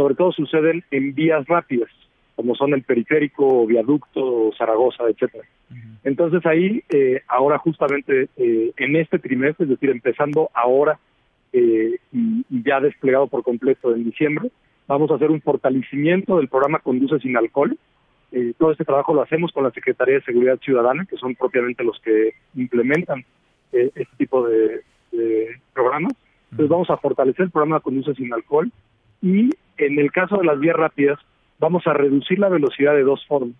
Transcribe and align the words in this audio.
sobre 0.00 0.14
todo 0.14 0.32
suceden 0.32 0.82
en 0.90 1.14
vías 1.14 1.46
rápidas, 1.46 1.90
como 2.34 2.54
son 2.54 2.72
el 2.72 2.82
periférico, 2.84 3.66
viaducto, 3.66 4.50
Zaragoza, 4.56 5.04
etcétera. 5.06 5.44
Entonces 6.04 6.40
ahí, 6.46 6.82
eh, 6.88 7.20
ahora 7.28 7.58
justamente 7.58 8.30
eh, 8.38 8.72
en 8.78 8.96
este 8.96 9.18
trimestre, 9.18 9.64
es 9.64 9.68
decir, 9.68 9.90
empezando 9.90 10.48
ahora 10.54 10.98
eh, 11.52 11.98
y, 12.12 12.46
y 12.48 12.62
ya 12.62 12.80
desplegado 12.80 13.26
por 13.26 13.42
completo 13.42 13.94
en 13.94 14.04
diciembre, 14.04 14.50
vamos 14.86 15.10
a 15.10 15.16
hacer 15.16 15.30
un 15.30 15.42
fortalecimiento 15.42 16.38
del 16.38 16.48
programa 16.48 16.78
Conduce 16.78 17.18
sin 17.18 17.36
Alcohol. 17.36 17.76
Eh, 18.32 18.54
todo 18.56 18.72
este 18.72 18.86
trabajo 18.86 19.12
lo 19.12 19.20
hacemos 19.20 19.52
con 19.52 19.64
la 19.64 19.70
Secretaría 19.70 20.14
de 20.14 20.22
Seguridad 20.22 20.58
Ciudadana, 20.60 21.04
que 21.04 21.18
son 21.18 21.34
propiamente 21.34 21.84
los 21.84 22.00
que 22.00 22.32
implementan 22.54 23.22
eh, 23.72 23.90
este 23.94 24.16
tipo 24.16 24.48
de, 24.48 24.80
de 25.12 25.60
programas. 25.74 26.14
Entonces 26.52 26.70
vamos 26.70 26.88
a 26.88 26.96
fortalecer 26.96 27.44
el 27.44 27.50
programa 27.50 27.80
Conduce 27.80 28.14
sin 28.14 28.32
Alcohol 28.32 28.72
y 29.22 29.50
en 29.78 29.98
el 29.98 30.10
caso 30.12 30.36
de 30.36 30.44
las 30.44 30.58
vías 30.58 30.76
rápidas 30.76 31.18
vamos 31.58 31.86
a 31.86 31.92
reducir 31.92 32.38
la 32.38 32.48
velocidad 32.48 32.94
de 32.94 33.02
dos 33.02 33.24
formas. 33.26 33.56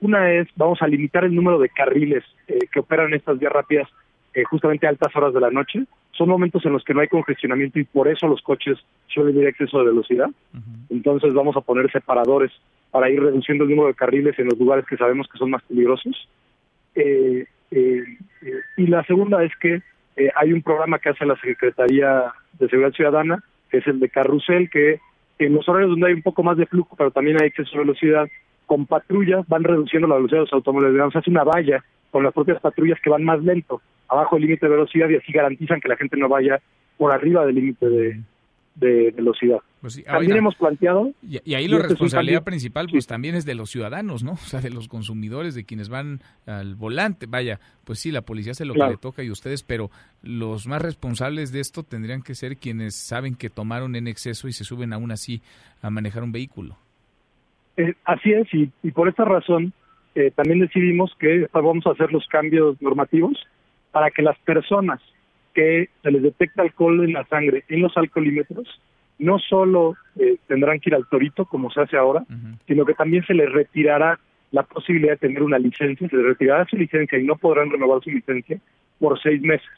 Una 0.00 0.32
es, 0.32 0.48
vamos 0.56 0.80
a 0.82 0.86
limitar 0.86 1.24
el 1.24 1.34
número 1.34 1.58
de 1.58 1.68
carriles 1.68 2.24
eh, 2.48 2.58
que 2.72 2.80
operan 2.80 3.12
estas 3.12 3.38
vías 3.38 3.52
rápidas 3.52 3.88
eh, 4.34 4.44
justamente 4.44 4.86
a 4.86 4.90
altas 4.90 5.14
horas 5.14 5.34
de 5.34 5.40
la 5.40 5.50
noche. 5.50 5.84
Son 6.12 6.28
momentos 6.28 6.64
en 6.64 6.72
los 6.72 6.84
que 6.84 6.94
no 6.94 7.00
hay 7.00 7.08
congestionamiento 7.08 7.78
y 7.78 7.84
por 7.84 8.08
eso 8.08 8.26
los 8.26 8.42
coches 8.42 8.78
suelen 9.08 9.38
ir 9.38 9.46
a 9.46 9.50
exceso 9.50 9.78
de 9.78 9.86
velocidad. 9.86 10.30
Entonces 10.88 11.32
vamos 11.32 11.56
a 11.56 11.60
poner 11.60 11.90
separadores 11.90 12.52
para 12.90 13.08
ir 13.10 13.22
reduciendo 13.22 13.64
el 13.64 13.70
número 13.70 13.88
de 13.88 13.94
carriles 13.94 14.38
en 14.38 14.46
los 14.46 14.58
lugares 14.58 14.84
que 14.86 14.96
sabemos 14.96 15.28
que 15.28 15.38
son 15.38 15.50
más 15.50 15.62
peligrosos. 15.62 16.28
Eh, 16.94 17.46
eh, 17.70 18.02
eh, 18.42 18.60
y 18.76 18.86
la 18.86 19.04
segunda 19.04 19.42
es 19.44 19.52
que 19.56 19.82
hay 20.34 20.52
un 20.52 20.60
programa 20.60 20.98
que 20.98 21.08
hace 21.08 21.24
la 21.24 21.36
Secretaría 21.36 22.32
de 22.58 22.68
Seguridad 22.68 22.92
Ciudadana, 22.92 23.42
es 23.78 23.86
el 23.86 24.00
de 24.00 24.08
Carrusel, 24.08 24.70
que 24.70 25.00
en 25.38 25.54
los 25.54 25.68
horarios 25.68 25.90
donde 25.90 26.08
hay 26.08 26.12
un 26.12 26.22
poco 26.22 26.42
más 26.42 26.56
de 26.56 26.66
flujo, 26.66 26.94
pero 26.96 27.10
también 27.10 27.40
hay 27.40 27.48
exceso 27.48 27.72
de 27.72 27.78
velocidad, 27.78 28.28
con 28.66 28.86
patrullas 28.86 29.46
van 29.48 29.64
reduciendo 29.64 30.06
la 30.06 30.16
velocidad 30.16 30.38
de 30.38 30.44
los 30.44 30.52
automóviles. 30.52 30.92
Digamos, 30.92 31.16
hace 31.16 31.30
una 31.30 31.44
valla 31.44 31.84
con 32.10 32.22
las 32.22 32.32
propias 32.32 32.60
patrullas 32.60 33.00
que 33.00 33.10
van 33.10 33.24
más 33.24 33.42
lento, 33.42 33.80
abajo 34.08 34.36
del 34.36 34.46
límite 34.46 34.66
de 34.66 34.72
velocidad 34.72 35.08
y 35.08 35.16
así 35.16 35.32
garantizan 35.32 35.80
que 35.80 35.88
la 35.88 35.96
gente 35.96 36.16
no 36.16 36.28
vaya 36.28 36.60
por 36.96 37.12
arriba 37.12 37.46
del 37.46 37.54
límite 37.54 37.88
de, 37.88 38.20
de 38.74 39.10
velocidad. 39.10 39.58
Pues 39.80 39.94
sí, 39.94 40.02
También 40.02 40.32
oiga, 40.32 40.38
hemos 40.38 40.54
planteado... 40.56 41.12
Y, 41.22 41.40
y 41.44 41.54
ahí 41.54 41.66
la 41.68 41.76
este 41.76 41.88
responsabilidad 41.88 42.44
principal 42.44 42.86
pues 42.90 43.06
también 43.06 43.34
es 43.34 43.44
de 43.44 43.54
los 43.54 43.70
ciudadanos, 43.70 44.22
¿no? 44.22 44.32
O 44.34 44.36
sea, 44.36 44.60
de 44.60 44.70
los 44.70 44.88
consumidores, 44.88 45.54
de 45.54 45.64
quienes 45.64 45.88
van 45.88 46.20
al 46.46 46.74
volante. 46.74 47.26
Vaya, 47.26 47.60
pues 47.84 47.98
sí, 47.98 48.10
la 48.10 48.22
policía 48.22 48.52
hace 48.52 48.64
lo 48.64 48.74
Claro. 48.74 48.90
que 48.90 48.94
le 48.96 49.00
toca 49.00 49.22
y 49.22 49.30
ustedes, 49.30 49.62
pero 49.62 49.90
los 50.22 50.66
más 50.66 50.82
responsables 50.82 51.52
de 51.52 51.60
esto 51.60 51.82
tendrían 51.82 52.22
que 52.22 52.34
ser 52.34 52.56
quienes 52.56 52.94
saben 52.94 53.34
que 53.34 53.50
tomaron 53.50 53.96
en 53.96 54.06
exceso 54.06 54.48
y 54.48 54.52
se 54.52 54.64
suben 54.64 54.92
aún 54.92 55.10
así 55.10 55.42
a 55.82 55.90
manejar 55.90 56.22
un 56.22 56.32
vehículo. 56.32 56.76
Eh, 57.76 57.94
así 58.04 58.32
es, 58.32 58.52
y, 58.52 58.70
y 58.82 58.90
por 58.90 59.08
esta 59.08 59.24
razón 59.24 59.72
eh, 60.14 60.30
también 60.34 60.60
decidimos 60.60 61.14
que 61.18 61.48
vamos 61.52 61.86
a 61.86 61.90
hacer 61.92 62.12
los 62.12 62.26
cambios 62.26 62.80
normativos 62.82 63.38
para 63.92 64.10
que 64.10 64.22
las 64.22 64.38
personas 64.40 65.00
que 65.54 65.90
se 66.02 66.10
les 66.10 66.22
detecta 66.22 66.62
alcohol 66.62 67.04
en 67.04 67.12
la 67.12 67.24
sangre 67.26 67.64
en 67.68 67.82
los 67.82 67.96
alcoholímetros 67.96 68.80
no 69.20 69.38
solo 69.38 69.96
eh, 70.18 70.38
tendrán 70.48 70.80
que 70.80 70.90
ir 70.90 70.94
al 70.94 71.06
torito 71.06 71.44
como 71.44 71.70
se 71.70 71.82
hace 71.82 71.96
ahora, 71.96 72.24
sino 72.66 72.84
que 72.84 72.94
también 72.94 73.24
se 73.26 73.34
les 73.34 73.52
retirará 73.52 74.18
la 74.50 74.62
posibilidad 74.64 75.12
de 75.12 75.28
tener 75.28 75.42
una 75.42 75.58
licencia, 75.58 76.08
se 76.08 76.16
les 76.16 76.24
retirará 76.24 76.66
su 76.66 76.76
licencia 76.76 77.18
y 77.18 77.24
no 77.24 77.36
podrán 77.36 77.70
renovar 77.70 78.02
su 78.02 78.10
licencia 78.10 78.58
por 78.98 79.20
seis 79.20 79.40
meses. 79.42 79.68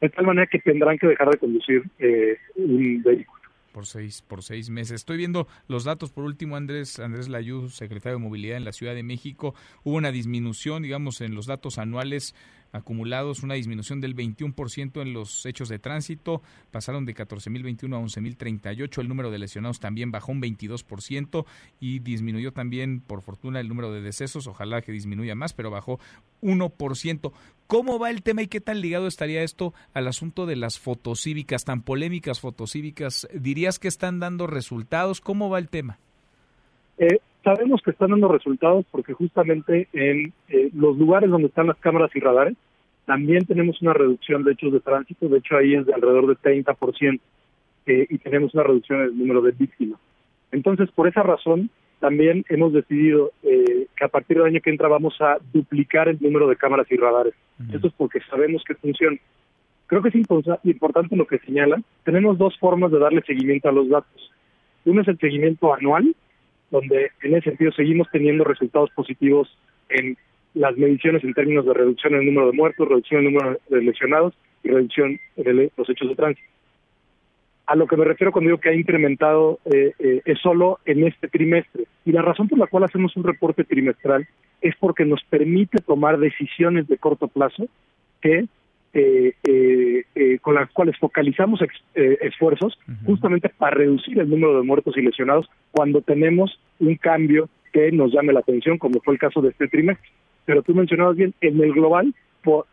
De 0.00 0.08
tal 0.08 0.26
manera 0.26 0.46
que 0.46 0.60
tendrán 0.60 0.96
que 0.96 1.08
dejar 1.08 1.30
de 1.30 1.38
conducir 1.38 1.82
eh, 1.98 2.36
un 2.54 3.02
vehículo. 3.02 3.42
por 3.72 3.84
seis 3.84 4.22
por 4.22 4.42
seis 4.42 4.70
meses. 4.70 4.92
Estoy 4.92 5.16
viendo 5.16 5.48
los 5.68 5.84
datos 5.84 6.12
por 6.12 6.24
último 6.24 6.56
Andrés 6.56 7.00
Andrés 7.00 7.28
Layú, 7.28 7.68
secretario 7.68 8.18
de 8.18 8.24
Movilidad 8.24 8.56
en 8.56 8.64
la 8.64 8.72
Ciudad 8.72 8.94
de 8.94 9.02
México, 9.02 9.54
hubo 9.82 9.96
una 9.96 10.12
disminución, 10.12 10.84
digamos, 10.84 11.20
en 11.20 11.34
los 11.34 11.46
datos 11.46 11.78
anuales 11.78 12.34
acumulados, 12.76 13.42
una 13.42 13.54
disminución 13.54 14.00
del 14.00 14.14
21% 14.14 15.02
en 15.02 15.12
los 15.12 15.44
hechos 15.46 15.68
de 15.68 15.78
tránsito, 15.78 16.42
pasaron 16.70 17.04
de 17.04 17.14
14.021 17.14 17.96
a 17.96 18.00
11.038, 18.00 19.00
el 19.00 19.08
número 19.08 19.30
de 19.30 19.38
lesionados 19.38 19.80
también 19.80 20.10
bajó 20.10 20.32
un 20.32 20.40
22% 20.40 21.44
y 21.80 21.98
disminuyó 22.00 22.52
también, 22.52 23.00
por 23.00 23.22
fortuna, 23.22 23.60
el 23.60 23.68
número 23.68 23.92
de 23.92 24.00
decesos, 24.00 24.46
ojalá 24.46 24.82
que 24.82 24.92
disminuya 24.92 25.34
más, 25.34 25.52
pero 25.52 25.70
bajó 25.70 25.98
1%. 26.42 27.32
¿Cómo 27.66 27.98
va 27.98 28.10
el 28.10 28.22
tema 28.22 28.42
y 28.42 28.46
qué 28.46 28.60
tan 28.60 28.80
ligado 28.80 29.06
estaría 29.08 29.42
esto 29.42 29.74
al 29.92 30.06
asunto 30.06 30.46
de 30.46 30.56
las 30.56 30.78
fotocívicas, 30.78 31.64
tan 31.64 31.82
polémicas 31.82 32.40
fotocívicas? 32.40 33.28
¿Dirías 33.34 33.78
que 33.78 33.88
están 33.88 34.20
dando 34.20 34.46
resultados? 34.46 35.20
¿Cómo 35.20 35.50
va 35.50 35.58
el 35.58 35.68
tema? 35.68 35.98
Eh, 36.98 37.18
sabemos 37.42 37.80
que 37.82 37.90
están 37.90 38.10
dando 38.10 38.28
resultados 38.28 38.84
porque 38.90 39.12
justamente 39.12 39.88
en 39.92 40.32
eh, 40.48 40.70
los 40.74 40.96
lugares 40.96 41.30
donde 41.30 41.48
están 41.48 41.66
las 41.66 41.76
cámaras 41.78 42.10
y 42.14 42.20
radares 42.20 42.56
también 43.06 43.46
tenemos 43.46 43.80
una 43.80 43.94
reducción 43.94 44.44
de 44.44 44.52
hechos 44.52 44.72
de 44.72 44.80
tránsito, 44.80 45.28
de 45.28 45.38
hecho 45.38 45.56
ahí 45.56 45.74
es 45.74 45.86
de 45.86 45.94
alrededor 45.94 46.26
de 46.26 46.34
30% 46.64 47.20
eh, 47.86 48.06
y 48.10 48.18
tenemos 48.18 48.52
una 48.54 48.64
reducción 48.64 49.00
en 49.00 49.04
el 49.06 49.18
número 49.18 49.40
de 49.40 49.52
víctimas. 49.52 49.98
Entonces, 50.52 50.90
por 50.90 51.08
esa 51.08 51.22
razón, 51.22 51.70
también 52.00 52.44
hemos 52.48 52.72
decidido 52.72 53.32
eh, 53.42 53.86
que 53.96 54.04
a 54.04 54.08
partir 54.08 54.36
del 54.36 54.46
año 54.46 54.60
que 54.60 54.70
entra 54.70 54.88
vamos 54.88 55.18
a 55.20 55.38
duplicar 55.52 56.08
el 56.08 56.18
número 56.20 56.48
de 56.48 56.56
cámaras 56.56 56.86
y 56.90 56.96
radares. 56.96 57.34
Esto 57.72 57.86
es 57.86 57.92
porque 57.96 58.20
sabemos 58.28 58.62
que 58.64 58.74
funciona. 58.74 59.16
Creo 59.86 60.02
que 60.02 60.08
es 60.10 60.14
impo- 60.14 60.60
importante 60.64 61.16
lo 61.16 61.26
que 61.26 61.38
señala. 61.38 61.80
Tenemos 62.04 62.36
dos 62.36 62.58
formas 62.58 62.90
de 62.90 62.98
darle 62.98 63.22
seguimiento 63.22 63.68
a 63.68 63.72
los 63.72 63.88
datos. 63.88 64.30
Uno 64.84 65.00
es 65.00 65.08
el 65.08 65.18
seguimiento 65.18 65.72
anual, 65.72 66.14
donde 66.70 67.12
en 67.22 67.34
ese 67.34 67.50
sentido 67.50 67.72
seguimos 67.72 68.08
teniendo 68.10 68.44
resultados 68.44 68.90
positivos 68.90 69.48
en 69.88 70.16
las 70.56 70.76
mediciones 70.76 71.22
en 71.22 71.34
términos 71.34 71.64
de 71.66 71.74
reducción 71.74 72.14
en 72.14 72.20
el 72.20 72.26
número 72.26 72.50
de 72.50 72.56
muertos, 72.56 72.88
reducción 72.88 73.20
en 73.20 73.26
el 73.28 73.32
número 73.34 73.58
de 73.68 73.82
lesionados 73.82 74.34
y 74.64 74.68
reducción 74.70 75.20
de 75.36 75.70
los 75.76 75.88
hechos 75.90 76.08
de 76.08 76.16
tránsito. 76.16 76.48
A 77.66 77.74
lo 77.76 77.86
que 77.86 77.96
me 77.96 78.04
refiero 78.04 78.32
cuando 78.32 78.48
digo 78.48 78.60
que 78.60 78.70
ha 78.70 78.74
incrementado 78.74 79.58
eh, 79.66 79.92
eh, 79.98 80.22
es 80.24 80.38
solo 80.40 80.78
en 80.86 81.04
este 81.06 81.28
trimestre. 81.28 81.84
Y 82.04 82.12
la 82.12 82.22
razón 82.22 82.48
por 82.48 82.58
la 82.58 82.68
cual 82.68 82.84
hacemos 82.84 83.16
un 83.16 83.24
reporte 83.24 83.64
trimestral 83.64 84.26
es 84.60 84.74
porque 84.78 85.04
nos 85.04 85.22
permite 85.24 85.78
tomar 85.82 86.18
decisiones 86.18 86.86
de 86.88 86.96
corto 86.96 87.26
plazo 87.28 87.66
que 88.22 88.46
eh, 88.94 89.32
eh, 89.46 90.04
eh, 90.14 90.38
con 90.40 90.54
las 90.54 90.70
cuales 90.70 90.96
focalizamos 90.98 91.60
ex- 91.60 91.82
eh, 91.96 92.16
esfuerzos 92.22 92.78
justamente 93.04 93.48
para 93.50 93.76
reducir 93.76 94.18
el 94.20 94.30
número 94.30 94.56
de 94.56 94.62
muertos 94.64 94.96
y 94.96 95.02
lesionados 95.02 95.46
cuando 95.72 96.00
tenemos 96.00 96.58
un 96.78 96.94
cambio 96.94 97.48
que 97.72 97.92
nos 97.92 98.10
llame 98.12 98.32
la 98.32 98.40
atención, 98.40 98.78
como 98.78 99.00
fue 99.02 99.12
el 99.14 99.20
caso 99.20 99.42
de 99.42 99.50
este 99.50 99.68
trimestre. 99.68 100.08
Pero 100.46 100.62
tú 100.62 100.74
mencionabas 100.74 101.16
bien, 101.16 101.34
en 101.42 101.62
el 101.62 101.72
global 101.72 102.14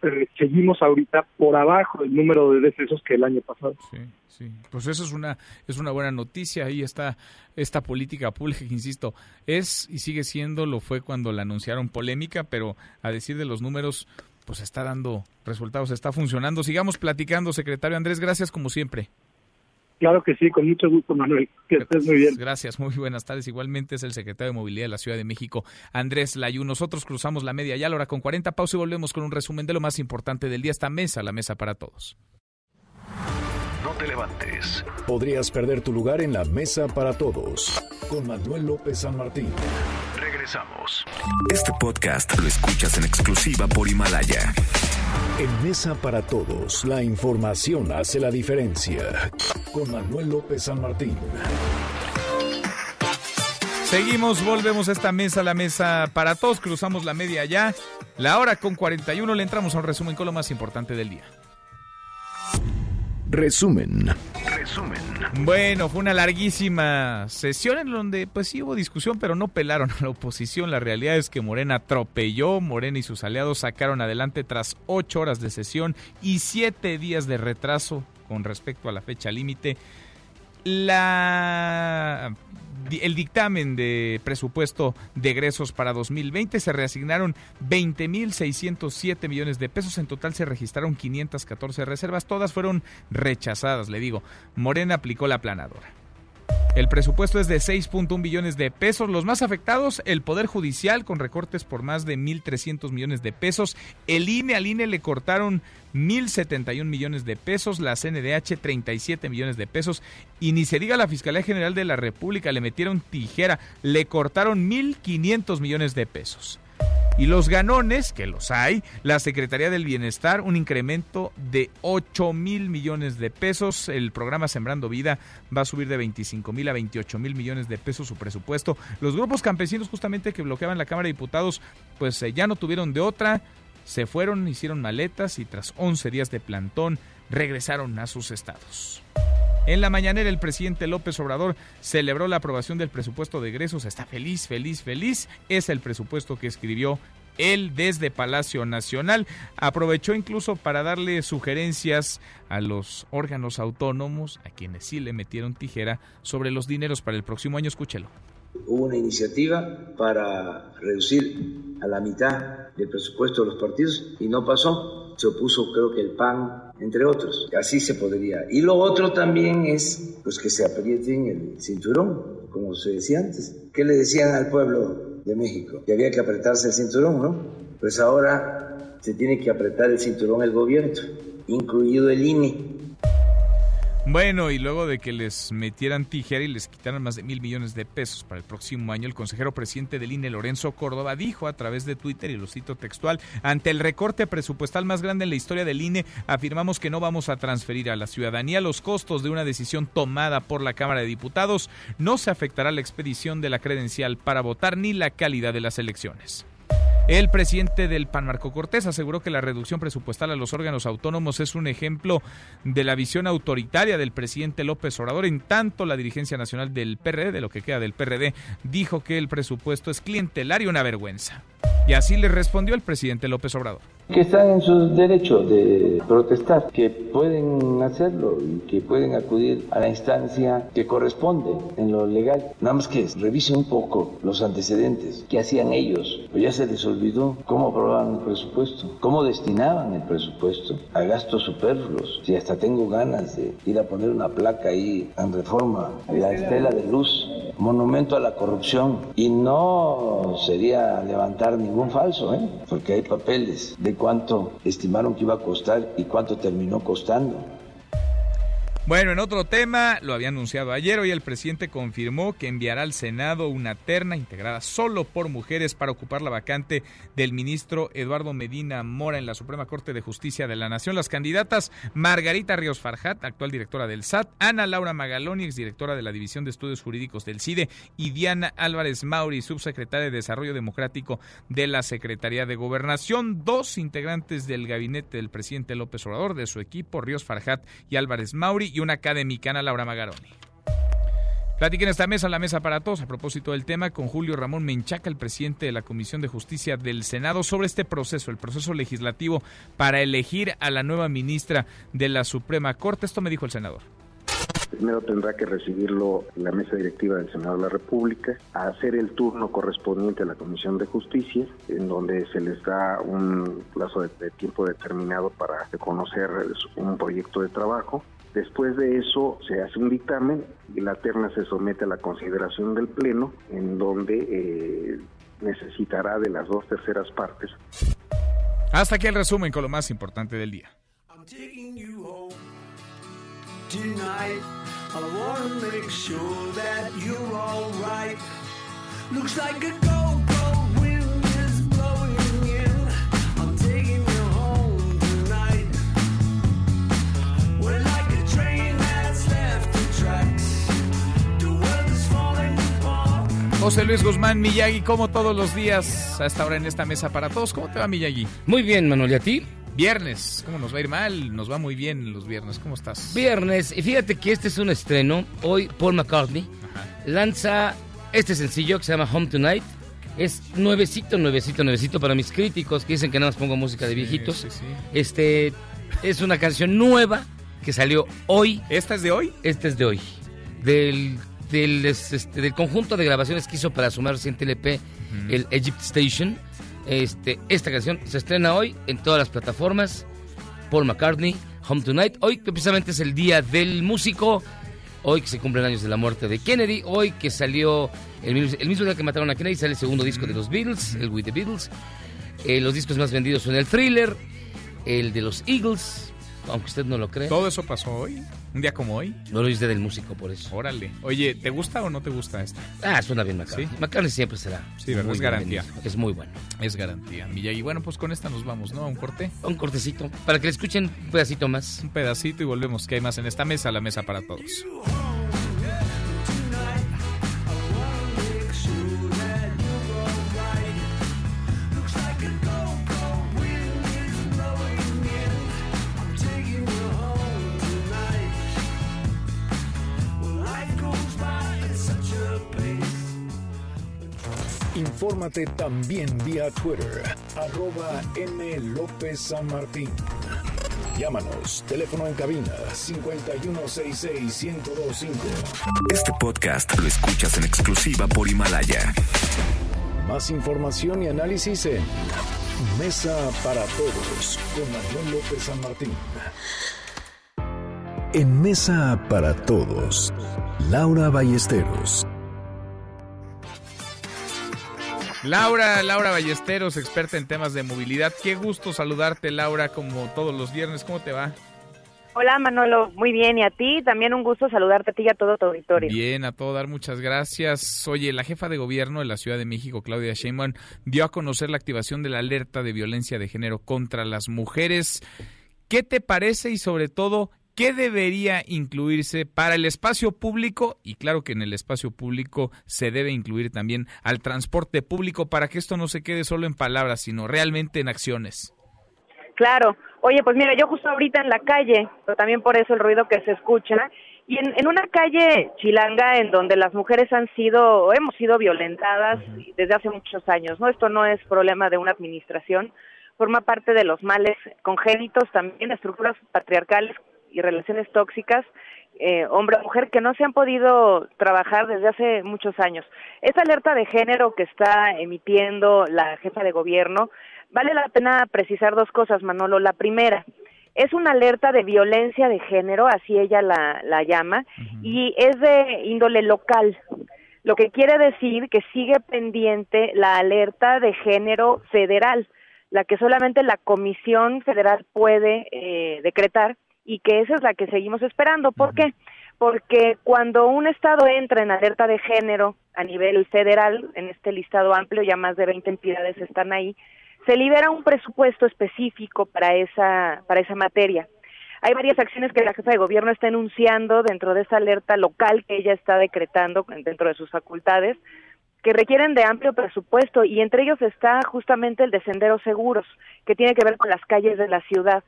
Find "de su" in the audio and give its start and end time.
286.34-286.60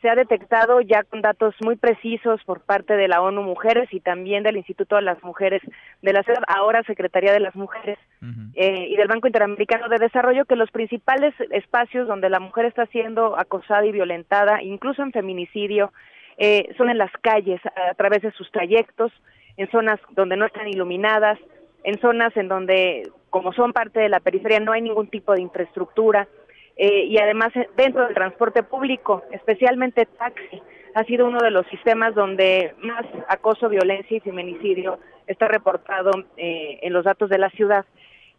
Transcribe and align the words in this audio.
se 0.00 0.08
ha 0.08 0.14
detectado 0.14 0.80
ya 0.80 1.02
con 1.02 1.20
datos 1.20 1.54
muy 1.62 1.76
precisos 1.76 2.42
por 2.44 2.60
parte 2.60 2.96
de 2.96 3.08
la 3.08 3.20
ONU 3.20 3.42
Mujeres 3.42 3.92
y 3.92 4.00
también 4.00 4.42
del 4.42 4.56
Instituto 4.56 4.96
de 4.96 5.02
las 5.02 5.22
Mujeres 5.22 5.62
de 6.00 6.12
la 6.12 6.22
ciudad, 6.22 6.42
ahora 6.48 6.82
Secretaría 6.84 7.32
de 7.32 7.40
las 7.40 7.54
Mujeres 7.54 7.98
eh, 8.54 8.86
y 8.88 8.96
del 8.96 9.08
Banco 9.08 9.26
Interamericano 9.26 9.88
de 9.88 9.98
Desarrollo, 9.98 10.46
que 10.46 10.56
los 10.56 10.70
principales 10.70 11.34
espacios 11.50 12.08
donde 12.08 12.30
la 12.30 12.40
mujer 12.40 12.64
está 12.64 12.86
siendo 12.86 13.38
acosada 13.38 13.84
y 13.84 13.92
violentada, 13.92 14.62
incluso 14.62 15.02
en 15.02 15.12
feminicidio, 15.12 15.92
eh, 16.38 16.74
son 16.78 16.88
en 16.88 16.96
las 16.96 17.12
calles, 17.20 17.60
a 17.66 17.94
través 17.94 18.22
de 18.22 18.32
sus 18.32 18.50
trayectos, 18.50 19.12
en 19.58 19.70
zonas 19.70 20.00
donde 20.12 20.36
no 20.36 20.46
están 20.46 20.68
iluminadas, 20.68 21.38
en 21.84 22.00
zonas 22.00 22.34
en 22.36 22.48
donde, 22.48 23.10
como 23.28 23.52
son 23.52 23.74
parte 23.74 24.00
de 24.00 24.08
la 24.08 24.20
periferia, 24.20 24.60
no 24.60 24.72
hay 24.72 24.80
ningún 24.80 25.08
tipo 25.08 25.34
de 25.34 25.42
infraestructura 25.42 26.26
eh, 26.82 27.04
y 27.04 27.18
además 27.18 27.54
eh, 27.56 27.68
dentro 27.76 28.06
del 28.06 28.14
transporte 28.14 28.62
público, 28.62 29.22
especialmente 29.32 30.06
taxi, 30.06 30.62
ha 30.94 31.04
sido 31.04 31.26
uno 31.26 31.38
de 31.40 31.50
los 31.50 31.66
sistemas 31.66 32.14
donde 32.14 32.74
más 32.78 33.04
acoso, 33.28 33.68
violencia 33.68 34.16
y 34.16 34.20
feminicidio 34.20 34.98
está 35.26 35.46
reportado 35.46 36.10
eh, 36.38 36.78
en 36.80 36.94
los 36.94 37.04
datos 37.04 37.28
de 37.28 37.36
la 37.36 37.50
ciudad. 37.50 37.84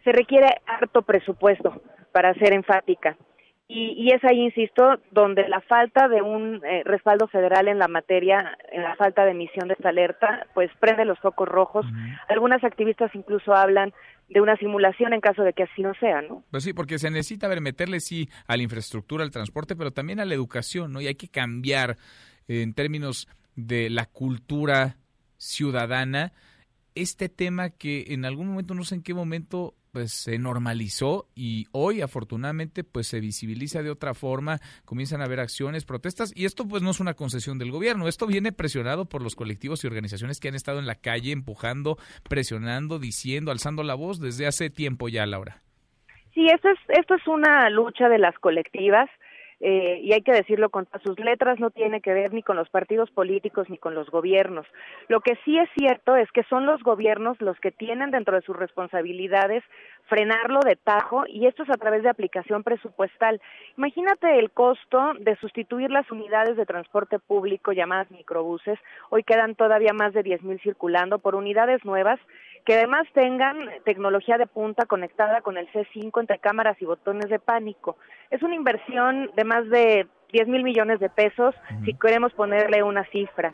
Se 0.04 0.12
requiere 0.12 0.60
harto 0.66 1.04
presupuesto 1.04 1.84
para 2.12 2.34
ser 2.34 2.54
enfática. 2.54 3.16
Y, 3.74 3.94
y 3.98 4.12
es 4.12 4.22
ahí, 4.26 4.42
insisto, 4.42 5.00
donde 5.12 5.48
la 5.48 5.62
falta 5.62 6.10
de 6.10 6.22
un 6.22 6.62
respaldo 6.84 7.28
federal 7.28 7.70
en 7.70 7.80
la 7.80 7.88
materia, 7.88 8.58
en 8.70 8.84
la 8.84 8.96
falta 8.98 9.24
de 9.24 9.32
emisión 9.32 9.70
de 9.70 9.76
esta 9.76 9.90
alerta, 9.90 10.46
pues 10.54 10.70
prende 10.80 11.06
los 11.06 11.18
focos 11.20 11.48
rojos. 11.48 11.86
Algunas 12.28 12.62
activistas 12.66 13.12
incluso 13.16 13.54
hablan 13.54 13.94
de 14.28 14.42
una 14.42 14.56
simulación 14.58 15.14
en 15.14 15.22
caso 15.22 15.44
de 15.44 15.54
que 15.54 15.64
así 15.64 15.82
no 15.82 15.94
sea, 15.96 16.22
¿no? 16.22 16.44
Pues 16.52 16.64
sí, 16.64 16.74
porque 16.74 17.00
se 17.00 17.10
necesita 17.10 17.48
ver, 17.48 17.62
meterle 17.62 18.00
sí 18.00 18.30
a 18.48 18.56
la 18.56 18.64
infraestructura, 18.64 19.24
al 19.24 19.32
transporte, 19.32 19.76
pero 19.76 19.92
también 19.92 20.20
a 20.20 20.26
la 20.26 20.34
educación, 20.34 20.94
¿no? 20.94 21.02
Y 21.02 21.08
hay 21.08 21.16
que 21.16 21.28
cambiar 21.28 21.98
eh, 22.48 22.62
en 22.62 22.74
términos 22.74 23.28
de 23.56 23.90
la 23.90 24.06
cultura 24.06 24.98
ciudadana 25.38 26.32
este 26.96 27.30
tema 27.30 27.70
que 27.70 28.06
en 28.10 28.26
algún 28.26 28.48
momento, 28.48 28.74
no 28.74 28.84
sé 28.84 28.96
en 28.96 29.04
qué 29.04 29.14
momento, 29.14 29.76
pues 29.92 30.14
se 30.14 30.38
normalizó 30.38 31.28
y 31.36 31.66
hoy 31.72 32.02
afortunadamente 32.02 32.84
pues 32.84 33.08
se 33.08 33.20
visibiliza 33.20 33.84
de 33.84 33.92
otra 33.92 34.14
forma, 34.14 34.60
comienzan 34.86 35.22
a 35.22 35.26
haber 35.26 35.40
acciones, 35.40 35.86
protestas 35.86 36.32
y 36.36 36.46
esto 36.46 36.68
pues 36.68 36.82
no 36.82 36.92
es 36.92 37.00
una 37.00 37.14
concesión 37.14 37.58
del 37.58 37.72
gobierno, 37.72 38.08
esto 38.08 38.26
viene 38.26 38.52
presionado 38.52 39.06
por 39.06 39.22
los 39.22 39.36
colectivos 39.36 39.84
y 39.84 39.88
organizaciones 39.88 40.40
que 40.40 40.48
han 40.48 40.56
estado 40.56 40.80
en 40.80 40.88
la 40.88 40.96
calle 40.96 41.32
empujando, 41.32 41.98
presionando, 42.28 43.00
diciendo, 43.00 43.52
alzando 43.52 43.84
la 43.84 43.96
voz 43.96 44.20
desde 44.20 44.48
hace 44.48 44.70
tiempo 44.70 45.10
ya, 45.10 45.26
Laura. 45.26 45.62
Sí, 46.34 46.48
esto 46.48 46.70
es, 46.70 46.80
esto 46.88 47.16
es 47.16 47.28
una 47.28 47.70
lucha 47.70 48.08
de 48.08 48.18
las 48.18 48.38
colectivas. 48.40 49.10
Eh, 49.62 50.00
y 50.02 50.12
hay 50.14 50.22
que 50.24 50.32
decirlo 50.32 50.70
con 50.70 50.88
sus 51.04 51.20
letras, 51.20 51.60
no 51.60 51.70
tiene 51.70 52.02
que 52.02 52.14
ver 52.14 52.34
ni 52.34 52.42
con 52.42 52.56
los 52.56 52.70
partidos 52.70 53.12
políticos 53.12 53.70
ni 53.70 53.78
con 53.78 53.94
los 53.94 54.10
gobiernos. 54.10 54.66
Lo 55.08 55.22
que 55.22 55.38
sí 55.46 55.58
es 55.58 55.70
cierto 55.78 56.16
es 56.16 56.32
que 56.32 56.44
son 56.44 56.66
los 56.66 56.82
gobiernos 56.82 57.40
los 57.42 57.60
que 57.60 57.72
tienen 57.72 58.10
dentro 58.10 58.36
de 58.36 58.42
sus 58.42 58.56
responsabilidades 58.56 59.64
frenarlo 60.08 60.60
de 60.62 60.76
tajo 60.76 61.24
y 61.28 61.48
esto 61.48 61.64
es 61.64 61.70
a 61.70 61.78
través 61.78 62.04
de 62.04 62.10
aplicación 62.10 62.64
presupuestal. 62.64 63.40
Imagínate 63.78 64.40
el 64.40 64.52
costo 64.52 65.14
de 65.20 65.36
sustituir 65.38 65.92
las 65.92 66.10
unidades 66.12 66.58
de 66.58 66.66
transporte 66.66 67.20
público 67.20 67.72
llamadas 67.72 68.12
microbuses, 68.12 68.80
hoy 69.10 69.24
quedan 69.24 69.56
todavía 69.56 69.94
más 69.94 70.14
de 70.14 70.24
10.000 70.24 70.62
circulando 70.62 71.20
por 71.20 71.36
unidades 71.36 71.86
nuevas 71.86 72.20
que 72.66 72.76
además 72.76 73.08
tengan 73.14 73.58
tecnología 73.86 74.38
de 74.38 74.48
punta 74.48 74.86
conectada 74.86 75.42
con 75.42 75.58
el 75.58 75.68
C5 75.72 76.20
entre 76.20 76.40
cámaras 76.40 76.82
y 76.82 76.86
botones 76.86 77.30
de 77.30 77.40
pánico. 77.40 77.98
Es 78.30 78.44
una 78.44 78.56
inversión 78.56 79.32
de 79.36 79.44
más 79.44 79.68
de 79.70 80.08
10 80.32 80.48
mil 80.48 80.64
millones 80.64 81.00
de 81.00 81.10
pesos, 81.10 81.56
si 81.86 81.94
queremos 81.94 82.34
ponerle 82.34 82.84
una 82.84 83.04
cifra. 83.06 83.54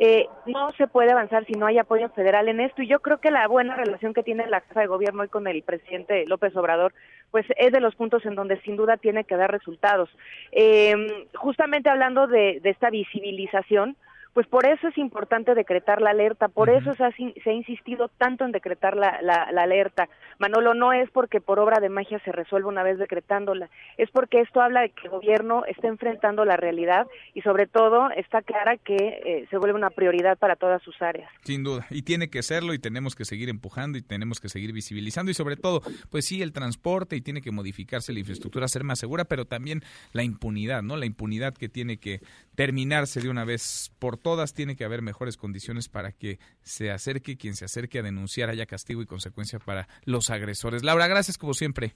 Eh, 0.00 0.28
no 0.46 0.70
se 0.76 0.86
puede 0.86 1.10
avanzar 1.10 1.44
si 1.46 1.54
no 1.54 1.66
hay 1.66 1.78
apoyo 1.78 2.08
federal 2.10 2.48
en 2.48 2.60
esto 2.60 2.82
y 2.82 2.86
yo 2.86 3.00
creo 3.00 3.18
que 3.18 3.32
la 3.32 3.48
buena 3.48 3.74
relación 3.74 4.14
que 4.14 4.22
tiene 4.22 4.46
la 4.46 4.60
Casa 4.60 4.80
de 4.80 4.86
Gobierno 4.86 5.22
hoy 5.22 5.28
con 5.28 5.48
el 5.48 5.60
presidente 5.64 6.24
López 6.26 6.54
Obrador 6.56 6.94
pues 7.32 7.44
es 7.56 7.72
de 7.72 7.80
los 7.80 7.96
puntos 7.96 8.24
en 8.24 8.36
donde 8.36 8.60
sin 8.60 8.76
duda 8.76 8.96
tiene 8.96 9.24
que 9.24 9.36
dar 9.36 9.50
resultados. 9.50 10.08
Eh, 10.52 11.26
justamente 11.34 11.90
hablando 11.90 12.28
de, 12.28 12.60
de 12.60 12.70
esta 12.70 12.90
visibilización, 12.90 13.96
pues 14.38 14.46
por 14.46 14.68
eso 14.68 14.86
es 14.86 14.96
importante 14.98 15.52
decretar 15.56 16.00
la 16.00 16.10
alerta, 16.10 16.46
por 16.46 16.70
eso 16.70 16.94
se 16.94 17.02
ha, 17.02 17.10
se 17.10 17.50
ha, 17.50 17.52
insistido 17.52 18.06
tanto 18.06 18.44
en 18.44 18.52
decretar 18.52 18.96
la, 18.96 19.18
la, 19.20 19.50
la, 19.50 19.62
alerta. 19.64 20.08
Manolo, 20.38 20.74
no 20.74 20.92
es 20.92 21.10
porque 21.10 21.40
por 21.40 21.58
obra 21.58 21.80
de 21.80 21.88
magia 21.88 22.20
se 22.24 22.30
resuelva 22.30 22.68
una 22.68 22.84
vez 22.84 22.98
decretándola, 22.98 23.68
es 23.96 24.08
porque 24.12 24.40
esto 24.40 24.60
habla 24.60 24.82
de 24.82 24.90
que 24.90 25.06
el 25.06 25.10
gobierno 25.10 25.64
está 25.64 25.88
enfrentando 25.88 26.44
la 26.44 26.56
realidad 26.56 27.08
y 27.34 27.40
sobre 27.40 27.66
todo 27.66 28.10
está 28.12 28.40
clara 28.42 28.76
que 28.76 28.94
eh, 28.94 29.46
se 29.50 29.58
vuelve 29.58 29.74
una 29.74 29.90
prioridad 29.90 30.38
para 30.38 30.54
todas 30.54 30.80
sus 30.82 30.94
áreas. 31.02 31.28
Sin 31.42 31.64
duda, 31.64 31.88
y 31.90 32.02
tiene 32.02 32.30
que 32.30 32.44
serlo 32.44 32.74
y 32.74 32.78
tenemos 32.78 33.16
que 33.16 33.24
seguir 33.24 33.48
empujando 33.48 33.98
y 33.98 34.02
tenemos 34.02 34.38
que 34.38 34.48
seguir 34.48 34.72
visibilizando 34.72 35.32
y 35.32 35.34
sobre 35.34 35.56
todo, 35.56 35.82
pues 36.10 36.26
sí, 36.26 36.42
el 36.42 36.52
transporte 36.52 37.16
y 37.16 37.22
tiene 37.22 37.42
que 37.42 37.50
modificarse 37.50 38.12
la 38.12 38.20
infraestructura, 38.20 38.68
ser 38.68 38.84
más 38.84 39.00
segura, 39.00 39.24
pero 39.24 39.46
también 39.46 39.82
la 40.12 40.22
impunidad, 40.22 40.84
¿no? 40.84 40.96
La 40.96 41.06
impunidad 41.06 41.54
que 41.54 41.68
tiene 41.68 41.96
que 41.96 42.20
terminarse 42.54 43.20
de 43.20 43.30
una 43.30 43.44
vez 43.44 43.92
por 43.98 44.16
todas, 44.16 44.27
tiene 44.54 44.76
que 44.76 44.84
haber 44.84 45.02
mejores 45.02 45.36
condiciones 45.36 45.88
para 45.88 46.12
que 46.12 46.38
se 46.62 46.90
acerque 46.90 47.36
quien 47.36 47.54
se 47.54 47.64
acerque 47.64 47.98
a 47.98 48.02
denunciar, 48.02 48.50
haya 48.50 48.66
castigo 48.66 49.02
y 49.02 49.06
consecuencia 49.06 49.58
para 49.58 49.88
los 50.04 50.30
agresores. 50.30 50.82
Laura, 50.82 51.06
gracias 51.06 51.38
como 51.38 51.54
siempre. 51.54 51.94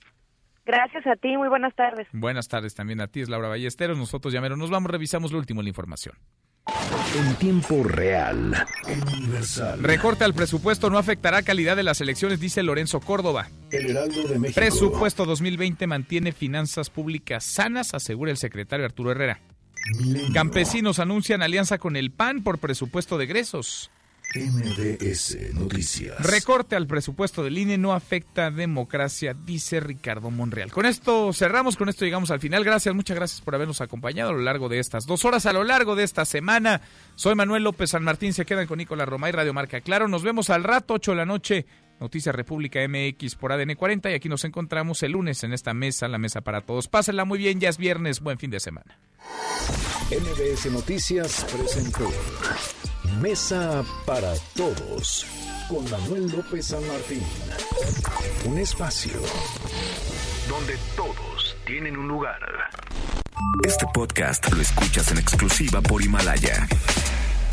Gracias 0.65 1.07
a 1.07 1.17
ti, 1.17 1.37
muy 1.37 1.49
buenas 1.49 1.75
tardes. 1.75 2.07
Buenas 2.13 2.49
tardes 2.49 2.75
también 2.75 3.01
a 3.01 3.09
ti, 3.09 3.21
es 3.21 3.29
Laura 3.29 3.49
Ballesteros. 3.49 3.99
Nosotros 3.99 4.33
ya 4.33 4.41
nos 4.41 4.71
vamos, 4.71 4.91
revisamos 4.91 5.33
lo 5.33 5.39
último 5.39 5.61
en 5.61 5.65
la 5.65 5.71
información. 5.71 6.15
En 7.17 7.35
tiempo 7.35 7.83
real. 7.83 8.55
Universal. 8.87 9.83
Recorte 9.83 10.25
al 10.25 10.33
presupuesto 10.33 10.89
no 10.89 10.99
afectará 10.99 11.43
calidad 11.43 11.77
de 11.77 11.83
las 11.83 12.01
elecciones, 12.01 12.41
dice 12.41 12.63
Lorenzo 12.63 13.01
Córdoba. 13.01 13.49
El 13.71 13.91
Heraldo 13.91 14.29
de 14.29 14.39
México. 14.39 14.61
Presupuesto 14.61 15.25
2020 15.25 15.87
mantiene 15.87 16.33
finanzas 16.33 16.89
públicas 16.91 17.45
sanas, 17.45 17.93
asegura 17.95 18.31
el 18.31 18.37
secretario 18.37 18.87
Arturo 18.87 19.11
Herrera. 19.11 19.41
Milenio. 19.99 20.33
Campesinos 20.33 20.99
anuncian 20.99 21.43
alianza 21.43 21.79
con 21.79 21.97
el 21.97 22.11
PAN 22.11 22.43
por 22.43 22.59
presupuesto 22.59 23.19
de 23.19 23.25
egresos. 23.25 23.91
MBS 24.35 25.53
Noticias. 25.53 26.19
Recorte 26.25 26.75
al 26.75 26.87
presupuesto 26.87 27.43
del 27.43 27.59
INE 27.59 27.77
no 27.77 27.93
afecta 27.93 28.51
democracia, 28.51 29.35
dice 29.35 29.79
Ricardo 29.81 30.31
Monreal. 30.31 30.73
Con 30.73 30.87
esto 30.87 31.35
cerramos, 31.35 31.77
con 31.77 31.91
esto 31.91 32.07
llegamos 32.07 32.31
al 32.31 32.41
final. 32.41 32.65
Gracias, 32.65 32.95
muchas 32.95 33.17
gracias 33.17 33.43
por 33.43 33.55
habernos 33.55 33.83
acompañado 33.83 34.31
a 34.31 34.33
lo 34.33 34.41
largo 34.41 34.71
de 34.71 34.79
estas 34.79 35.05
dos 35.05 35.27
horas, 35.27 35.45
a 35.45 35.53
lo 35.53 35.65
largo 35.65 35.97
de 35.97 36.05
esta 36.05 36.25
semana. 36.25 36.81
Soy 37.15 37.35
Manuel 37.35 37.65
López 37.65 37.91
San 37.91 38.05
Martín, 38.05 38.33
se 38.33 38.47
quedan 38.47 38.67
con 38.67 38.79
Nicolás 38.79 39.09
Romay, 39.09 39.33
Radio 39.33 39.53
Marca 39.53 39.83
Claro. 39.83 40.09
Nos 40.09 40.23
vemos 40.23 40.49
al 40.49 40.65
rato, 40.65 40.95
8 40.95 41.11
de 41.11 41.17
la 41.17 41.27
noche. 41.27 41.67
Noticias 42.03 42.35
República 42.35 42.81
MX 42.87 43.37
por 43.37 43.53
ADN 43.53 43.77
40 43.77 44.11
y 44.11 44.15
aquí 44.15 44.29
nos 44.29 44.45
encontramos 44.45 45.05
el 45.05 45.12
lunes 45.12 45.45
en 45.45 45.53
esta 45.53 45.73
mesa, 45.73 46.09
la 46.09 46.19
mesa 46.19 46.41
para 46.41 46.61
todos. 46.61 46.89
Pásenla 46.89 47.24
muy 47.24 47.39
bien, 47.39 47.61
ya 47.61 47.69
es 47.69 47.79
viernes, 47.79 48.20
buen 48.20 48.39
fin 48.39 48.51
de 48.51 48.59
semana. 48.59 48.99
MBS 50.11 50.73
Noticias 50.73 51.47
presentó 51.57 52.11
Mesa 53.20 53.85
para 54.05 54.35
Todos 54.57 55.27
con 55.69 55.89
Manuel 55.91 56.29
López 56.33 56.66
San 56.66 56.85
Martín. 56.89 57.23
Un 58.47 58.59
espacio 58.59 59.20
donde 60.49 60.77
todos 60.97 61.57
tienen 61.65 61.97
un 61.97 62.09
lugar. 62.09 62.41
Este 63.65 63.87
podcast 63.95 64.53
lo 64.53 64.61
escuchas 64.61 65.12
en 65.12 65.19
exclusiva 65.19 65.81
por 65.81 66.03
Himalaya. 66.03 66.66